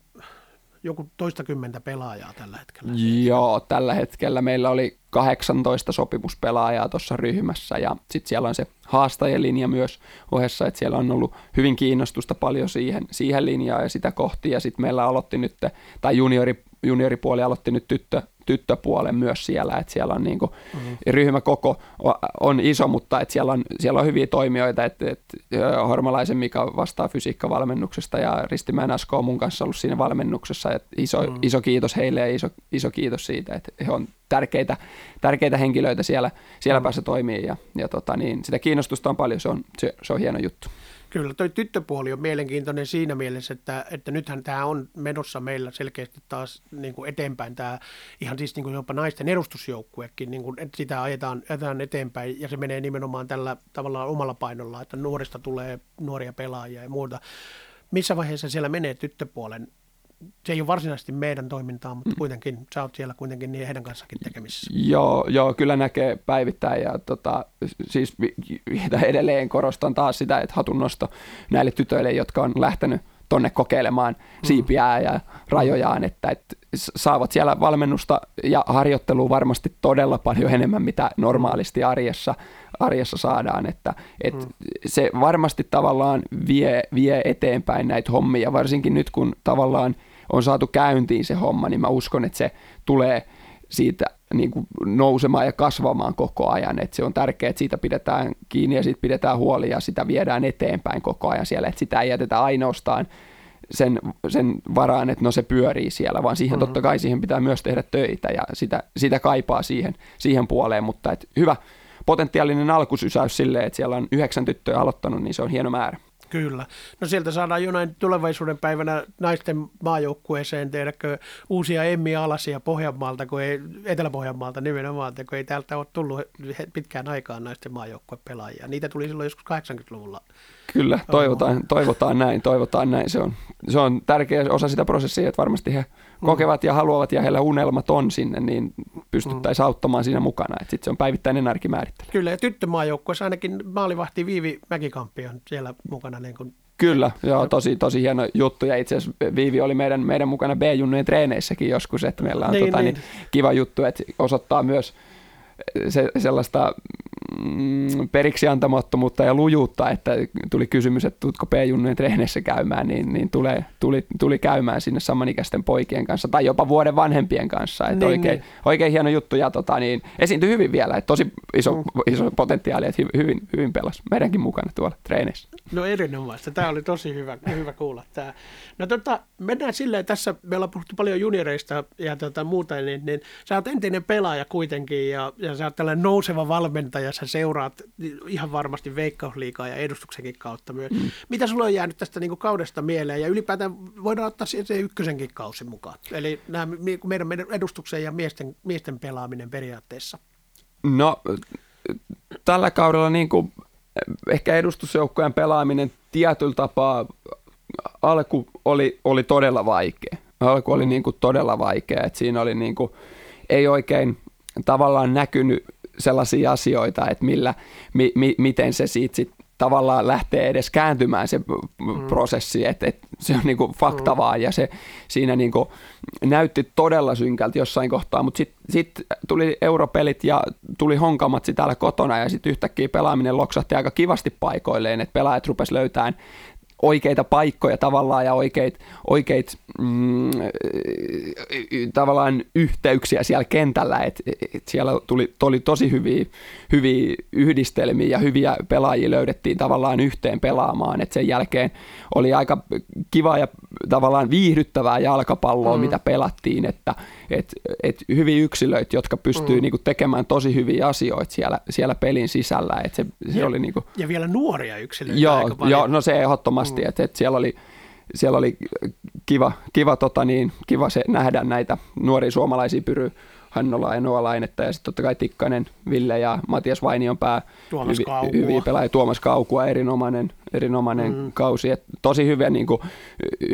joku 0.84 1.10
toistakymmentä 1.18 1.82
pelaajaa 1.82 2.34
tällä 2.34 2.58
hetkellä. 2.58 2.94
Joo, 3.24 3.60
tällä 3.60 3.94
hetkellä 3.94 4.42
meillä 4.42 4.70
oli 4.70 4.98
18 5.10 5.92
sopimuspelaajaa 5.92 6.90
tuossa 6.90 7.18
ryhmässä 7.18 7.78
ja 7.78 7.96
sitten 8.12 8.30
siellä 8.30 8.48
on 8.48 8.56
se 8.56 8.68
haastajien 8.88 9.42
linja 9.42 9.68
myös 9.68 10.00
ohessa, 10.32 10.68
että 10.68 10.78
siellä 10.78 10.98
on 10.98 11.12
ollut 11.12 11.34
hyvin 11.58 11.76
kiinnostusta 11.76 12.36
paljon 12.36 12.70
siihen, 12.70 13.04
siihen 13.12 13.46
linjaan 13.46 13.84
ja 13.84 13.90
sitä 13.90 14.12
kohti 14.12 14.50
ja 14.50 14.60
sitten 14.60 14.82
meillä 14.82 15.04
aloitti 15.04 15.38
nyt, 15.38 15.56
tai 16.02 16.18
juniori, 16.18 16.64
junioripuoli 16.84 17.44
aloitti 17.44 17.72
nyt 17.72 17.88
tyttö, 17.88 18.22
tyttöpuolen 18.46 19.16
myös 19.16 19.46
siellä, 19.46 19.78
että 19.78 19.94
siellä 19.94 20.14
on 20.14 20.24
niin 20.24 20.40
kuin, 20.40 20.52
mm-hmm. 20.74 20.98
ryhmäkoko 21.08 21.82
on 22.40 22.60
iso, 22.60 22.88
mutta 22.88 23.22
että 23.22 23.32
siellä, 23.32 23.52
on, 23.52 23.64
siellä 23.80 24.00
on 24.00 24.06
hyviä 24.06 24.28
toimijoita, 24.28 24.86
että, 24.86 25.06
että 25.10 25.38
Hormalaisen 25.88 26.38
Mika 26.38 26.72
vastaa 26.76 27.08
fysiikkavalmennuksesta 27.08 28.20
ja 28.20 28.44
Ristimäen 28.52 28.92
Asko 28.92 29.18
on 29.18 29.26
mun 29.26 29.38
kanssa 29.38 29.66
ollut 29.66 29.76
siinä 29.76 29.98
valmennuksessa, 29.98 30.72
että 30.72 30.88
iso, 30.98 31.22
mm-hmm. 31.22 31.40
iso 31.42 31.62
kiitos 31.62 31.96
heille 31.96 32.20
ja 32.20 32.36
iso, 32.36 32.50
iso 32.72 32.92
kiitos 32.92 33.26
siitä, 33.26 33.56
että 33.56 33.72
he 33.86 33.92
on 33.92 34.08
tärkeitä, 34.30 34.78
tärkeitä 35.22 35.58
henkilöitä 35.58 36.04
siellä, 36.04 36.32
siellä 36.60 36.80
mm-hmm. 36.80 36.84
päässä 36.84 37.02
toimii 37.02 37.46
ja, 37.46 37.56
ja 37.76 37.88
tota, 37.88 38.18
niin, 38.18 38.44
sitä 38.44 38.60
kiinnostusta 38.60 39.10
on 39.10 39.16
paljon, 39.16 39.40
se 39.40 39.50
on, 39.50 39.64
se, 39.78 39.96
se 40.02 40.14
on 40.14 40.20
hieno 40.20 40.40
juttu. 40.40 40.70
Kyllä, 41.14 41.34
toi 41.34 41.50
tyttöpuoli 41.50 42.14
on 42.14 42.22
mielenkiintoinen 42.22 42.88
siinä 42.88 43.16
mielessä, 43.16 43.54
että, 43.54 43.86
että 43.92 44.12
nythän 44.12 44.44
tämä 44.44 44.66
on 44.66 44.90
menossa 44.98 45.40
meillä 45.40 45.72
selkeästi 45.72 46.20
taas 46.30 46.64
niin 46.72 46.94
kuin 46.94 47.10
eteenpäin, 47.10 47.56
tämä 47.56 47.80
ihan 48.22 48.38
siis 48.38 48.56
niin 48.56 48.64
kuin 48.64 48.74
jopa 48.74 48.94
naisten 48.94 49.30
edustusjoukkuekin, 49.30 50.32
niin 50.32 50.44
kuin, 50.44 50.60
että 50.60 50.78
sitä 50.78 51.04
ajetaan, 51.04 51.44
ajetaan 51.50 51.82
eteenpäin 51.82 52.42
ja 52.42 52.48
se 52.48 52.58
menee 52.58 52.82
nimenomaan 52.82 53.28
tällä 53.28 53.58
tavallaan 53.74 54.08
omalla 54.10 54.34
painolla, 54.34 54.82
että 54.82 54.98
nuorista 54.98 55.40
tulee 55.40 55.80
nuoria 56.02 56.34
pelaajia 56.34 56.84
ja 56.84 56.90
muuta. 56.90 57.20
Missä 57.92 58.16
vaiheessa 58.18 58.50
siellä 58.50 58.70
menee 58.70 58.94
tyttöpuolen 58.94 59.68
se 60.46 60.54
ei 60.54 60.62
ole 60.62 60.68
varsinaisesti 60.68 61.12
meidän 61.12 61.50
toimintaa, 61.50 61.96
mutta 61.96 62.10
mm. 62.10 62.16
kuitenkin 62.18 62.68
sä 62.74 62.82
oot 62.82 62.96
siellä 62.96 63.14
kuitenkin 63.14 63.52
niin 63.52 63.66
heidän 63.66 63.84
kanssakin 63.84 64.20
tekemisissä. 64.24 64.72
Joo, 64.74 65.26
joo 65.30 65.54
kyllä 65.54 65.76
näkee 65.76 66.16
päivittäin 66.16 66.82
ja 66.82 67.00
tota, 67.00 67.46
siis 67.88 68.16
edelleen 69.04 69.50
korostan 69.50 69.94
taas 69.94 70.18
sitä, 70.18 70.40
että 70.40 70.56
hatunnosto 70.56 71.10
näille 71.52 71.72
tytöille, 71.72 72.12
jotka 72.12 72.42
on 72.42 72.52
lähtenyt 72.56 73.02
tonne 73.30 73.50
kokeilemaan 73.50 74.16
mm. 74.20 74.48
siipiä 74.48 75.00
ja 75.00 75.20
rajojaan, 75.50 76.04
että, 76.04 76.30
että 76.30 76.56
saavat 76.76 77.32
siellä 77.32 77.60
valmennusta 77.60 78.22
ja 78.44 78.64
harjoittelua 78.68 79.30
varmasti 79.30 79.76
todella 79.82 80.18
paljon 80.18 80.52
enemmän, 80.52 80.82
mitä 80.82 81.12
normaalisti 81.18 81.84
arjessa, 81.84 82.36
arjessa 82.80 83.18
saadaan, 83.18 83.66
että, 83.66 83.94
että 84.24 84.46
mm. 84.46 84.52
se 84.86 85.10
varmasti 85.20 85.68
tavallaan 85.72 86.22
vie, 86.48 86.84
vie 86.94 87.22
eteenpäin 87.26 87.88
näitä 87.88 88.12
hommia, 88.12 88.54
varsinkin 88.54 88.94
nyt 88.94 89.10
kun 89.10 89.36
tavallaan– 89.44 89.96
on 90.34 90.44
saatu 90.44 90.68
käyntiin 90.68 91.26
se 91.26 91.34
homma, 91.34 91.70
niin 91.70 91.82
mä 91.82 91.88
uskon, 91.88 92.26
että 92.26 92.38
se 92.38 92.52
tulee 92.86 93.26
siitä 93.70 94.06
niin 94.34 94.52
kuin 94.52 94.68
nousemaan 94.86 95.46
ja 95.46 95.52
kasvamaan 95.52 96.16
koko 96.16 96.50
ajan. 96.50 96.80
Että 96.80 96.96
se 96.96 97.04
on 97.04 97.14
tärkeää, 97.14 97.50
että 97.50 97.60
siitä 97.60 97.78
pidetään 97.78 98.32
kiinni 98.50 98.76
ja 98.76 98.84
siitä 98.84 99.02
pidetään 99.02 99.38
huoli 99.38 99.70
ja 99.70 99.80
sitä 99.80 100.08
viedään 100.08 100.44
eteenpäin 100.44 101.02
koko 101.02 101.30
ajan 101.30 101.46
siellä. 101.46 101.68
Että 101.68 101.80
sitä 101.80 102.02
ei 102.02 102.10
jätetä 102.10 102.44
ainoastaan 102.44 103.08
sen, 103.72 104.00
sen 104.28 104.56
varaan, 104.76 105.10
että 105.10 105.24
no 105.24 105.32
se 105.32 105.44
pyörii 105.44 105.90
siellä, 105.90 106.24
vaan 106.24 106.36
siihen 106.36 106.60
mm-hmm. 106.60 106.68
totta 106.68 106.82
kai 106.82 107.00
siihen 107.00 107.22
pitää 107.22 107.40
myös 107.40 107.64
tehdä 107.64 107.84
töitä 107.92 108.28
ja 108.28 108.44
sitä, 108.54 108.84
sitä 108.98 109.20
kaipaa 109.20 109.64
siihen, 109.64 109.96
siihen 110.18 110.48
puoleen, 110.48 110.84
mutta 110.84 111.12
et 111.12 111.30
hyvä 111.38 111.56
potentiaalinen 112.06 112.70
alkusysäys 112.70 113.38
silleen, 113.38 113.66
että 113.66 113.78
siellä 113.78 113.96
on 113.96 114.08
yhdeksän 114.12 114.46
tyttöä 114.46 114.80
aloittanut, 114.80 115.24
niin 115.24 115.34
se 115.34 115.42
on 115.42 115.50
hieno 115.50 115.70
määrä. 115.70 115.98
Kyllä. 116.34 116.66
No 117.02 117.08
sieltä 117.08 117.32
saadaan 117.32 117.64
jonain 117.64 117.96
tulevaisuuden 118.00 118.58
päivänä 118.58 119.04
naisten 119.20 119.68
maajoukkueeseen 119.84 120.72
tehdäkö 120.72 121.18
uusia 121.50 121.84
emmiä 121.84 122.24
alasia 122.24 122.60
Pohjanmaalta, 122.60 123.26
kun 123.26 123.42
ei, 123.42 123.60
Etelä-Pohjanmaalta 123.86 124.62
nimenomaan, 124.62 125.14
kun 125.30 125.38
ei 125.38 125.44
täältä 125.44 125.78
ole 125.78 125.86
tullut 125.94 126.22
pitkään 126.74 127.08
aikaan 127.08 127.44
naisten 127.44 127.74
maajoukkuepelaajia. 127.74 128.68
Niitä 128.68 128.90
tuli 128.90 129.08
silloin 129.08 129.26
joskus 129.26 129.46
80-luvulla. 129.46 130.22
Kyllä, 130.74 131.00
toivotaan, 131.12 131.68
toivotaan 131.68 132.20
näin, 132.20 132.42
toivotaan 132.42 132.92
näin. 132.92 133.10
Se 133.10 133.20
on, 133.20 133.34
se 133.70 133.80
on 133.80 134.02
tärkeä 134.06 134.46
osa 134.50 134.68
sitä 134.68 134.86
prosessia, 134.86 135.30
että 135.30 135.42
varmasti 135.42 135.74
he. 135.74 135.86
Kokevat 136.26 136.64
ja 136.64 136.74
haluavat 136.74 137.12
ja 137.12 137.22
heillä 137.22 137.42
unelmat 137.42 137.90
on 137.90 138.12
sinne, 138.12 138.40
niin 138.40 138.74
pystyttäisiin 139.12 139.64
mm. 139.64 139.68
auttamaan 139.68 140.04
siinä 140.04 140.20
mukana. 140.20 140.56
Sitten 140.60 140.84
se 140.84 140.90
on 140.90 140.98
päivittäinen 140.98 141.48
arkimäärittely. 141.48 142.10
Kyllä, 142.12 142.32
ja 142.32 142.38
tyttömaajoukkueessa 142.38 143.26
ainakin 143.26 143.60
maalivahti 143.66 144.26
Viivi 144.26 144.60
Mäkikamppi 144.70 145.28
on 145.28 145.42
siellä 145.48 145.74
mukana 145.90 146.20
niin 146.20 146.36
kuin 146.36 146.54
Kyllä, 146.78 147.12
joo, 147.24 147.48
tosi, 147.48 147.76
tosi 147.76 148.02
hieno 148.02 148.28
juttu. 148.34 148.66
Ja 148.66 148.76
itse 148.76 148.96
asiassa 148.96 149.36
Viivi 149.36 149.62
oli 149.62 149.74
meidän, 149.74 150.02
meidän 150.02 150.28
mukana 150.28 150.56
B-junnujen 150.56 151.06
treeneissäkin 151.06 151.70
joskus, 151.70 152.04
että 152.04 152.24
meillä 152.24 152.46
on 152.46 152.52
niin, 152.52 152.66
tota, 152.66 152.82
niin. 152.82 152.94
Niin, 152.94 153.04
kiva 153.32 153.54
juttu, 153.54 153.84
että 153.84 154.04
osoittaa 154.20 154.64
myös 154.64 154.94
se, 155.90 156.10
sellaista 156.18 156.74
mm, 156.76 157.03
periksi 158.12 158.48
antamattomuutta 158.48 159.24
ja 159.24 159.34
lujuutta, 159.34 159.90
että 159.90 160.12
tuli 160.52 160.68
kysymys, 160.68 161.06
että 161.06 161.20
tuutko 161.20 161.46
P-junnujen 161.46 161.96
treeneissä 161.96 162.42
käymään, 162.42 162.88
niin, 162.88 163.14
niin 163.14 163.30
tulee, 163.30 163.66
tuli, 163.80 164.06
tuli 164.20 164.40
käymään 164.40 164.82
sinne 164.82 165.00
samanikäisten 165.00 165.64
poikien 165.64 166.06
kanssa 166.06 166.28
tai 166.28 166.46
jopa 166.46 166.68
vuoden 166.68 166.96
vanhempien 166.96 167.48
kanssa. 167.48 167.88
Että 167.88 168.06
niin, 168.06 168.20
oikein, 168.20 168.40
niin. 168.40 168.44
oikein 168.66 168.92
hieno 168.92 169.10
juttu 169.10 169.36
ja 169.36 169.52
tota, 169.52 169.80
niin, 169.80 170.02
esiintyi 170.20 170.50
hyvin 170.50 170.72
vielä, 170.72 170.98
että 170.98 171.08
tosi 171.08 171.34
iso, 171.54 171.76
mm. 171.76 171.84
iso 172.14 172.32
potentiaali, 172.32 172.86
että 172.86 173.04
hyvin, 173.18 173.42
hyvin 173.54 173.74
pelasi 173.74 174.02
meidänkin 174.12 174.42
mukana 174.42 174.72
tuolla 174.76 174.96
treeneissä. 175.04 175.50
No 175.72 175.86
erinomaista, 175.86 176.52
tämä 176.52 176.70
oli 176.70 176.82
tosi 176.82 177.14
hyvä, 177.14 177.38
hyvä 177.50 177.74
kuulla 177.74 178.04
tämä. 178.14 178.34
No 178.78 178.88
tota, 178.88 179.20
mennään 179.40 179.74
silleen, 179.74 180.06
tässä 180.06 180.36
me 180.44 180.56
ollaan 180.56 180.72
puhuttu 180.72 180.96
paljon 180.96 181.20
junioreista 181.20 181.84
ja 181.98 182.16
tota, 182.16 182.44
muuta, 182.44 182.76
niin, 182.76 183.06
niin 183.06 183.22
sä 183.46 183.56
oot 183.56 183.68
entinen 183.68 184.04
pelaaja 184.04 184.46
kuitenkin 184.46 185.10
ja, 185.10 185.34
ja 185.38 185.56
sä 185.56 185.66
oot 185.66 185.76
tällainen 185.76 186.04
nouseva 186.04 186.48
valmentaja, 186.48 187.12
sä 187.14 187.28
seuraat 187.28 187.82
ihan 188.28 188.52
varmasti 188.52 188.96
veikkausliikaa 188.96 189.68
ja 189.68 189.76
edustuksenkin 189.76 190.36
kautta 190.40 190.74
myös. 190.74 190.92
Mm. 190.92 191.12
Mitä 191.30 191.48
sulla 191.48 191.64
on 191.64 191.74
jäänyt 191.74 191.98
tästä 191.98 192.20
niin 192.20 192.38
kaudesta 192.38 192.82
mieleen 192.82 193.22
ja 193.22 193.28
ylipäätään 193.28 194.04
voidaan 194.04 194.28
ottaa 194.28 194.48
se 194.48 194.80
ykkösenkin 194.80 195.30
kausi 195.34 195.64
mukaan? 195.64 196.00
Eli 196.12 196.42
nämä, 196.48 196.68
meidän, 197.04 197.28
meidän 197.28 197.48
edustuksen 197.52 198.04
ja 198.04 198.12
miesten, 198.12 198.56
miesten 198.64 199.00
pelaaminen 199.00 199.50
periaatteessa. 199.50 200.18
No 200.84 201.22
tällä 202.46 202.72
kaudella 202.72 203.10
niin 203.10 203.30
kuin, 203.30 203.54
ehkä 204.30 204.56
edustusjoukkojen 204.56 205.34
pelaaminen 205.34 205.92
tietyllä 206.12 206.54
tapaa 206.54 207.06
alku 208.02 208.48
oli, 208.66 209.00
oli 209.04 209.24
todella 209.24 209.66
vaikea. 209.66 210.18
Alku 210.40 210.72
oli 210.72 210.86
niin 210.86 211.04
kuin 211.04 211.16
todella 211.20 211.60
vaikea, 211.60 212.04
että 212.04 212.20
siinä 212.20 212.42
oli 212.42 212.56
niin 212.56 212.76
kuin, 212.76 212.92
ei 213.50 213.68
oikein 213.68 214.18
tavallaan 214.66 215.14
näkynyt 215.14 215.66
sellaisia 215.98 216.52
asioita, 216.52 217.10
että 217.10 217.26
millä, 217.26 217.54
mi, 217.94 218.12
mi, 218.16 218.36
miten 218.38 218.74
se 218.74 218.88
siitä 218.88 219.16
sit 219.16 219.32
tavallaan 219.58 220.08
lähtee 220.08 220.48
edes 220.48 220.70
kääntymään 220.70 221.28
se 221.28 221.38
mm. 221.38 222.08
prosessi, 222.08 222.66
että, 222.66 222.86
että 222.86 223.08
se 223.20 223.34
on 223.34 223.42
niinku 223.44 223.74
fakta 223.78 224.16
mm. 224.16 224.42
ja 224.42 224.52
se 224.52 224.70
siinä 225.08 225.36
niinku 225.36 225.72
näytti 226.26 226.72
todella 226.76 227.16
synkältä 227.16 227.58
jossain 227.58 227.90
kohtaa, 227.90 228.24
mutta 228.24 228.38
sitten 228.38 228.58
sit 228.70 229.02
tuli 229.28 229.58
europelit 229.62 230.24
ja 230.24 230.44
tuli 230.78 230.96
honkamatsi 230.96 231.54
täällä 231.54 231.76
kotona 231.76 232.18
ja 232.18 232.30
sitten 232.30 232.50
yhtäkkiä 232.50 232.90
pelaaminen 232.90 233.38
loksahti 233.38 233.76
aika 233.76 233.92
kivasti 233.92 234.30
paikoilleen, 234.40 235.02
että 235.02 235.14
pelaajat 235.14 235.48
rupes 235.48 235.72
löytämään 235.72 236.16
oikeita 236.84 237.24
paikkoja 237.24 237.78
tavallaan 237.78 238.26
ja 238.26 238.34
oikeit, 238.34 238.80
oikeit 239.10 239.58
mm, 239.80 240.32
tavallaan 241.94 242.44
yhteyksiä 242.56 243.24
siellä 243.24 243.44
kentällä, 243.44 244.00
että 244.00 244.24
et 244.54 244.68
siellä 244.68 244.92
tuli, 245.08 245.34
tuli 245.40 245.60
tosi 245.60 245.92
hyviä, 245.92 246.26
hyviä 246.72 247.16
yhdistelmiä 247.32 248.08
ja 248.08 248.18
hyviä 248.18 248.56
pelaajia 248.70 249.10
löydettiin 249.10 249.58
tavallaan 249.58 250.00
yhteen 250.00 250.40
pelaamaan, 250.40 251.02
että 251.02 251.14
sen 251.14 251.28
jälkeen 251.28 251.72
oli 252.16 252.34
aika 252.34 252.58
kiva 253.12 253.38
ja 253.38 253.48
tavallaan 253.90 254.30
viihdyttävää 254.30 255.00
jalkapalloa, 255.00 255.78
mm. 255.78 255.82
mitä 255.82 256.00
pelattiin, 256.00 256.66
että 256.66 256.96
et, 257.40 257.54
et 257.84 258.04
hyviä 258.08 258.44
yksilöitä, 258.44 258.98
jotka 258.98 259.18
pystyy 259.18 259.56
mm. 259.56 259.62
niinku 259.62 259.78
tekemään 259.78 260.26
tosi 260.26 260.56
hyviä 260.56 260.88
asioita 260.88 261.34
siellä, 261.34 261.60
siellä 261.70 261.96
pelin 261.96 262.30
sisällä. 262.30 262.82
Et 262.84 262.96
se, 262.96 263.06
se 263.32 263.40
ja, 263.40 263.48
oli 263.48 263.60
niinku, 263.60 263.84
ja 263.98 264.08
vielä 264.08 264.28
nuoria 264.28 264.78
yksilöitä 264.78 265.20
joo, 265.20 265.36
aika 265.36 265.56
paljon. 265.56 265.80
Joo, 265.80 265.88
no 265.88 266.02
se 266.02 266.22
ehdottomasti, 266.22 266.82
mm. 266.82 266.90
että 266.90 267.04
et 267.04 267.16
siellä 267.16 267.38
oli 267.38 267.56
siellä 268.16 268.38
oli 268.38 268.58
kiva, 269.26 269.52
kiva, 269.74 269.96
tota 269.96 270.26
niin, 270.26 270.52
kiva 270.68 270.90
se 270.90 271.04
nähdä 271.08 271.44
näitä 271.44 271.78
nuoria 272.00 272.32
suomalaisia 272.32 272.82
pyry 272.82 273.12
Hannola 273.54 273.96
ja 273.96 274.02
Noa 274.02 274.24
Lainetta 274.24 274.64
ja 274.64 274.74
sitten 274.74 274.86
totta 274.86 275.02
kai 275.02 275.16
Tikkanen, 275.16 275.66
Ville 275.90 276.20
ja 276.20 276.40
Matias 276.48 276.82
Vainionpää, 276.82 277.42
Tuomas 277.70 278.00
hyvi, 278.00 278.38
hyviä 278.42 278.62
pelaajia, 278.62 278.90
Tuomas 278.90 279.20
Kaukua, 279.20 279.66
erinomainen, 279.66 280.32
erinomainen 280.54 281.16
mm. 281.16 281.32
kausi. 281.32 281.70
Et 281.70 281.84
tosi 282.02 282.26
hyviä, 282.26 282.50
niin 282.50 282.66
kuin, 282.66 282.82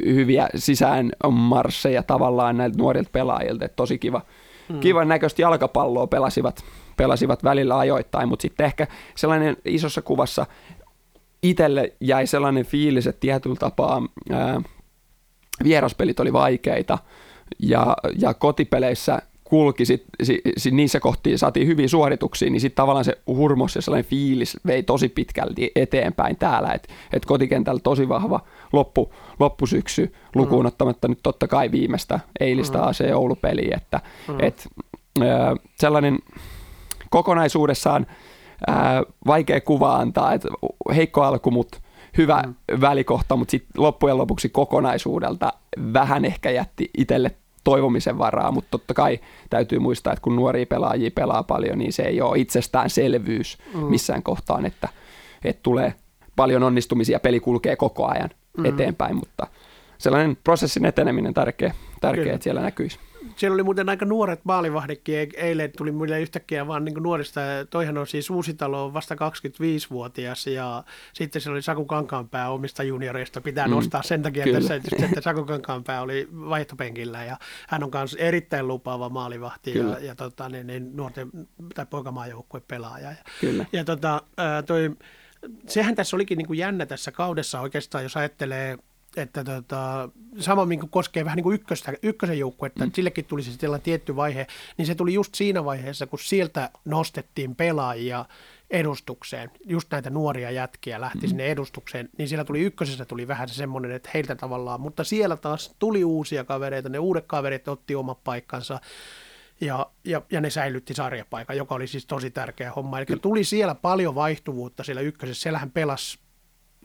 hyviä 0.06 0.50
sisään 0.56 1.12
marsseja 1.32 2.04
tavallaan 2.04 2.58
näiltä 2.58 2.78
nuorilta 2.78 3.10
pelaajilta, 3.14 3.66
Et 3.66 3.76
tosi 3.76 3.98
kiva, 3.98 4.22
mm. 4.70 4.80
kivan 4.80 5.08
näköistä 5.08 5.42
jalkapalloa 5.42 6.08
pelasivat, 6.08 6.64
pelasivat 6.98 7.44
välillä 7.44 7.78
ajoittain, 7.78 8.30
mutta 8.30 8.42
sitten 8.42 8.66
ehkä 8.66 8.88
sellainen 9.16 9.58
isossa 9.66 10.02
kuvassa 10.02 10.46
itselle 11.44 11.94
jäi 12.02 12.28
sellainen 12.28 12.66
fiilis, 12.66 13.08
että 13.08 13.20
tietyllä 13.20 13.56
tapaa 13.56 14.02
ää, 14.32 14.62
vieraspelit 15.64 16.20
oli 16.20 16.34
vaikeita 16.34 16.98
ja, 17.60 17.98
ja 18.20 18.34
kotipeleissä 18.34 19.22
kulki, 19.50 19.86
sit, 19.86 20.04
sit, 20.24 20.42
sit 20.58 20.74
niissä 20.74 21.00
kohtiin 21.00 21.38
saatiin 21.40 21.68
hyviä 21.68 21.88
suorituksia, 21.88 22.50
niin 22.50 22.62
sitten 22.62 22.76
tavallaan 22.76 23.06
se 23.06 23.18
hurmos 23.28 23.76
ja 23.76 23.82
sellainen 23.82 24.10
fiilis 24.10 24.58
vei 24.66 24.84
tosi 24.84 25.10
pitkälti 25.10 25.72
eteenpäin 25.76 26.36
täällä, 26.36 26.72
että 26.74 26.94
et 27.14 27.26
kotikentällä 27.26 27.80
tosi 27.84 28.10
vahva 28.10 28.40
loppu, 28.74 29.14
loppusyksy 29.40 30.14
lukuun 30.36 30.64
mm. 30.64 30.68
ottamatta 30.68 31.08
nyt 31.08 31.20
totta 31.24 31.48
kai 31.48 31.72
viimeistä 31.72 32.20
eilistä 32.40 32.78
mm. 32.78 32.84
AC 32.84 33.02
Oulu-peliä, 33.14 33.78
että 33.78 34.00
mm. 34.28 34.36
et, 34.40 34.68
äh, 35.22 35.28
sellainen 35.80 36.20
kokonaisuudessaan 37.10 38.08
äh, 38.70 38.76
vaikea 39.28 39.62
kuva 39.62 39.96
antaa, 39.96 40.34
että 40.34 40.48
heikko 40.96 41.22
alku, 41.22 41.52
mutta 41.52 41.80
hyvä 42.18 42.44
mm. 42.48 42.82
välikohta, 42.82 43.36
mutta 43.36 43.52
sitten 43.52 43.84
loppujen 43.84 44.18
lopuksi 44.18 44.50
kokonaisuudelta 44.50 45.54
vähän 45.94 46.26
ehkä 46.26 46.52
jätti 46.52 46.90
itselle 46.98 47.32
toivomisen 47.64 48.18
varaa, 48.18 48.52
mutta 48.52 48.68
totta 48.72 48.94
kai 48.94 49.20
täytyy 49.50 49.80
muistaa, 49.80 50.14
että 50.14 50.24
kun 50.24 50.36
nuoria 50.36 50.66
pelaajia 50.66 51.12
pelaa 51.16 51.44
paljon, 51.44 51.78
niin 51.78 51.94
se 51.94 52.04
ei 52.04 52.22
ole 52.22 52.40
itsestäänselvyys 52.40 53.58
mm. 53.74 53.84
missään 53.84 54.24
kohtaan, 54.24 54.66
että, 54.66 54.90
että 55.44 55.64
tulee 55.64 55.94
paljon 56.36 56.64
onnistumisia, 56.64 57.20
peli 57.20 57.40
kulkee 57.40 57.76
koko 57.76 58.08
ajan 58.08 58.30
mm. 58.58 58.66
eteenpäin, 58.66 59.16
mutta 59.16 59.48
sellainen 59.98 60.38
prosessin 60.44 60.86
eteneminen 60.86 61.34
tärkeä, 61.34 61.74
tärkeä 62.02 62.34
että 62.34 62.44
siellä 62.44 62.62
näkyisi 62.62 63.00
siellä 63.36 63.54
oli 63.54 63.64
muuten 63.64 63.90
aika 63.90 64.06
nuoret 64.06 64.40
maalivahdekin. 64.44 65.30
Eilen 65.34 65.72
tuli 65.78 65.92
mulle 65.92 66.22
yhtäkkiä 66.22 66.68
vaan 66.68 66.86
niin 66.86 67.04
nuorista. 67.04 67.42
Toihan 67.70 67.98
on 67.98 68.08
siis 68.08 68.30
Uusitalo 68.30 68.86
on 68.86 68.94
vasta 68.94 69.16
25-vuotias 69.16 70.48
ja 70.48 70.84
sitten 71.14 71.42
siellä 71.42 71.56
oli 71.56 71.62
Saku 71.62 71.86
Kankaanpää 71.86 72.50
omista 72.50 72.84
junioreista. 72.84 73.42
Pitää 73.42 73.68
mm, 73.68 73.72
nostaa 73.72 74.04
sen 74.04 74.22
takia 74.22 74.44
kyllä. 74.44 74.60
tässä, 74.60 74.76
että 74.76 75.22
Saku 75.22 75.46
Kankaanpää 75.46 76.02
oli 76.02 76.28
vaihtopenkillä 76.32 77.24
ja 77.24 77.38
hän 77.68 77.84
on 77.84 77.90
myös 77.94 78.16
erittäin 78.20 78.68
lupaava 78.68 79.10
maalivahti 79.10 79.72
kyllä. 79.72 79.94
ja, 79.94 80.06
ja 80.06 80.16
tota, 80.16 80.50
niin, 80.50 80.68
niin, 80.68 80.98
nuorten 80.98 81.30
tai 81.76 81.86
poikamaajoukkue 81.86 82.62
pelaaja. 82.68 83.10
Ja, 83.10 83.18
kyllä. 83.42 83.66
ja 83.74 83.84
tota, 83.84 84.22
toi, 84.66 84.92
sehän 85.68 85.96
tässä 85.96 86.16
olikin 86.16 86.38
niin 86.38 86.48
kuin 86.48 86.60
jännä 86.60 86.86
tässä 86.86 87.12
kaudessa 87.12 87.62
oikeastaan, 87.62 88.04
jos 88.04 88.18
ajattelee– 88.18 88.78
että 89.18 89.44
tota, 89.44 90.10
sama 90.40 90.66
minkä 90.66 90.88
koskee 90.90 91.26
vähän 91.26 91.36
niin 91.36 91.44
kuin 91.44 91.56
ykköstä, 91.56 91.94
ykkösen 92.04 92.40
joukkuetta, 92.40 92.80
mm. 92.80 92.88
että 92.88 92.96
sillekin 92.96 93.26
tuli 93.26 93.44
se 93.44 93.52
sellainen 93.52 93.84
tietty 93.84 94.16
vaihe, 94.16 94.48
niin 94.78 94.86
se 94.86 94.96
tuli 94.96 95.14
just 95.14 95.36
siinä 95.36 95.66
vaiheessa, 95.66 96.08
kun 96.08 96.20
sieltä 96.20 96.70
nostettiin 96.86 97.56
pelaajia 97.56 98.26
edustukseen, 98.70 99.52
just 99.66 99.92
näitä 99.92 100.10
nuoria 100.10 100.52
jätkiä 100.52 101.02
lähti 101.02 101.20
mm. 101.22 101.28
sinne 101.28 101.46
edustukseen, 101.46 102.10
niin 102.18 102.28
siellä 102.28 102.46
tuli 102.46 102.62
ykkösessä 102.62 103.06
tuli 103.06 103.28
vähän 103.28 103.50
se 103.50 103.54
semmoinen, 103.54 103.92
että 103.92 104.10
heiltä 104.14 104.36
tavallaan, 104.36 104.82
mutta 104.82 105.04
siellä 105.04 105.38
taas 105.38 105.76
tuli 105.80 106.04
uusia 106.04 106.44
kavereita, 106.44 106.90
ne 106.90 107.00
uudet 107.00 107.26
kaverit 107.28 107.68
otti 107.68 107.96
omat 107.96 108.24
paikkansa, 108.24 108.80
ja, 109.62 109.92
ja, 110.04 110.22
ja 110.32 110.42
ne 110.42 110.50
säilytti 110.50 110.94
sarjapaikan, 110.94 111.58
joka 111.58 111.76
oli 111.76 111.88
siis 111.88 112.06
tosi 112.06 112.32
tärkeä 112.32 112.72
homma. 112.72 113.00
Eli 113.00 113.06
tuli 113.22 113.44
siellä 113.44 113.76
paljon 113.76 114.16
vaihtuvuutta 114.16 114.84
siellä 114.84 115.02
ykkösessä. 115.02 115.42
Siellähän 115.42 115.72
pelasi 115.72 116.20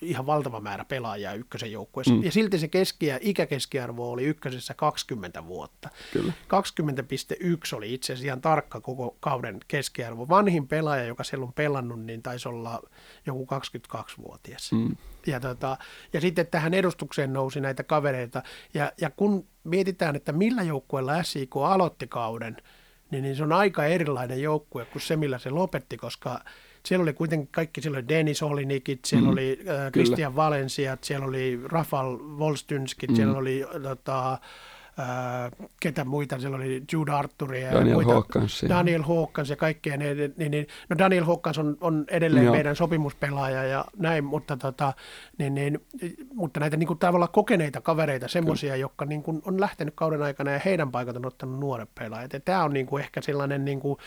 ihan 0.04 0.26
valtava 0.26 0.60
määrä 0.60 0.84
pelaajia 0.84 1.32
ykkösen 1.32 1.72
joukkueessa. 1.72 2.14
Mm. 2.14 2.24
Ja 2.24 2.32
silti 2.32 2.58
se 2.58 2.68
keski- 2.68 3.06
ja 3.06 3.18
ikäkeskiarvo 3.20 4.10
oli 4.10 4.24
ykkösessä 4.24 4.74
20 4.74 5.46
vuotta. 5.46 5.88
Kyllä. 6.12 6.32
20,1 6.48 7.76
oli 7.76 7.94
itse 7.94 8.12
asiassa 8.12 8.26
ihan 8.26 8.40
tarkka 8.40 8.80
koko 8.80 9.16
kauden 9.20 9.60
keskiarvo. 9.68 10.28
Vanhin 10.28 10.68
pelaaja, 10.68 11.04
joka 11.04 11.24
siellä 11.24 11.44
on 11.44 11.52
pelannut, 11.52 12.00
niin 12.00 12.22
taisi 12.22 12.48
olla 12.48 12.82
joku 13.26 13.46
22-vuotias. 13.94 14.72
Mm. 14.72 14.96
Ja, 15.26 15.40
tota, 15.40 15.76
ja 16.12 16.20
sitten 16.20 16.46
tähän 16.46 16.74
edustukseen 16.74 17.32
nousi 17.32 17.60
näitä 17.60 17.82
kavereita. 17.84 18.42
Ja, 18.74 18.92
ja 19.00 19.10
kun 19.10 19.46
mietitään, 19.64 20.16
että 20.16 20.32
millä 20.32 20.62
joukkueella 20.62 21.22
SIK 21.22 21.56
aloitti 21.56 22.06
kauden, 22.06 22.56
niin, 23.14 23.22
niin 23.22 23.36
se 23.36 23.42
on 23.42 23.52
aika 23.52 23.84
erilainen 23.84 24.42
joukkue 24.42 24.84
kuin 24.84 25.02
se, 25.02 25.16
millä 25.16 25.38
se 25.38 25.50
lopetti, 25.50 25.96
koska– 25.96 26.40
siellä 26.86 27.02
oli 27.02 27.12
kuitenkin 27.12 27.48
kaikki, 27.50 27.82
siellä 27.82 27.96
oli 27.96 28.08
Denis 28.08 28.42
Olinikit, 28.42 29.04
siellä 29.04 29.26
mm, 29.26 29.32
oli 29.32 29.60
äh, 29.68 29.92
Christian 29.92 30.36
Valensiat, 30.36 31.04
siellä 31.04 31.26
oli 31.26 31.60
Rafal 31.64 32.18
Volstynskit, 32.38 33.10
mm. 33.10 33.16
siellä 33.16 33.38
oli 33.38 33.64
tota, 33.82 34.38
äh, 34.98 35.68
ketä 35.80 36.04
muita, 36.04 36.38
siellä 36.38 36.56
oli 36.56 36.82
Jude 36.92 37.12
Arthur 37.12 37.54
ja 37.54 37.72
Daniel 37.72 37.94
muita, 37.94 38.12
Hawkins, 38.12 38.64
Daniel 38.68 39.02
Hawkins 39.02 39.50
ja 39.50 39.56
kaikkea. 39.56 39.96
Ne, 39.96 40.14
niin, 40.14 40.50
niin, 40.50 40.66
no 40.90 40.98
Daniel 40.98 41.24
Hawkins 41.24 41.58
on, 41.58 41.76
on 41.80 42.04
edelleen 42.08 42.44
Joo. 42.44 42.54
meidän 42.54 42.76
sopimuspelaaja 42.76 43.64
ja 43.64 43.84
näin, 43.96 44.24
mutta, 44.24 44.56
tota, 44.56 44.92
niin, 45.38 45.54
niin, 45.54 45.86
mutta 46.34 46.60
näitä 46.60 46.76
niin 46.76 46.86
kuin, 46.86 46.98
tavallaan 46.98 47.32
kokeneita 47.32 47.80
kavereita, 47.80 48.28
semmoisia, 48.28 48.76
jotka 48.76 49.04
niin 49.04 49.22
kuin, 49.22 49.42
on 49.44 49.60
lähtenyt 49.60 49.94
kauden 49.96 50.22
aikana 50.22 50.50
ja 50.50 50.60
heidän 50.64 50.92
paikat 50.92 51.16
on 51.16 51.26
ottanut 51.26 51.60
nuoret 51.60 51.94
pelaajat. 51.94 52.32
Ja 52.32 52.40
tämä 52.40 52.64
on 52.64 52.72
niin 52.72 52.86
kuin, 52.86 53.02
ehkä 53.02 53.20
sellainen 53.20 53.64
niin 53.64 53.80
kuin, 53.80 53.98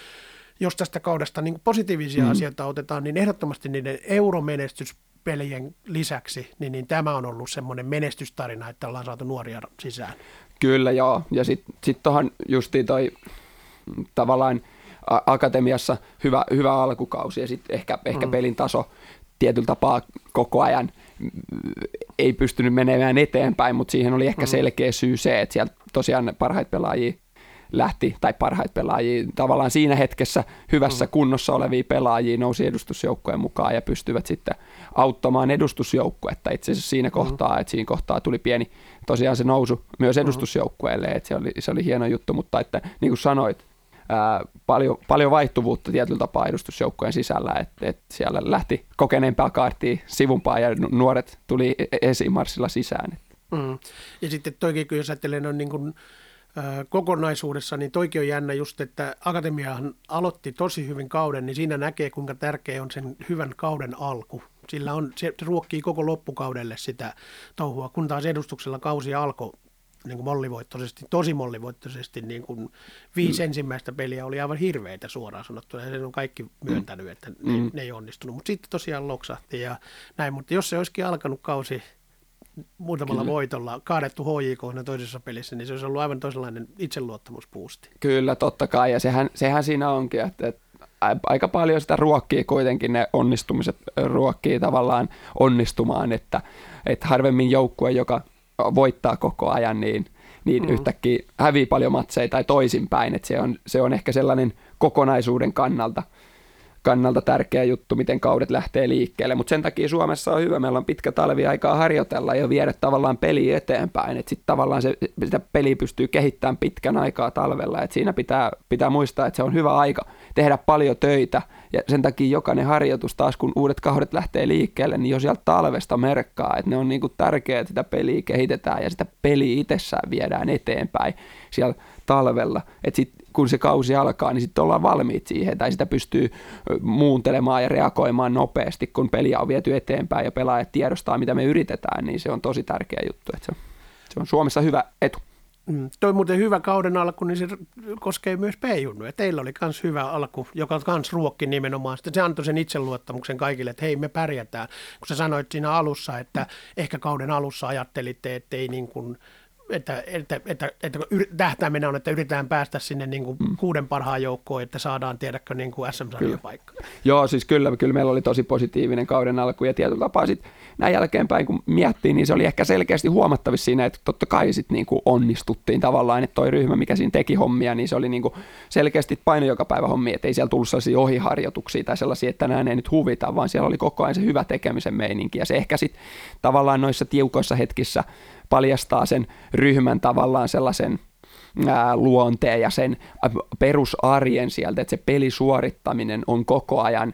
jos 0.59 0.75
tästä 0.75 0.99
kaudesta 0.99 1.41
niin 1.41 1.61
positiivisia 1.63 2.23
mm. 2.23 2.31
asioita 2.31 2.65
otetaan, 2.65 3.03
niin 3.03 3.17
ehdottomasti 3.17 3.69
niiden 3.69 3.99
euromenestyspelien 4.03 5.75
lisäksi, 5.85 6.51
niin, 6.59 6.71
niin 6.71 6.87
tämä 6.87 7.15
on 7.15 7.25
ollut 7.25 7.49
semmoinen 7.49 7.85
menestystarina, 7.85 8.69
että 8.69 8.87
ollaan 8.87 9.05
saatu 9.05 9.25
nuoria 9.25 9.61
sisään. 9.79 10.13
Kyllä 10.59 10.91
joo, 10.91 11.21
ja 11.31 11.43
sitten 11.43 11.75
sit 11.83 12.03
tuohon 12.03 12.31
justiin 12.49 12.85
toi 12.85 13.11
tavallaan 14.15 14.61
akatemiassa 15.25 15.97
hyvä, 16.23 16.45
hyvä 16.51 16.73
alkukausi 16.73 17.41
ja 17.41 17.47
sitten 17.47 17.75
ehkä, 17.75 17.97
ehkä 18.05 18.25
mm. 18.25 18.31
pelin 18.31 18.55
taso 18.55 18.87
tietyllä 19.39 19.65
tapaa 19.65 20.01
koko 20.33 20.61
ajan 20.61 20.91
ei 22.19 22.33
pystynyt 22.33 22.73
menemään 22.73 23.17
eteenpäin, 23.17 23.75
mutta 23.75 23.91
siihen 23.91 24.13
oli 24.13 24.27
ehkä 24.27 24.41
mm. 24.41 24.47
selkeä 24.47 24.91
syy 24.91 25.17
se, 25.17 25.41
että 25.41 25.53
siellä 25.53 25.73
tosiaan 25.93 26.35
parhaita 26.39 26.69
pelaajia 26.69 27.13
lähti, 27.71 28.15
tai 28.21 28.33
parhaita 28.39 28.73
pelaajia, 28.73 29.23
tavallaan 29.35 29.71
siinä 29.71 29.95
hetkessä 29.95 30.43
hyvässä 30.71 31.05
mm. 31.05 31.11
kunnossa 31.11 31.53
olevia 31.53 31.83
pelaajia 31.83 32.37
nousi 32.37 32.65
edustusjoukkojen 32.65 33.39
mukaan 33.39 33.75
ja 33.75 33.81
pystyvät 33.81 34.25
sitten 34.25 34.55
auttamaan 34.95 35.51
edustusjoukkuetta 35.51 36.51
itse 36.51 36.71
asiassa 36.71 36.89
siinä 36.89 37.09
mm. 37.09 37.13
kohtaa, 37.13 37.59
että 37.59 37.71
siinä 37.71 37.85
kohtaa 37.85 38.21
tuli 38.21 38.39
pieni 38.39 38.71
tosiaan 39.07 39.35
se 39.35 39.43
nousu 39.43 39.85
myös 39.99 40.15
mm. 40.15 40.21
edustusjoukkueelle, 40.21 41.07
että 41.07 41.27
se 41.27 41.35
oli, 41.35 41.51
se 41.59 41.71
oli 41.71 41.85
hieno 41.85 42.05
juttu, 42.05 42.33
mutta 42.33 42.59
että 42.59 42.81
niin 43.01 43.09
kuin 43.09 43.17
sanoit, 43.17 43.65
ää, 44.09 44.41
paljon, 44.65 44.97
paljon 45.07 45.31
vaihtuvuutta 45.31 45.91
tietyllä 45.91 46.19
tapaa 46.19 46.45
edustusjoukkojen 46.45 47.13
sisällä, 47.13 47.53
että, 47.59 47.85
että 47.85 48.03
siellä 48.11 48.41
lähti 48.43 48.85
kokeneempaa 48.97 49.49
kaartia 49.49 49.97
sivumpaa 50.07 50.59
ja 50.59 50.75
nuoret 50.91 51.39
tuli 51.47 51.75
e-, 51.79 51.97
esimarssilla 52.01 52.67
sisään. 52.67 53.17
Mm. 53.51 53.77
Ja 54.21 54.29
sitten 54.29 54.55
toikin, 54.59 54.87
jos 54.91 55.09
ajattelee, 55.09 55.47
on 55.47 55.57
niin 55.57 55.69
kuin 55.69 55.93
kokonaisuudessa, 56.89 57.77
niin 57.77 57.91
toikin 57.91 58.21
on 58.21 58.27
jännä 58.27 58.53
just, 58.53 58.81
että 58.81 59.15
Akatemiahan 59.25 59.95
aloitti 60.07 60.51
tosi 60.51 60.87
hyvin 60.87 61.09
kauden, 61.09 61.45
niin 61.45 61.55
siinä 61.55 61.77
näkee, 61.77 62.09
kuinka 62.09 62.35
tärkeä 62.35 62.81
on 62.81 62.91
sen 62.91 63.15
hyvän 63.29 63.53
kauden 63.55 63.99
alku. 63.99 64.43
Sillä 64.69 64.93
on, 64.93 65.13
se 65.15 65.33
ruokkii 65.41 65.81
koko 65.81 66.05
loppukaudelle 66.05 66.77
sitä 66.77 67.13
touhua, 67.55 67.89
kun 67.89 68.07
taas 68.07 68.25
edustuksella 68.25 68.79
kausi 68.79 69.13
alkoi 69.13 69.51
niin 70.05 70.17
kuin 70.17 70.25
mollivoittoisesti, 70.25 71.05
tosi 71.09 71.33
mollivoittoisesti, 71.33 72.21
niin 72.21 72.41
kuin 72.41 72.69
viisi 73.15 73.41
mm. 73.41 73.45
ensimmäistä 73.45 73.91
peliä 73.91 74.25
oli 74.25 74.41
aivan 74.41 74.57
hirveitä 74.57 75.07
suoraan 75.07 75.45
sanottuna, 75.45 75.83
ja 75.83 75.89
sen 75.89 76.05
on 76.05 76.11
kaikki 76.11 76.45
myöntänyt, 76.63 77.07
että 77.07 77.29
ne, 77.29 77.57
mm. 77.57 77.71
ne 77.73 77.81
ei 77.81 77.91
onnistunut, 77.91 78.35
mutta 78.35 78.47
sitten 78.47 78.69
tosiaan 78.69 79.07
loksahti 79.07 79.61
ja 79.61 79.75
näin, 80.17 80.33
mutta 80.33 80.53
jos 80.53 80.69
se 80.69 80.77
olisikin 80.77 81.05
alkanut 81.05 81.39
kausi 81.41 81.83
muutamalla 82.77 83.21
Kyllä. 83.21 83.33
voitolla 83.33 83.81
kaadettu 83.83 84.23
HJK 84.23 84.61
toisessa 84.85 85.19
pelissä, 85.19 85.55
niin 85.55 85.67
se 85.67 85.73
olisi 85.73 85.85
ollut 85.85 86.01
aivan 86.01 86.19
toisenlainen 86.19 86.67
itseluottamuspuusti. 86.79 87.89
Kyllä, 87.99 88.35
totta 88.35 88.67
kai, 88.67 88.91
ja 88.91 88.99
sehän, 88.99 89.29
sehän 89.33 89.63
siinä 89.63 89.91
onkin, 89.91 90.21
että, 90.21 90.47
että 90.47 90.61
aika 91.23 91.47
paljon 91.47 91.81
sitä 91.81 91.95
ruokkii 91.95 92.43
kuitenkin, 92.43 92.93
ne 92.93 93.07
onnistumiset 93.13 93.75
ruokkii 94.03 94.59
tavallaan 94.59 95.09
onnistumaan, 95.39 96.11
että, 96.11 96.41
että 96.85 97.07
harvemmin 97.07 97.51
joukkue, 97.51 97.91
joka 97.91 98.21
voittaa 98.75 99.17
koko 99.17 99.49
ajan, 99.49 99.79
niin, 99.79 100.05
niin 100.45 100.63
mm. 100.63 100.69
yhtäkkiä 100.69 101.19
hävii 101.39 101.65
paljon 101.65 101.91
matseja 101.91 102.27
tai 102.27 102.43
toisinpäin, 102.43 103.15
että 103.15 103.27
se 103.27 103.39
on, 103.39 103.55
se 103.67 103.81
on 103.81 103.93
ehkä 103.93 104.11
sellainen 104.11 104.53
kokonaisuuden 104.77 105.53
kannalta– 105.53 106.03
kannalta 106.87 107.21
tärkeä 107.21 107.63
juttu, 107.63 107.95
miten 107.95 108.19
kaudet 108.19 108.51
lähtee 108.51 108.89
liikkeelle, 108.89 109.35
mutta 109.35 109.49
sen 109.49 109.61
takia 109.61 109.89
Suomessa 109.89 110.31
on 110.31 110.41
hyvä, 110.41 110.59
meillä 110.59 110.77
on 110.77 110.85
pitkä 110.85 111.11
talvi 111.11 111.47
aikaa 111.47 111.75
harjoitella 111.75 112.35
ja 112.35 112.49
viedä 112.49 112.73
tavallaan 112.81 113.17
peli 113.17 113.53
eteenpäin, 113.53 114.17
että 114.17 114.29
sitten 114.29 114.45
tavallaan 114.45 114.81
se, 114.81 114.97
sitä 115.23 115.39
peli 115.53 115.75
pystyy 115.75 116.07
kehittämään 116.07 116.57
pitkän 116.57 116.97
aikaa 116.97 117.31
talvella, 117.31 117.81
että 117.81 117.93
siinä 117.93 118.13
pitää, 118.13 118.51
pitää 118.69 118.89
muistaa, 118.89 119.27
että 119.27 119.35
se 119.37 119.43
on 119.43 119.53
hyvä 119.53 119.77
aika 119.77 120.05
tehdä 120.35 120.57
paljon 120.57 120.97
töitä. 120.99 121.41
Ja 121.73 121.81
sen 121.87 122.01
takia 122.01 122.29
jokainen 122.29 122.65
harjoitus 122.65 123.15
taas, 123.15 123.37
kun 123.37 123.51
uudet 123.55 123.79
kaudet 123.79 124.13
lähtee 124.13 124.47
liikkeelle, 124.47 124.97
niin 124.97 125.11
jo 125.11 125.19
sieltä 125.19 125.41
talvesta 125.45 125.97
merkkaa, 125.97 126.55
että 126.57 126.69
ne 126.69 126.77
on 126.77 126.89
niin 126.89 127.01
kuin 127.01 127.13
tärkeää, 127.17 127.59
että 127.59 127.71
sitä 127.71 127.83
peliä 127.83 128.21
kehitetään 128.21 128.83
ja 128.83 128.89
sitä 128.89 129.05
peliä 129.21 129.61
itsessään 129.61 130.09
viedään 130.09 130.49
eteenpäin. 130.49 131.13
Siellä 131.51 131.73
talvella, 132.07 132.61
että 132.83 132.95
sitten 132.95 133.27
kun 133.33 133.49
se 133.49 133.57
kausi 133.57 133.95
alkaa, 133.95 134.33
niin 134.33 134.41
sitten 134.41 134.63
ollaan 134.63 134.83
valmiit 134.83 135.27
siihen, 135.27 135.57
tai 135.57 135.71
sitä 135.71 135.85
pystyy 135.85 136.31
muuntelemaan 136.81 137.63
ja 137.63 137.69
reagoimaan 137.69 138.33
nopeasti, 138.33 138.87
kun 138.87 139.09
peliä 139.09 139.39
on 139.39 139.47
viety 139.47 139.75
eteenpäin 139.75 140.25
ja 140.25 140.31
pelaajat 140.31 140.71
tiedostaa, 140.71 141.17
mitä 141.17 141.33
me 141.33 141.43
yritetään, 141.43 142.05
niin 142.05 142.19
se 142.19 142.31
on 142.31 142.41
tosi 142.41 142.63
tärkeä 142.63 142.99
juttu. 143.07 143.31
Että 143.35 143.45
se, 143.45 143.51
on, 143.51 143.57
se 144.13 144.19
on 144.19 144.27
Suomessa 144.27 144.61
hyvä 144.61 144.83
etu. 145.01 145.19
Mm. 145.67 145.89
Toi 145.99 146.13
muuten 146.13 146.37
hyvä 146.37 146.59
kauden 146.59 146.97
alku, 146.97 147.25
niin 147.25 147.37
se 147.37 147.47
koskee 147.99 148.37
myös 148.37 148.57
P-junnuja. 148.57 149.11
Teillä 149.13 149.41
oli 149.41 149.53
myös 149.61 149.83
hyvä 149.83 150.03
alku, 150.03 150.47
joka 150.53 150.81
myös 150.87 151.13
ruokki 151.13 151.45
nimenomaan. 151.45 151.97
Sitten 151.97 152.13
se 152.13 152.21
antoi 152.21 152.45
sen 152.45 152.57
itseluottamuksen 152.57 153.37
kaikille, 153.37 153.71
että 153.71 153.85
hei 153.85 153.95
me 153.95 154.07
pärjätään. 154.07 154.67
Kun 154.99 155.07
sä 155.07 155.15
sanoit 155.15 155.51
siinä 155.51 155.71
alussa, 155.71 156.19
että 156.19 156.47
ehkä 156.77 156.99
kauden 156.99 157.31
alussa 157.31 157.67
ajattelitte, 157.67 158.35
että 158.35 158.57
ei 158.57 158.67
niin 158.67 158.87
kuin 158.87 159.17
että, 159.69 160.03
että, 160.07 160.41
että, 160.45 160.71
että 160.83 160.99
tähtäimenä 161.37 161.89
on, 161.89 161.95
että 161.95 162.11
yritetään 162.11 162.47
päästä 162.47 162.79
sinne 162.79 163.07
niin 163.07 163.23
kuin 163.23 163.37
mm. 163.39 163.57
kuuden 163.57 163.87
parhaan 163.87 164.21
joukkoon, 164.21 164.61
että 164.63 164.79
saadaan 164.79 165.17
tiedäkö 165.17 165.53
niin 165.53 165.71
kuin 165.71 165.93
SM-sarjan 165.93 166.39
paikka. 166.39 166.73
Joo, 167.05 167.27
siis 167.27 167.45
kyllä, 167.45 167.77
kyllä 167.77 167.93
meillä 167.93 168.11
oli 168.11 168.21
tosi 168.21 168.43
positiivinen 168.43 169.07
kauden 169.07 169.39
alku 169.39 169.65
ja 169.65 169.73
tietyllä 169.73 169.99
tapaa 169.99 170.25
sitten 170.25 170.51
näin 170.77 170.93
jälkeenpäin 170.93 171.45
kun 171.45 171.63
miettii, 171.65 172.13
niin 172.13 172.27
se 172.27 172.33
oli 172.33 172.45
ehkä 172.45 172.65
selkeästi 172.65 173.07
huomattavissa 173.07 173.65
siinä, 173.65 173.85
että 173.85 173.99
totta 174.05 174.25
kai 174.25 174.53
sitten 174.53 174.75
niin 174.75 174.85
kuin 174.85 175.01
onnistuttiin 175.05 175.81
tavallaan, 175.81 176.23
että 176.23 176.33
toi 176.33 176.51
ryhmä, 176.51 176.75
mikä 176.75 176.95
siinä 176.95 177.11
teki 177.11 177.35
hommia, 177.35 177.75
niin 177.75 177.87
se 177.87 177.95
oli 177.95 178.09
niin 178.09 178.21
kuin 178.21 178.33
selkeästi 178.69 179.19
paino 179.25 179.45
joka 179.45 179.65
päivä 179.65 179.87
hommia, 179.87 180.15
että 180.15 180.27
ei 180.27 180.33
siellä 180.33 180.49
tullut 180.49 180.69
sellaisia 180.69 180.99
ohiharjoituksia 180.99 181.83
tai 181.83 181.97
sellaisia, 181.97 182.29
että 182.29 182.47
tänään 182.47 182.67
ei 182.67 182.75
nyt 182.75 182.91
huvita, 182.91 183.35
vaan 183.35 183.49
siellä 183.49 183.67
oli 183.67 183.77
koko 183.77 184.03
ajan 184.03 184.15
se 184.15 184.21
hyvä 184.21 184.43
tekemisen 184.43 184.93
meininki. 184.93 185.39
Ja 185.39 185.45
se 185.45 185.55
ehkä 185.55 185.77
sitten 185.77 186.01
tavallaan 186.41 186.81
noissa 186.81 187.05
tiukoissa 187.05 187.55
hetkissä 187.55 188.03
paljastaa 188.49 189.05
sen 189.05 189.27
ryhmän 189.53 189.99
tavallaan 189.99 190.49
sellaisen 190.49 190.99
luonteen 191.95 192.61
ja 192.61 192.69
sen 192.69 192.97
perusarjen 193.59 194.49
sieltä, 194.49 194.81
että 194.81 194.89
se 194.89 194.97
pelisuorittaminen 195.05 196.23
on 196.27 196.45
koko 196.45 196.81
ajan 196.81 197.13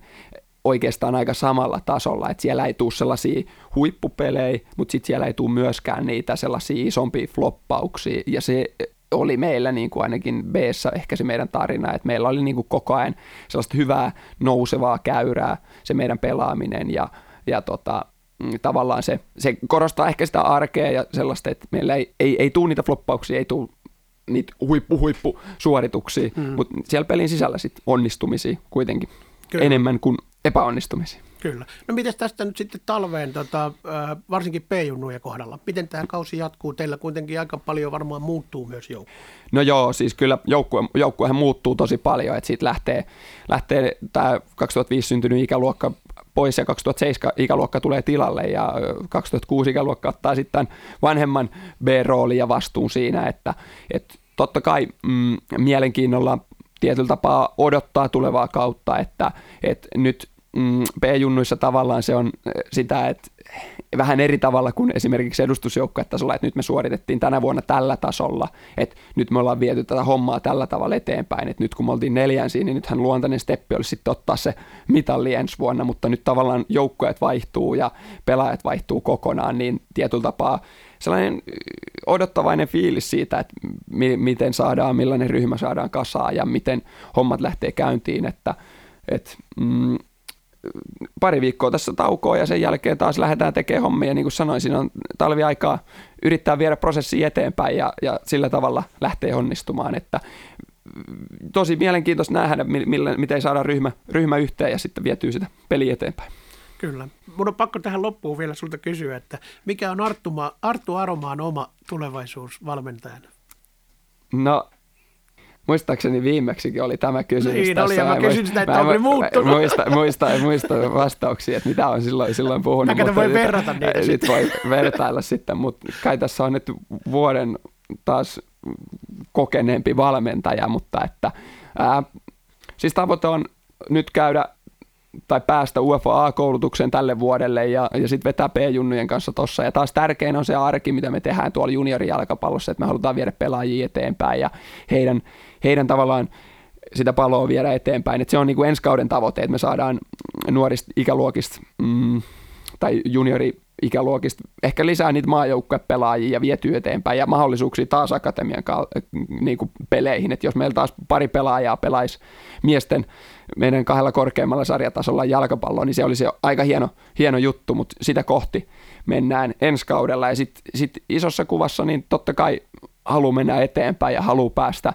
oikeastaan 0.63 1.15
aika 1.15 1.33
samalla 1.33 1.79
tasolla, 1.85 2.29
että 2.29 2.41
siellä 2.41 2.65
ei 2.65 2.73
tule 2.73 2.91
sellaisia 2.91 3.41
huippupelejä, 3.75 4.59
mutta 4.77 4.91
sitten 4.91 5.07
siellä 5.07 5.25
ei 5.25 5.33
tule 5.33 5.51
myöskään 5.51 6.05
niitä 6.05 6.35
sellaisia 6.35 6.87
isompia 6.87 7.27
floppauksia, 7.27 8.23
ja 8.27 8.41
se 8.41 8.65
oli 9.11 9.37
meillä 9.37 9.71
niin 9.71 9.89
kuin 9.89 10.03
ainakin 10.03 10.43
b 10.45 10.55
ehkä 10.95 11.15
se 11.15 11.23
meidän 11.23 11.49
tarina, 11.49 11.93
että 11.93 12.07
meillä 12.07 12.29
oli 12.29 12.41
niin 12.41 12.55
kuin 12.55 12.67
koko 12.69 12.93
ajan 12.93 13.15
sellaista 13.47 13.77
hyvää 13.77 14.11
nousevaa 14.39 14.99
käyrää 14.99 15.57
se 15.83 15.93
meidän 15.93 16.19
pelaaminen 16.19 16.93
ja, 16.93 17.07
ja 17.47 17.61
tota, 17.61 18.05
Mm, 18.43 18.59
tavallaan 18.61 19.03
se, 19.03 19.19
se 19.37 19.57
korostaa 19.67 20.07
ehkä 20.07 20.25
sitä 20.25 20.41
arkea 20.41 20.91
ja 20.91 21.05
sellaista, 21.13 21.49
että 21.49 21.67
meillä 21.71 21.95
ei, 21.95 22.13
ei, 22.19 22.35
ei 22.39 22.49
tule 22.49 22.69
niitä 22.69 22.83
floppauksia, 22.83 23.37
ei 23.37 23.45
tule 23.45 23.67
niitä 24.29 24.53
huippu, 24.59 24.99
huippu 24.99 25.39
suorituksia, 25.57 26.29
mm. 26.35 26.43
mutta 26.43 26.75
siellä 26.83 27.05
pelin 27.05 27.29
sisällä 27.29 27.57
sit 27.57 27.73
onnistumisia 27.85 28.57
kuitenkin 28.69 29.09
Kyllä. 29.53 29.65
enemmän 29.65 29.99
kuin 29.99 30.17
epäonnistumisia. 30.45 31.21
Kyllä. 31.39 31.65
No 31.87 31.93
miten 31.95 32.13
tästä 32.17 32.45
nyt 32.45 32.57
sitten 32.57 32.81
talveen, 32.85 33.33
tota, 33.33 33.71
varsinkin 34.29 34.61
P-junnujen 34.61 35.21
kohdalla, 35.21 35.59
miten 35.65 35.87
tämä 35.87 36.03
kausi 36.07 36.37
jatkuu? 36.37 36.73
Teillä 36.73 36.97
kuitenkin 36.97 37.39
aika 37.39 37.57
paljon 37.57 37.91
varmaan 37.91 38.21
muuttuu 38.21 38.65
myös 38.65 38.89
joukkue. 38.89 39.13
No 39.51 39.61
joo, 39.61 39.93
siis 39.93 40.13
kyllä 40.13 40.37
joukkue, 40.45 40.83
joukkuehan 40.95 41.35
muuttuu 41.35 41.75
tosi 41.75 41.97
paljon, 41.97 42.37
että 42.37 42.47
siitä 42.47 42.65
lähtee, 42.65 43.05
lähtee 43.49 43.97
tämä 44.13 44.39
2005 44.55 45.07
syntynyt 45.07 45.43
ikäluokka 45.43 45.91
pois 46.33 46.57
ja 46.57 46.65
2007 46.65 47.33
ikäluokka 47.37 47.81
tulee 47.81 48.01
tilalle 48.01 48.41
ja 48.41 48.73
2006 49.09 49.69
ikäluokka 49.69 50.09
ottaa 50.09 50.35
sitten 50.35 50.67
vanhemman 51.01 51.49
B-roolin 51.83 52.37
ja 52.37 52.47
vastuun 52.47 52.89
siinä, 52.89 53.27
että, 53.27 53.53
että 53.91 54.15
totta 54.35 54.61
kai 54.61 54.87
mm, 55.07 55.37
mielenkiinnolla 55.57 56.37
tietyllä 56.83 57.07
tapaa 57.07 57.53
odottaa 57.57 58.09
tulevaa 58.09 58.47
kautta, 58.47 58.97
että, 58.97 59.31
että 59.63 59.87
nyt 59.95 60.29
mm, 60.55 60.83
B-junnuissa 61.01 61.57
tavallaan 61.57 62.03
se 62.03 62.15
on 62.15 62.29
sitä, 62.71 63.07
että 63.07 63.31
vähän 63.97 64.19
eri 64.19 64.37
tavalla 64.37 64.71
kuin 64.71 64.91
esimerkiksi 64.95 65.43
edustusjoukkuetasolla, 65.43 66.35
että 66.35 66.47
nyt 66.47 66.55
me 66.55 66.61
suoritettiin 66.61 67.19
tänä 67.19 67.41
vuonna 67.41 67.61
tällä 67.61 67.97
tasolla, 67.97 68.47
että 68.77 68.95
nyt 69.15 69.31
me 69.31 69.39
ollaan 69.39 69.59
viety 69.59 69.83
tätä 69.83 70.03
hommaa 70.03 70.39
tällä 70.39 70.67
tavalla 70.67 70.95
eteenpäin, 70.95 71.47
että 71.47 71.63
nyt 71.63 71.75
kun 71.75 71.85
me 71.85 71.91
oltiin 71.91 72.13
neljänsiin, 72.13 72.65
niin 72.65 72.75
nythän 72.75 73.03
luontainen 73.03 73.39
steppi 73.39 73.75
olisi 73.75 73.89
sitten 73.89 74.11
ottaa 74.11 74.35
se 74.35 74.53
mitalli 74.87 75.33
ensi 75.33 75.59
vuonna, 75.59 75.83
mutta 75.83 76.09
nyt 76.09 76.23
tavallaan 76.23 76.65
joukkueet 76.69 77.21
vaihtuu 77.21 77.73
ja 77.73 77.91
pelaajat 78.25 78.63
vaihtuu 78.63 79.01
kokonaan, 79.01 79.57
niin 79.57 79.81
tietyllä 79.93 80.23
tapaa 80.23 80.59
sellainen 81.03 81.41
odottavainen 82.05 82.67
fiilis 82.67 83.09
siitä, 83.09 83.39
että 83.39 83.53
mi- 83.89 84.17
miten 84.17 84.53
saadaan, 84.53 84.95
millainen 84.95 85.29
ryhmä 85.29 85.57
saadaan 85.57 85.89
kasaan 85.89 86.35
ja 86.35 86.45
miten 86.45 86.81
hommat 87.15 87.41
lähtee 87.41 87.71
käyntiin, 87.71 88.25
että 88.25 88.55
et, 89.07 89.37
mm, 89.59 89.97
pari 91.19 91.41
viikkoa 91.41 91.71
tässä 91.71 91.93
taukoa 91.95 92.37
ja 92.37 92.45
sen 92.45 92.61
jälkeen 92.61 92.97
taas 92.97 93.17
lähdetään 93.17 93.53
tekemään 93.53 93.83
hommia. 93.83 94.13
Niin 94.13 94.23
kuin 94.23 94.31
sanoin, 94.31 94.61
siinä 94.61 94.79
on 94.79 94.91
talviaikaa 95.17 95.79
yrittää 96.23 96.57
viedä 96.57 96.75
prosessi 96.75 97.23
eteenpäin 97.23 97.77
ja, 97.77 97.93
ja 98.01 98.19
sillä 98.25 98.49
tavalla 98.49 98.83
lähtee 99.01 99.35
onnistumaan. 99.35 99.95
Että 99.95 100.19
tosi 101.53 101.75
mielenkiintoista 101.75 102.33
nähdä, 102.33 102.65
miten 103.17 103.41
saadaan 103.41 103.65
ryhmä, 103.65 103.91
ryhmä 104.09 104.37
yhteen 104.37 104.71
ja 104.71 104.77
sitten 104.77 105.03
vietyy 105.03 105.31
sitä 105.31 105.45
peli 105.69 105.89
eteenpäin. 105.89 106.31
Kyllä. 106.83 107.07
Mun 107.37 107.47
on 107.47 107.55
pakko 107.55 107.79
tähän 107.79 108.01
loppuun 108.01 108.37
vielä 108.37 108.53
sulta 108.53 108.77
kysyä, 108.77 109.17
että 109.17 109.39
mikä 109.65 109.91
on 109.91 110.01
Arttuma, 110.01 110.51
Arttu 110.61 110.95
Aromaan 110.95 111.41
oma 111.41 111.69
tulevaisuus 111.89 112.65
valmentajana? 112.65 113.27
No 114.33 114.69
Muistaakseni 115.67 116.23
viimeksikin 116.23 116.83
oli 116.83 116.97
tämä 116.97 117.23
kysymys 117.23 117.55
niin, 117.55 117.75
tässä. 117.75 117.85
Oli, 117.85 117.95
ja 117.95 118.05
mä 118.05 118.27
kysyin 118.27 118.47
sitä, 118.47 118.61
että 118.61 118.81
onko 118.81 118.99
muuttunut. 118.99 119.47
Muista, 119.47 119.89
muista, 119.89 120.27
muista 120.41 120.93
vastauksia, 120.93 121.57
että 121.57 121.69
mitä 121.69 121.87
on 121.87 122.01
silloin, 122.01 122.35
silloin 122.35 122.61
puhunut. 122.61 122.97
Tätä 122.97 123.15
voi 123.15 123.33
verrata 123.33 123.73
niitä. 123.73 124.03
Sitten 124.03 124.29
voi 124.29 124.51
vertailla 124.69 125.21
sitten, 125.21 125.57
mutta 125.57 125.87
kai 126.03 126.17
tässä 126.17 126.43
on 126.43 126.53
nyt 126.53 126.71
vuoden 127.11 127.59
taas 128.05 128.41
kokeneempi 129.31 129.97
valmentaja, 129.97 130.67
mutta 130.67 131.03
että 131.03 131.31
ää, 131.79 132.03
siis 132.77 132.93
tavoite 132.93 133.27
on 133.27 133.45
nyt 133.89 134.11
käydä 134.11 134.45
tai 135.27 135.41
päästä 135.47 135.81
UFA 135.81 136.25
A-koulutukseen 136.25 136.91
tälle 136.91 137.19
vuodelle 137.19 137.67
ja, 137.67 137.89
ja 137.93 138.07
sitten 138.07 138.29
vetää 138.29 138.49
P-junnujen 138.49 139.07
kanssa 139.07 139.31
tossa. 139.31 139.63
Ja 139.63 139.71
taas 139.71 139.91
tärkein 139.91 140.35
on 140.35 140.45
se 140.45 140.55
arki, 140.55 140.91
mitä 140.91 141.11
me 141.11 141.19
tehdään 141.19 141.51
tuolla 141.51 141.73
juniorijalkapallossa, 141.73 142.71
että 142.71 142.83
me 142.83 142.87
halutaan 142.87 143.15
viedä 143.15 143.31
pelaajia 143.31 143.85
eteenpäin 143.85 144.39
ja 144.39 144.49
heidän, 144.91 145.21
heidän 145.63 145.87
tavallaan 145.87 146.29
sitä 146.95 147.13
palloa 147.13 147.47
viedä 147.47 147.73
eteenpäin. 147.73 148.21
Et 148.21 148.29
se 148.29 148.37
on 148.37 148.47
niinku 148.47 148.63
ensi 148.63 148.81
kauden 148.81 149.09
tavoite, 149.09 149.41
että 149.41 149.51
me 149.51 149.57
saadaan 149.57 149.99
nuorista 150.51 150.91
ikäluokista 150.95 151.61
mm, 151.81 152.21
tai 152.79 153.01
juniori 153.05 153.63
ikäluokista 153.81 154.43
ehkä 154.63 154.85
lisää 154.85 155.11
niitä 155.11 155.27
maajoukkuepelaajia 155.27 156.33
ja 156.33 156.41
vietyy 156.41 156.75
eteenpäin 156.75 157.19
ja 157.19 157.25
mahdollisuuksia 157.25 157.85
taas 157.85 158.11
akatemian 158.11 158.63
niin 159.41 159.57
kuin 159.57 159.71
peleihin. 159.89 160.31
että 160.31 160.47
jos 160.47 160.55
meillä 160.55 160.73
taas 160.73 160.93
pari 161.07 161.27
pelaajaa 161.27 161.77
pelaisi 161.77 162.19
miesten 162.63 163.05
meidän 163.57 163.85
kahdella 163.85 164.11
korkeammalla 164.11 164.65
sarjatasolla 164.65 165.25
jalkapalloa, 165.25 165.85
niin 165.85 165.93
se 165.93 166.05
olisi 166.05 166.25
aika 166.43 166.63
hieno, 166.63 166.89
hieno 167.19 167.37
juttu, 167.37 167.75
mutta 167.75 167.95
sitä 168.01 168.23
kohti 168.23 168.67
mennään 169.05 169.53
ensi 169.61 169.85
kaudella. 169.85 170.29
Ja 170.29 170.35
sitten 170.35 170.61
sit 170.75 171.03
isossa 171.09 171.45
kuvassa 171.45 171.85
niin 171.85 172.05
totta 172.09 172.33
kai 172.33 172.61
haluaa 173.05 173.33
mennä 173.33 173.61
eteenpäin 173.61 174.15
ja 174.15 174.21
haluaa 174.21 174.49
päästä 174.49 174.93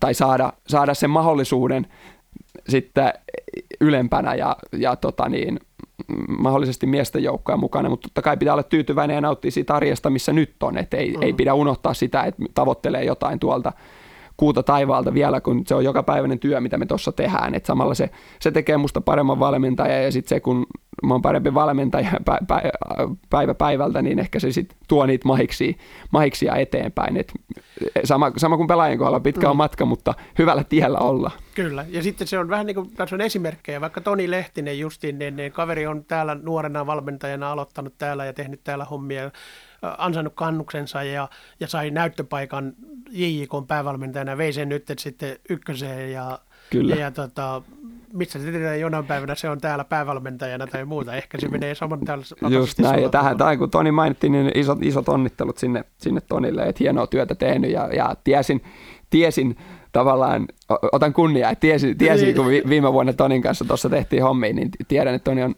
tai 0.00 0.14
saada, 0.14 0.52
saada 0.68 0.94
sen 0.94 1.10
mahdollisuuden 1.10 1.86
sitten 2.68 3.12
ylempänä 3.80 4.34
ja, 4.34 4.56
ja 4.72 4.96
tota 4.96 5.28
niin, 5.28 5.60
mahdollisesti 6.38 6.86
miesten 6.86 7.22
joukkoja 7.22 7.56
mukana, 7.56 7.88
mutta 7.88 8.08
totta 8.08 8.22
kai 8.22 8.36
pitää 8.36 8.54
olla 8.54 8.62
tyytyväinen 8.62 9.14
ja 9.14 9.20
nauttia 9.20 9.50
siitä 9.50 9.74
arjesta, 9.74 10.10
missä 10.10 10.32
nyt 10.32 10.62
on, 10.62 10.78
että 10.78 10.96
ei, 10.96 11.16
mm. 11.16 11.22
ei 11.22 11.32
pidä 11.32 11.54
unohtaa 11.54 11.94
sitä, 11.94 12.22
että 12.22 12.42
tavoittelee 12.54 13.04
jotain 13.04 13.38
tuolta 13.38 13.72
kuuta 14.36 14.62
taivaalta 14.62 15.14
vielä, 15.14 15.40
kun 15.40 15.62
se 15.66 15.74
on 15.74 15.84
joka 15.84 16.02
päiväinen 16.02 16.38
työ, 16.38 16.60
mitä 16.60 16.78
me 16.78 16.86
tuossa 16.86 17.12
tehdään. 17.12 17.54
Et 17.54 17.66
samalla 17.66 17.94
se, 17.94 18.10
se 18.40 18.50
tekee 18.50 18.76
musta 18.76 19.00
paremman 19.00 19.40
valmentajan 19.40 20.04
ja 20.04 20.12
sitten 20.12 20.28
se, 20.28 20.40
kun 20.40 20.66
mä 21.06 21.14
oon 21.14 21.22
parempi 21.22 21.54
valmentaja 21.54 22.10
päivä 23.30 23.54
päivältä, 23.54 24.02
niin 24.02 24.18
ehkä 24.18 24.40
se 24.40 24.52
sitten 24.52 24.78
tuo 24.88 25.06
niitä 25.06 25.28
mahiksia, 25.28 25.72
mahiksia 26.10 26.56
eteenpäin. 26.56 27.16
Et 27.16 27.32
sama, 28.04 28.32
sama 28.36 28.56
kuin 28.56 28.66
pelaajien 28.66 28.98
kohdalla, 28.98 29.20
pitkä 29.20 29.50
on 29.50 29.56
mm. 29.56 29.58
matka, 29.58 29.84
mutta 29.84 30.14
hyvällä 30.38 30.64
tiellä 30.64 30.98
olla. 30.98 31.30
Kyllä, 31.54 31.84
ja 31.88 32.02
sitten 32.02 32.26
se 32.26 32.38
on 32.38 32.48
vähän 32.48 32.66
niin 32.66 32.74
kuin 32.74 32.90
on 33.12 33.20
esimerkkejä, 33.20 33.80
vaikka 33.80 34.00
Toni 34.00 34.30
Lehtinen 34.30 34.78
justiin, 34.78 35.18
niin, 35.18 35.36
niin 35.36 35.52
kaveri 35.52 35.86
on 35.86 36.04
täällä 36.04 36.34
nuorena 36.34 36.86
valmentajana 36.86 37.52
aloittanut 37.52 37.94
täällä 37.98 38.24
ja 38.24 38.32
tehnyt 38.32 38.60
täällä 38.64 38.84
hommia 38.84 39.30
ansainnut 39.82 40.34
kannuksensa 40.36 41.02
ja, 41.02 41.28
ja 41.60 41.68
sai 41.68 41.90
näyttöpaikan 41.90 42.72
JJK 43.10 43.50
päävalmentajana, 43.68 44.36
vei 44.36 44.52
sen 44.52 44.68
nyt 44.68 44.84
sitten 44.98 45.36
ykköseen 45.50 46.12
ja, 46.12 46.38
Kyllä. 46.70 46.94
ja, 46.94 47.00
ja 47.00 47.10
tota, 47.10 47.62
missä 48.12 48.38
se 48.38 48.50
tietää 48.50 48.76
jonain 48.76 49.06
päivänä 49.06 49.34
se 49.34 49.50
on 49.50 49.60
täällä 49.60 49.84
päävalmentajana 49.84 50.66
tai 50.66 50.84
muuta. 50.84 51.14
Ehkä 51.14 51.40
se 51.40 51.48
menee 51.48 51.74
saman 51.74 52.00
täällä. 52.00 52.24
Just 52.48 52.78
näin, 52.78 53.02
ja 53.02 53.08
tähän, 53.08 53.38
tähän, 53.38 53.58
kun 53.58 53.70
Toni 53.70 53.90
mainitsi, 53.92 54.28
niin 54.28 54.50
isot, 54.54 54.78
isot 54.82 55.08
onnittelut 55.08 55.58
sinne, 55.58 55.84
sinne 55.98 56.20
Tonille, 56.20 56.62
että 56.62 56.84
hienoa 56.84 57.06
työtä 57.06 57.34
tehnyt 57.34 57.70
ja, 57.70 57.88
ja 57.94 58.16
tiesin, 58.24 58.62
tiesin 59.10 59.56
tavallaan, 59.92 60.46
otan 60.92 61.12
kunniaa, 61.12 61.50
että 61.50 61.60
tiesin, 61.60 61.98
tiesin 61.98 62.26
niin. 62.26 62.36
kun 62.36 62.70
viime 62.70 62.92
vuonna 62.92 63.12
Tonin 63.12 63.42
kanssa 63.42 63.64
tuossa 63.64 63.90
tehtiin 63.90 64.22
hommia, 64.22 64.52
niin 64.52 64.70
tiedän, 64.88 65.14
että 65.14 65.30
Toni 65.30 65.42
on 65.42 65.54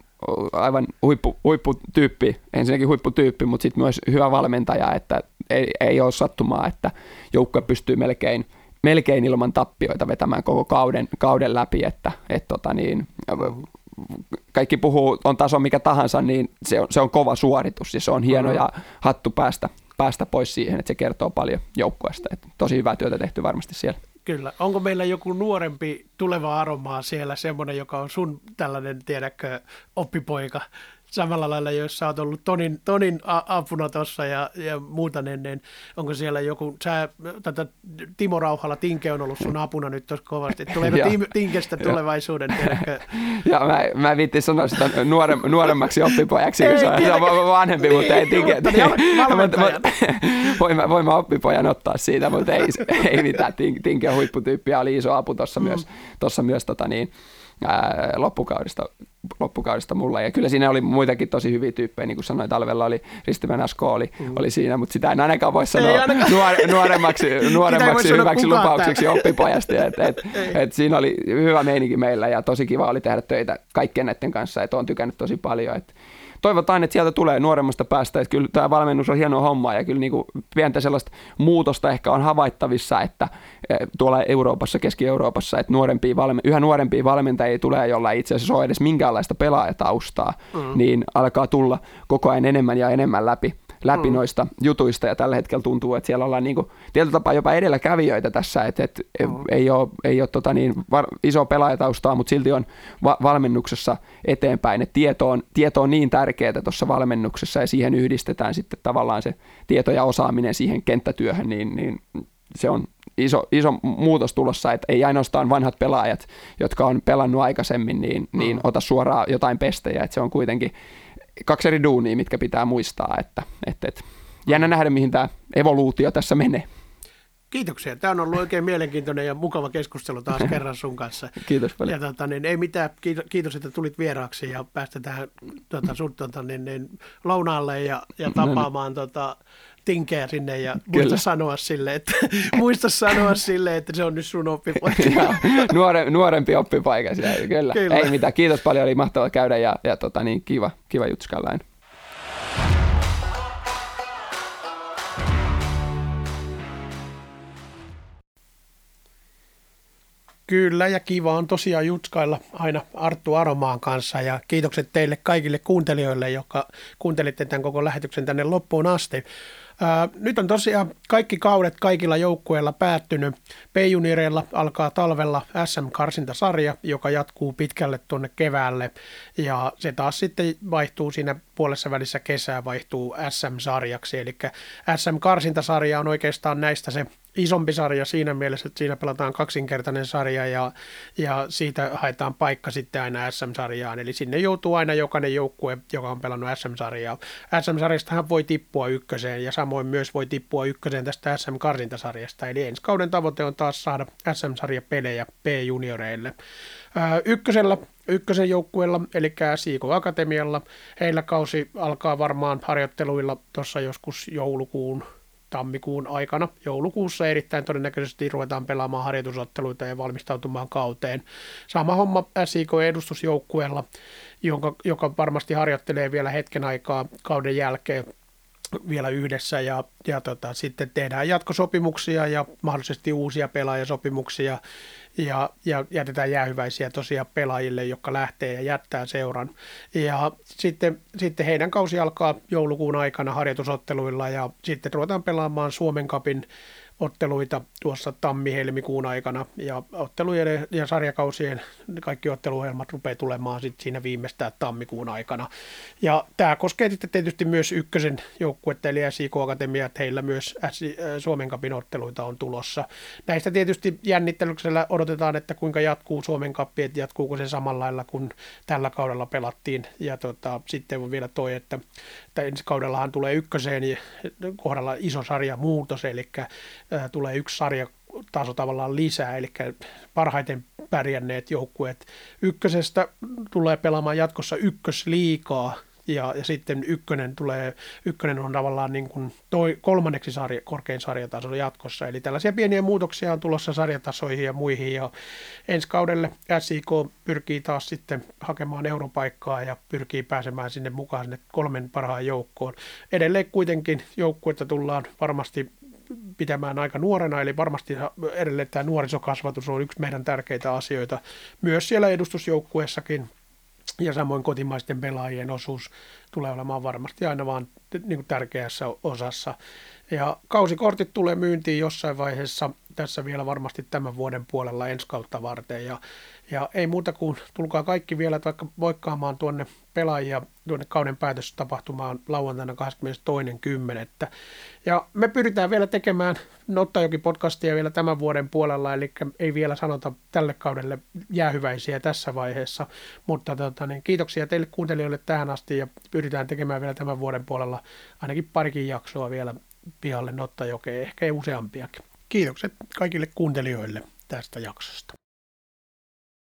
aivan 0.53 0.87
huippu, 1.03 1.37
huipputyyppi, 1.45 2.37
ensinnäkin 2.53 2.89
huipputyyppi, 2.89 3.47
mutta 3.47 3.63
sitten 3.63 3.83
myös 3.83 4.01
hyvä 4.11 4.31
valmentaja, 4.31 4.93
että 4.93 5.21
ei, 5.51 5.71
ei 5.81 6.01
ole 6.01 6.13
sattumaa, 6.13 6.67
että 6.67 6.91
joukkue 7.33 7.63
pystyy 7.63 7.97
melkein, 7.97 8.47
melkein 8.83 9.25
ilman 9.25 9.53
tappioita 9.53 10.09
vetämään 10.09 10.43
koko 10.43 10.65
kauden, 10.65 11.09
kauden 11.19 11.55
läpi, 11.55 11.81
että 11.85 12.13
et 12.29 12.49
tota 12.49 12.75
niin, 12.75 13.09
kaikki 14.53 14.77
puhuu, 14.77 15.19
on 15.25 15.37
taso 15.37 15.59
mikä 15.59 15.81
tahansa, 15.81 16.23
niin 16.23 16.51
se 16.67 16.81
on, 16.81 16.87
se 16.91 17.01
on 17.01 17.11
kova 17.11 17.37
suoritus 17.37 17.95
ja 17.95 18.01
se 18.01 18.11
on 18.11 18.23
hieno 18.23 18.53
ja 18.53 18.69
hattu 19.01 19.31
päästä, 19.31 19.69
päästä 19.97 20.27
pois 20.27 20.55
siihen, 20.55 20.79
että 20.79 20.89
se 20.89 20.95
kertoo 20.95 21.31
paljon 21.31 21.61
joukkueesta. 21.77 22.29
Että 22.33 22.49
tosi 22.59 22.77
hyvää 22.77 22.97
työtä 22.97 23.19
tehty 23.19 23.43
varmasti 23.43 23.75
siellä. 23.75 23.99
Kyllä. 24.25 24.53
Onko 24.59 24.81
meillä 24.81 25.05
joku 25.05 25.33
nuorempi 25.33 26.07
tuleva 26.17 26.61
aromaa 26.61 27.03
siellä, 27.03 27.37
semmoinen, 27.37 27.77
joka 27.77 27.99
on 27.99 28.11
sun 28.11 28.41
tällainen, 28.57 29.05
tiedäkö, 29.05 29.61
oppipoika, 29.97 30.61
samalla 31.15 31.51
lailla, 31.51 31.71
jos 31.71 31.99
sä 31.99 32.07
oot 32.07 32.19
ollut 32.19 32.41
Tonin, 32.45 32.81
tonin 32.85 33.21
apuna 33.25 33.89
tuossa 33.89 34.27
ja, 34.27 34.51
ja 34.55 34.81
muuta, 34.81 35.23
niin, 35.23 35.43
niin 35.43 35.63
onko 35.97 36.15
siellä 36.15 36.41
joku, 36.41 36.77
sä, 36.85 37.09
tätä 37.43 37.67
Timo 38.17 38.41
Rauhala, 38.41 38.77
Tinke 38.77 39.13
on 39.13 39.23
ollut 39.23 39.39
sun 39.39 39.57
apuna 39.57 39.91
nyt 39.91 40.07
tuossa 40.07 40.27
kovasti, 40.29 40.67
tuleeko 40.67 40.99
Tinkestä 41.33 41.77
tulevaisuuden, 41.77 42.55
tiedätkö? 42.59 43.01
ja 43.53 43.61
mä, 43.61 43.81
mä 43.95 44.17
viittin 44.17 44.43
sanoa 44.43 44.69
sitä 44.69 45.05
nuorem, 45.05 45.41
nuoremmaksi 45.47 46.03
oppipojaksi, 46.03 46.65
kun 46.67 46.79
se 46.79 46.89
on, 46.89 47.03
se 47.03 47.13
on 47.13 47.49
vanhempi, 47.49 47.91
mutta 47.91 48.15
ei 48.15 48.27
Tinke. 48.27 48.63
voin, 50.61 50.77
mä, 50.77 50.89
voin 50.89 51.05
mä 51.05 51.17
oppipojan 51.17 51.67
ottaa 51.67 51.97
siitä, 51.97 52.31
mutta 52.31 52.53
ei, 52.53 52.69
ei 53.11 53.23
mitään, 53.23 53.55
Tinke 53.83 54.09
huipputyyppi 54.15 54.75
oli 54.75 54.97
iso 54.97 55.13
apu 55.13 55.35
tuossa 55.35 55.61
mm. 55.61 55.67
myös, 55.67 55.87
tossa 56.21 56.43
myös 56.43 56.65
tota 56.65 56.89
niin, 56.89 57.13
ää, 57.65 58.13
loppukaudesta, 58.17 58.89
loppukaudesta 59.41 59.95
mulla. 59.95 60.21
Ja 60.21 60.31
kyllä 60.31 60.49
siinä 60.49 60.71
oli 60.71 60.81
muitakin 60.81 61.29
tosi 61.29 61.53
hyviä 61.53 61.73
tyyppejä, 61.73 62.07
niin 62.07 62.17
kuin 62.17 62.25
sanoin, 62.25 62.51
talvella 62.51 62.85
oli 62.85 63.03
Ristimän 63.27 63.61
Asko 63.61 63.93
oli, 63.93 64.11
mm. 64.19 64.33
oli 64.39 64.51
siinä, 64.51 64.77
mutta 64.77 64.93
sitä 64.93 65.13
en 65.13 65.21
ainakaan 65.21 65.53
voi 65.53 65.67
sanoa 65.67 66.01
ainakaan. 66.01 66.31
Nuor, 66.31 66.57
nuoremmaksi, 66.71 67.27
nuoremmaksi 67.55 68.09
hyväksi 68.09 68.47
lupaukseksi 68.47 69.07
oppipojasta. 69.07 69.85
Et, 69.85 69.99
et, 69.99 70.23
et 70.63 70.73
siinä 70.73 70.99
oli 70.99 71.17
hyvä 71.27 71.63
meininki 71.63 71.97
meillä 71.97 72.29
ja 72.29 72.43
tosi 72.43 72.67
kiva 72.67 72.87
oli 72.87 73.01
tehdä 73.01 73.23
töitä 73.23 73.59
kaikkien 73.73 74.07
näiden 74.07 74.31
kanssa, 74.31 74.63
että 74.63 74.77
olen 74.77 74.87
tykännyt 74.87 75.19
tosi 75.19 75.37
paljon. 75.37 75.77
Et, 75.77 75.95
toivotaan, 76.45 76.85
että 76.85 76.93
sieltä 76.93 77.13
tulee 77.13 77.41
nuoremmasta 77.41 77.85
päästä, 77.85 78.21
että 78.21 78.31
kyllä 78.31 78.49
tämä 78.53 78.71
valmennus 78.71 79.09
on 79.09 79.17
hieno 79.17 79.41
homma 79.41 79.75
ja 79.75 79.85
kyllä 79.85 80.01
niin 80.01 80.13
kuin 80.13 80.25
pientä 80.55 80.81
sellaista 80.81 81.13
muutosta 81.39 81.91
ehkä 81.91 82.13
on 82.13 82.23
havaittavissa, 82.23 83.01
että 83.01 83.29
eh, 83.71 83.79
tuolla 83.99 84.23
Euroopassa, 84.23 84.79
Keski-Euroopassa, 84.79 85.59
että 85.59 85.73
nuorempia 85.73 86.17
valme- 86.17 86.41
yhä 86.45 86.61
nuorempia 86.61 87.05
valmentajia 87.05 87.59
tulee, 87.59 87.89
jolla 87.89 88.13
ei 88.13 88.19
itse 88.19 88.35
asiassa 88.35 88.55
ole 88.55 88.65
edes 88.65 88.81
minkäänlaista 88.81 89.35
pelaajataustaa, 89.35 90.33
mm. 90.55 90.61
niin 90.75 91.05
alkaa 91.15 91.47
tulla 91.47 91.79
koko 92.09 92.31
ajan 92.31 92.45
enemmän 92.45 92.79
ja 92.79 92.91
enemmän 92.91 93.27
läpi 93.27 93.55
läpi 93.85 94.11
mm. 94.11 94.15
noista 94.15 94.47
jutuista 94.63 95.07
ja 95.07 95.17
tällä 95.17 95.37
hetkellä 95.37 95.63
tuntuu, 95.63 95.95
että 95.95 96.07
siellä 96.07 96.25
ollaan 96.25 96.45
niin 96.45 96.57
kuin, 96.57 96.67
tietyllä 96.93 97.13
tapaa 97.13 97.33
jopa 97.33 97.53
edelläkävijöitä 97.53 98.31
tässä, 98.31 98.65
että, 98.65 98.85
että 98.85 99.03
mm. 99.27 99.35
ei 99.51 99.71
ole, 99.71 99.89
ei 100.05 100.21
ole 100.21 100.29
tota 100.29 100.55
niin, 100.55 100.75
var, 100.91 101.07
iso 101.23 101.45
pelaajataustaa, 101.45 102.15
mutta 102.15 102.31
silti 102.31 102.53
on 102.53 102.67
va- 103.03 103.17
valmennuksessa 103.23 103.97
eteenpäin, 104.25 104.83
että 104.83 104.93
tieto 104.93 105.31
on, 105.31 105.43
tieto 105.55 105.83
on 105.83 105.91
niin 105.91 106.11
tärkeää 106.11 106.63
tuossa 106.65 106.89
valmennuksessa 106.89 107.61
ja 107.61 107.67
siihen 107.67 107.95
yhdistetään 107.95 108.55
sitten 108.55 108.81
tavallaan 108.83 109.23
se 109.23 109.35
tieto 109.67 109.91
ja 109.91 110.05
osaaminen 110.05 110.55
siihen 110.55 110.83
kenttätyöhön, 110.83 111.49
niin, 111.49 111.77
niin 111.77 112.01
se 112.57 112.71
on 112.71 112.85
iso, 113.19 113.49
iso 113.53 113.73
muutos 113.83 114.33
tulossa, 114.33 114.73
että 114.73 114.93
ei 114.93 115.05
ainoastaan 115.05 115.49
vanhat 115.49 115.79
pelaajat, 115.79 116.27
jotka 116.61 116.87
on 116.87 117.01
pelannut 117.05 117.43
aikaisemmin, 117.43 118.01
niin, 118.01 118.29
niin 118.33 118.57
mm. 118.57 118.61
ota 118.65 118.81
suoraan 118.81 119.27
jotain 119.29 119.59
pestejä, 119.59 120.03
että 120.03 120.15
se 120.15 120.21
on 120.21 120.31
kuitenkin 120.31 120.73
kaksi 121.45 121.69
eri 121.69 121.83
duunia, 121.83 122.17
mitkä 122.17 122.39
pitää 122.39 122.65
muistaa, 122.65 123.17
että, 123.21 123.43
että, 123.67 123.89
että 123.89 124.01
jännä 124.47 124.69
nähdä, 124.69 124.91
mihin 124.91 125.11
tämä 125.11 125.29
evoluutio 125.57 126.11
tässä 126.11 126.35
menee. 126.35 126.65
Kiitoksia. 127.51 127.97
Tämä 127.97 128.11
on 128.11 128.21
ollut 128.21 128.39
oikein 128.39 128.65
mielenkiintoinen 128.65 129.27
ja 129.27 129.35
mukava 129.35 129.71
keskustelu 129.71 130.23
taas 130.23 130.43
kerran 130.51 130.77
sun 130.77 130.97
kanssa. 130.97 131.29
Kiitos 131.47 131.75
paljon. 131.75 132.01
Ja, 132.01 132.07
tota, 132.09 132.27
niin, 132.27 132.45
ei 132.45 132.57
mitään, 132.57 132.91
kiitos, 133.31 133.57
että 133.57 133.71
tulit 133.71 133.99
vieraaksi 133.99 134.51
ja 134.51 134.65
päästetään 134.65 135.29
tota, 135.69 135.95
sut 135.95 136.17
tota, 136.17 136.43
niin, 136.43 136.65
niin, 136.65 136.89
lounaalle 137.25 137.83
ja, 137.83 138.03
ja 138.19 138.31
tapaamaan 138.31 138.95
no 138.95 139.03
niin. 139.03 139.13
tota, 139.13 139.37
tinkeä 139.85 140.27
sinne 140.27 140.61
ja 140.61 140.73
muista 140.87 141.03
Kyllä. 141.03 141.17
sanoa 141.17 141.57
sille, 141.57 141.95
että, 141.95 142.13
muista 142.57 142.89
sanoa 142.89 143.35
sille, 143.35 143.77
että 143.77 143.93
se 143.97 144.05
on 144.05 144.15
nyt 144.15 144.27
sun 144.27 144.49
oppipaikka. 144.49 145.35
Nuore, 145.73 146.11
nuorempi 146.11 146.57
oppipaikka 146.57 147.15
siellä, 147.15 147.47
kyllä. 147.49 147.73
kyllä. 147.73 147.97
Ei 147.97 148.11
mitään, 148.11 148.33
kiitos 148.33 148.61
paljon, 148.61 148.85
oli 148.85 148.95
mahtavaa 148.95 149.31
käydä 149.31 149.57
ja, 149.57 149.77
ja 149.85 149.97
tota, 149.97 150.25
niin, 150.25 150.43
kiva, 150.45 150.71
kiva 150.89 151.07
jutskallain. 151.07 151.61
Kyllä, 160.47 160.89
ja 160.89 161.01
kiva 161.01 161.37
on 161.37 161.47
tosiaan 161.47 161.87
jutskailla 161.87 162.41
aina 162.53 162.81
Arttu 162.95 163.35
Aromaan 163.35 163.81
kanssa, 163.81 164.21
ja 164.21 164.41
kiitokset 164.49 164.89
teille 164.93 165.19
kaikille 165.23 165.59
kuuntelijoille, 165.59 166.31
jotka 166.31 166.69
kuuntelitte 166.99 167.45
tämän 167.45 167.63
koko 167.63 167.85
lähetyksen 167.85 168.25
tänne 168.25 168.45
loppuun 168.45 168.87
asti. 168.87 169.25
Nyt 170.15 170.39
on 170.39 170.47
tosiaan 170.47 170.91
kaikki 171.09 171.37
kaudet 171.37 171.75
kaikilla 171.81 172.17
joukkueilla 172.17 172.73
päättynyt. 172.73 173.35
P-junioreilla 173.73 174.47
alkaa 174.53 174.91
talvella 174.91 175.43
SM-karsintasarja, 175.65 176.77
joka 176.83 177.11
jatkuu 177.11 177.53
pitkälle 177.53 178.01
tuonne 178.09 178.31
keväälle 178.37 178.91
ja 179.39 179.73
se 179.77 179.93
taas 179.93 180.19
sitten 180.19 180.55
vaihtuu 180.71 181.11
siinä 181.11 181.37
puolessa 181.55 181.91
välissä 181.91 182.21
kesää 182.21 182.65
vaihtuu 182.65 183.17
SM-sarjaksi. 183.29 184.19
Eli 184.19 184.37
SM-karsintasarja 184.97 186.01
on 186.01 186.09
oikeastaan 186.09 186.61
näistä 186.61 186.91
se 186.91 187.07
isompi 187.37 187.73
sarja 187.73 188.05
siinä 188.05 188.35
mielessä, 188.35 188.69
että 188.69 188.79
siinä 188.79 188.97
pelataan 188.97 189.33
kaksinkertainen 189.33 190.07
sarja 190.07 190.47
ja, 190.47 190.73
ja 191.19 191.47
siitä 191.49 191.91
haetaan 191.95 192.35
paikka 192.35 192.71
sitten 192.71 193.03
aina 193.03 193.31
SM-sarjaan. 193.31 193.99
Eli 193.99 194.13
sinne 194.13 194.39
joutuu 194.39 194.75
aina 194.75 194.95
jokainen 194.95 195.35
joukkue, 195.35 195.79
joka 195.93 196.11
on 196.11 196.21
pelannut 196.21 196.51
SM-sarjaa. 196.55 197.19
SM-sarjastahan 197.61 198.29
voi 198.29 198.45
tippua 198.45 198.89
ykköseen 198.89 199.45
ja 199.45 199.53
samoin 199.53 199.87
myös 199.87 200.15
voi 200.15 200.27
tippua 200.27 200.67
ykköseen 200.67 201.05
tästä 201.05 201.37
SM-karsintasarjasta. 201.37 202.49
Eli 202.49 202.63
ensi 202.63 202.83
kauden 202.83 203.11
tavoite 203.11 203.45
on 203.45 203.55
taas 203.55 203.83
saada 203.83 204.07
SM-sarjapelejä 204.33 205.27
P-junioreille. 205.43 206.35
ykkösellä 207.25 207.77
ykkösen 208.09 208.49
joukkueella, 208.49 209.01
eli 209.15 209.35
Siiko 209.57 209.93
Akatemialla. 209.93 210.63
Heillä 211.01 211.23
kausi 211.23 211.71
alkaa 211.77 212.19
varmaan 212.19 212.61
harjoitteluilla 212.63 213.37
tuossa 213.53 213.81
joskus 213.81 214.29
joulukuun 214.29 215.05
tammikuun 215.55 216.07
aikana. 216.07 216.49
Joulukuussa 216.65 217.27
erittäin 217.27 217.65
todennäköisesti 217.65 218.29
ruvetaan 218.29 218.67
pelaamaan 218.67 219.05
harjoitusotteluita 219.05 219.85
ja 219.85 219.99
valmistautumaan 219.99 220.69
kauteen. 220.69 221.23
Sama 221.67 221.95
homma 221.95 222.25
SIK-edustusjoukkueella, 222.45 223.85
joka 224.85 225.17
varmasti 225.19 225.55
harjoittelee 225.55 226.11
vielä 226.11 226.31
hetken 226.31 226.65
aikaa 226.65 227.07
kauden 227.23 227.57
jälkeen 227.57 228.05
vielä 228.89 229.09
yhdessä 229.09 229.61
ja, 229.61 229.85
ja 230.07 230.21
tota, 230.21 230.55
sitten 230.55 230.91
tehdään 230.95 231.29
jatkosopimuksia 231.29 232.27
ja 232.27 232.45
mahdollisesti 232.63 233.13
uusia 233.13 233.49
pelaajasopimuksia 233.49 234.59
ja, 235.19 235.51
ja 235.65 235.85
jätetään 235.91 236.31
jäähyväisiä 236.31 236.91
tosiaan 236.91 237.27
pelaajille, 237.35 237.85
jotka 237.85 238.13
lähtee 238.13 238.53
ja 238.53 238.61
jättää 238.61 239.07
seuran. 239.07 239.51
Ja 239.95 240.33
sitten, 240.45 241.01
sitten 241.17 241.47
heidän 241.47 241.71
kausi 241.71 241.99
alkaa 241.99 242.35
joulukuun 242.51 242.97
aikana 242.97 243.33
harjoitusotteluilla 243.33 244.29
ja 244.29 244.51
sitten 244.65 244.93
ruvetaan 244.93 245.23
pelaamaan 245.23 245.73
Suomen 245.73 246.09
kapin 246.09 246.47
otteluita 247.01 247.61
tuossa 247.83 248.13
tammi-helmikuun 248.21 249.07
aikana 249.07 249.47
ja 249.57 249.83
ottelujen 249.93 250.67
ja 250.71 250.87
sarjakausien 250.87 251.61
kaikki 252.03 252.29
otteluohjelmat 252.29 252.93
rupeaa 252.93 253.15
tulemaan 253.15 253.61
sitten 253.61 253.83
siinä 253.83 254.03
viimeistään 254.03 254.53
tammikuun 254.59 255.09
aikana. 255.09 255.49
Ja 256.03 256.25
tämä 256.37 256.57
koskee 256.57 256.91
sitten 256.91 257.11
tietysti 257.11 257.45
myös 257.45 257.73
ykkösen 257.73 258.17
joukkuetta 258.41 258.89
eli 258.89 259.01
SIK 259.11 259.37
Akatemia, 259.37 259.87
että 259.87 260.03
heillä 260.03 260.23
myös 260.23 260.59
Suomen 261.19 261.49
kapin 261.49 261.73
otteluita 261.73 262.25
on 262.25 262.39
tulossa. 262.39 262.89
Näistä 263.27 263.51
tietysti 263.51 264.01
jännittelyksellä 264.03 264.87
odotetaan, 264.89 265.37
että 265.37 265.55
kuinka 265.55 265.81
jatkuu 265.81 266.23
Suomen 266.23 266.53
kappi, 266.53 266.83
että 266.83 267.01
jatkuuko 267.01 267.37
se 267.37 267.49
samalla 267.49 267.85
lailla 267.85 268.05
kuin 268.05 268.31
tällä 268.67 268.91
kaudella 268.91 269.27
pelattiin. 269.27 269.87
Ja 270.01 270.17
tota, 270.17 270.61
sitten 270.69 271.01
on 271.01 271.11
vielä 271.11 271.29
toi, 271.29 271.55
että, 271.55 271.79
että 272.29 272.43
ensi 272.43 272.63
kaudellahan 272.67 273.13
tulee 273.13 273.35
ykköseen 273.35 273.83
kohdalla 274.63 274.97
iso 274.99 275.23
sarja 275.23 275.57
muutos, 275.57 276.05
eli 276.05 276.29
tulee 277.13 277.37
yksi 277.37 277.57
sarja 277.57 277.87
taso 278.33 278.55
tavallaan 278.55 278.97
lisää, 278.97 279.37
eli 279.37 279.53
parhaiten 280.15 280.65
pärjänneet 280.91 281.51
joukkueet 281.51 282.07
ykkösestä 282.43 283.09
tulee 283.51 283.77
pelaamaan 283.77 284.17
jatkossa 284.17 284.57
ykkösliikaa 284.57 285.77
ja, 286.07 286.35
ja 286.37 286.45
sitten 286.45 286.85
ykkönen 286.87 287.37
tulee, 287.37 287.75
ykkönen 288.05 288.39
on 288.39 288.53
tavallaan 288.53 288.93
niin 288.93 289.09
kuin 289.09 289.33
toi, 289.51 289.79
kolmanneksi 289.81 290.33
sarja, 290.33 290.61
korkein 290.65 291.01
sarjataso 291.01 291.55
jatkossa. 291.55 292.09
Eli 292.09 292.21
tällaisia 292.21 292.53
pieniä 292.53 292.83
muutoksia 292.83 293.33
on 293.33 293.41
tulossa 293.41 293.73
sarjatasoihin 293.73 294.45
ja 294.45 294.53
muihin 294.53 294.93
ja 294.93 295.11
ensi 295.69 295.89
kaudelle 295.89 296.31
SIK 296.59 296.87
pyrkii 297.25 297.61
taas 297.61 297.87
sitten 297.89 298.25
hakemaan 298.41 298.87
europaikkaa 298.87 299.63
ja 299.63 299.77
pyrkii 299.89 300.23
pääsemään 300.23 300.71
sinne 300.71 300.91
mukaan 300.91 301.25
sinne 301.25 301.39
kolmen 301.53 301.91
parhaan 301.91 302.27
joukkoon. 302.27 302.75
Edelleen 303.13 303.51
kuitenkin 303.53 304.03
joukkuetta 304.17 304.67
tullaan 304.67 305.05
varmasti 305.21 305.71
pitämään 306.37 306.79
aika 306.79 306.99
nuorena, 306.99 307.41
eli 307.41 307.57
varmasti 307.57 307.97
edelleen 308.33 308.69
tämä 308.69 308.83
nuorisokasvatus 308.83 309.69
on 309.69 309.83
yksi 309.83 310.01
meidän 310.01 310.25
tärkeitä 310.25 310.75
asioita 310.75 311.21
myös 311.63 311.89
siellä 311.89 312.09
edustusjoukkueessakin, 312.09 313.31
ja 314.01 314.13
samoin 314.13 314.43
kotimaisten 314.43 315.01
pelaajien 315.01 315.51
osuus 315.51 315.91
tulee 316.31 316.53
olemaan 316.53 316.83
varmasti 316.83 317.27
aina 317.27 317.47
vaan 317.47 317.69
niin 317.93 318.19
kuin 318.19 318.27
tärkeässä 318.27 318.87
osassa. 319.03 319.55
Ja 320.11 320.37
kausikortit 320.49 321.11
tulee 321.15 321.35
myyntiin 321.35 321.79
jossain 321.79 322.19
vaiheessa 322.19 322.71
tässä 322.97 323.25
vielä 323.25 323.47
varmasti 323.47 323.87
tämän 323.91 324.17
vuoden 324.17 324.47
puolella 324.51 324.89
ensi 324.89 325.07
kautta 325.09 325.43
varten. 325.43 325.85
Ja, 325.85 326.01
ja 326.51 326.69
ei 326.75 326.87
muuta 326.87 327.13
kuin 327.13 327.37
tulkaa 327.55 327.83
kaikki 327.83 328.19
vielä 328.19 328.41
vaikka 328.45 328.67
voikkaamaan 328.81 329.39
tuonne 329.39 329.67
pelaajia 329.95 330.43
tuonne 330.69 330.87
kauden 330.89 331.17
päätöstapahtumaan 331.17 332.21
lauantaina 332.29 332.75
22.10. 334.23 334.29
Ja 334.87 335.07
me 335.15 335.29
pyritään 335.29 335.71
vielä 335.71 335.87
tekemään 335.87 336.37
Nottajoki 336.67 337.19
podcastia 337.19 337.75
vielä 337.75 337.91
tämän 337.91 338.19
vuoden 338.19 338.49
puolella, 338.49 338.95
eli 338.95 339.13
ei 339.39 339.55
vielä 339.55 339.77
sanota 339.77 340.13
tälle 340.33 340.55
kaudelle 340.55 340.99
jäähyväisiä 341.31 342.01
tässä 342.01 342.35
vaiheessa, 342.35 342.87
mutta 343.27 343.57
tota, 343.57 343.87
niin, 343.87 344.03
kiitoksia 344.03 344.47
teille 344.47 344.67
kuuntelijoille 344.71 345.19
tähän 345.27 345.51
asti 345.51 345.79
ja 345.79 345.87
pyritään 346.11 346.47
tekemään 346.47 346.81
vielä 346.81 346.95
tämän 346.95 347.21
vuoden 347.21 347.47
puolella 347.47 347.83
ainakin 348.23 348.51
parikin 348.53 348.89
jaksoa 348.89 349.31
vielä 349.31 349.55
pihalle 350.01 350.33
Nottajokeen, 350.33 351.03
ehkä 351.03 351.33
useampiakin. 351.33 352.05
Kiitokset 352.29 352.73
kaikille 352.99 353.29
kuuntelijoille 353.35 354.03
tästä 354.29 354.61
jaksosta. 354.61 355.24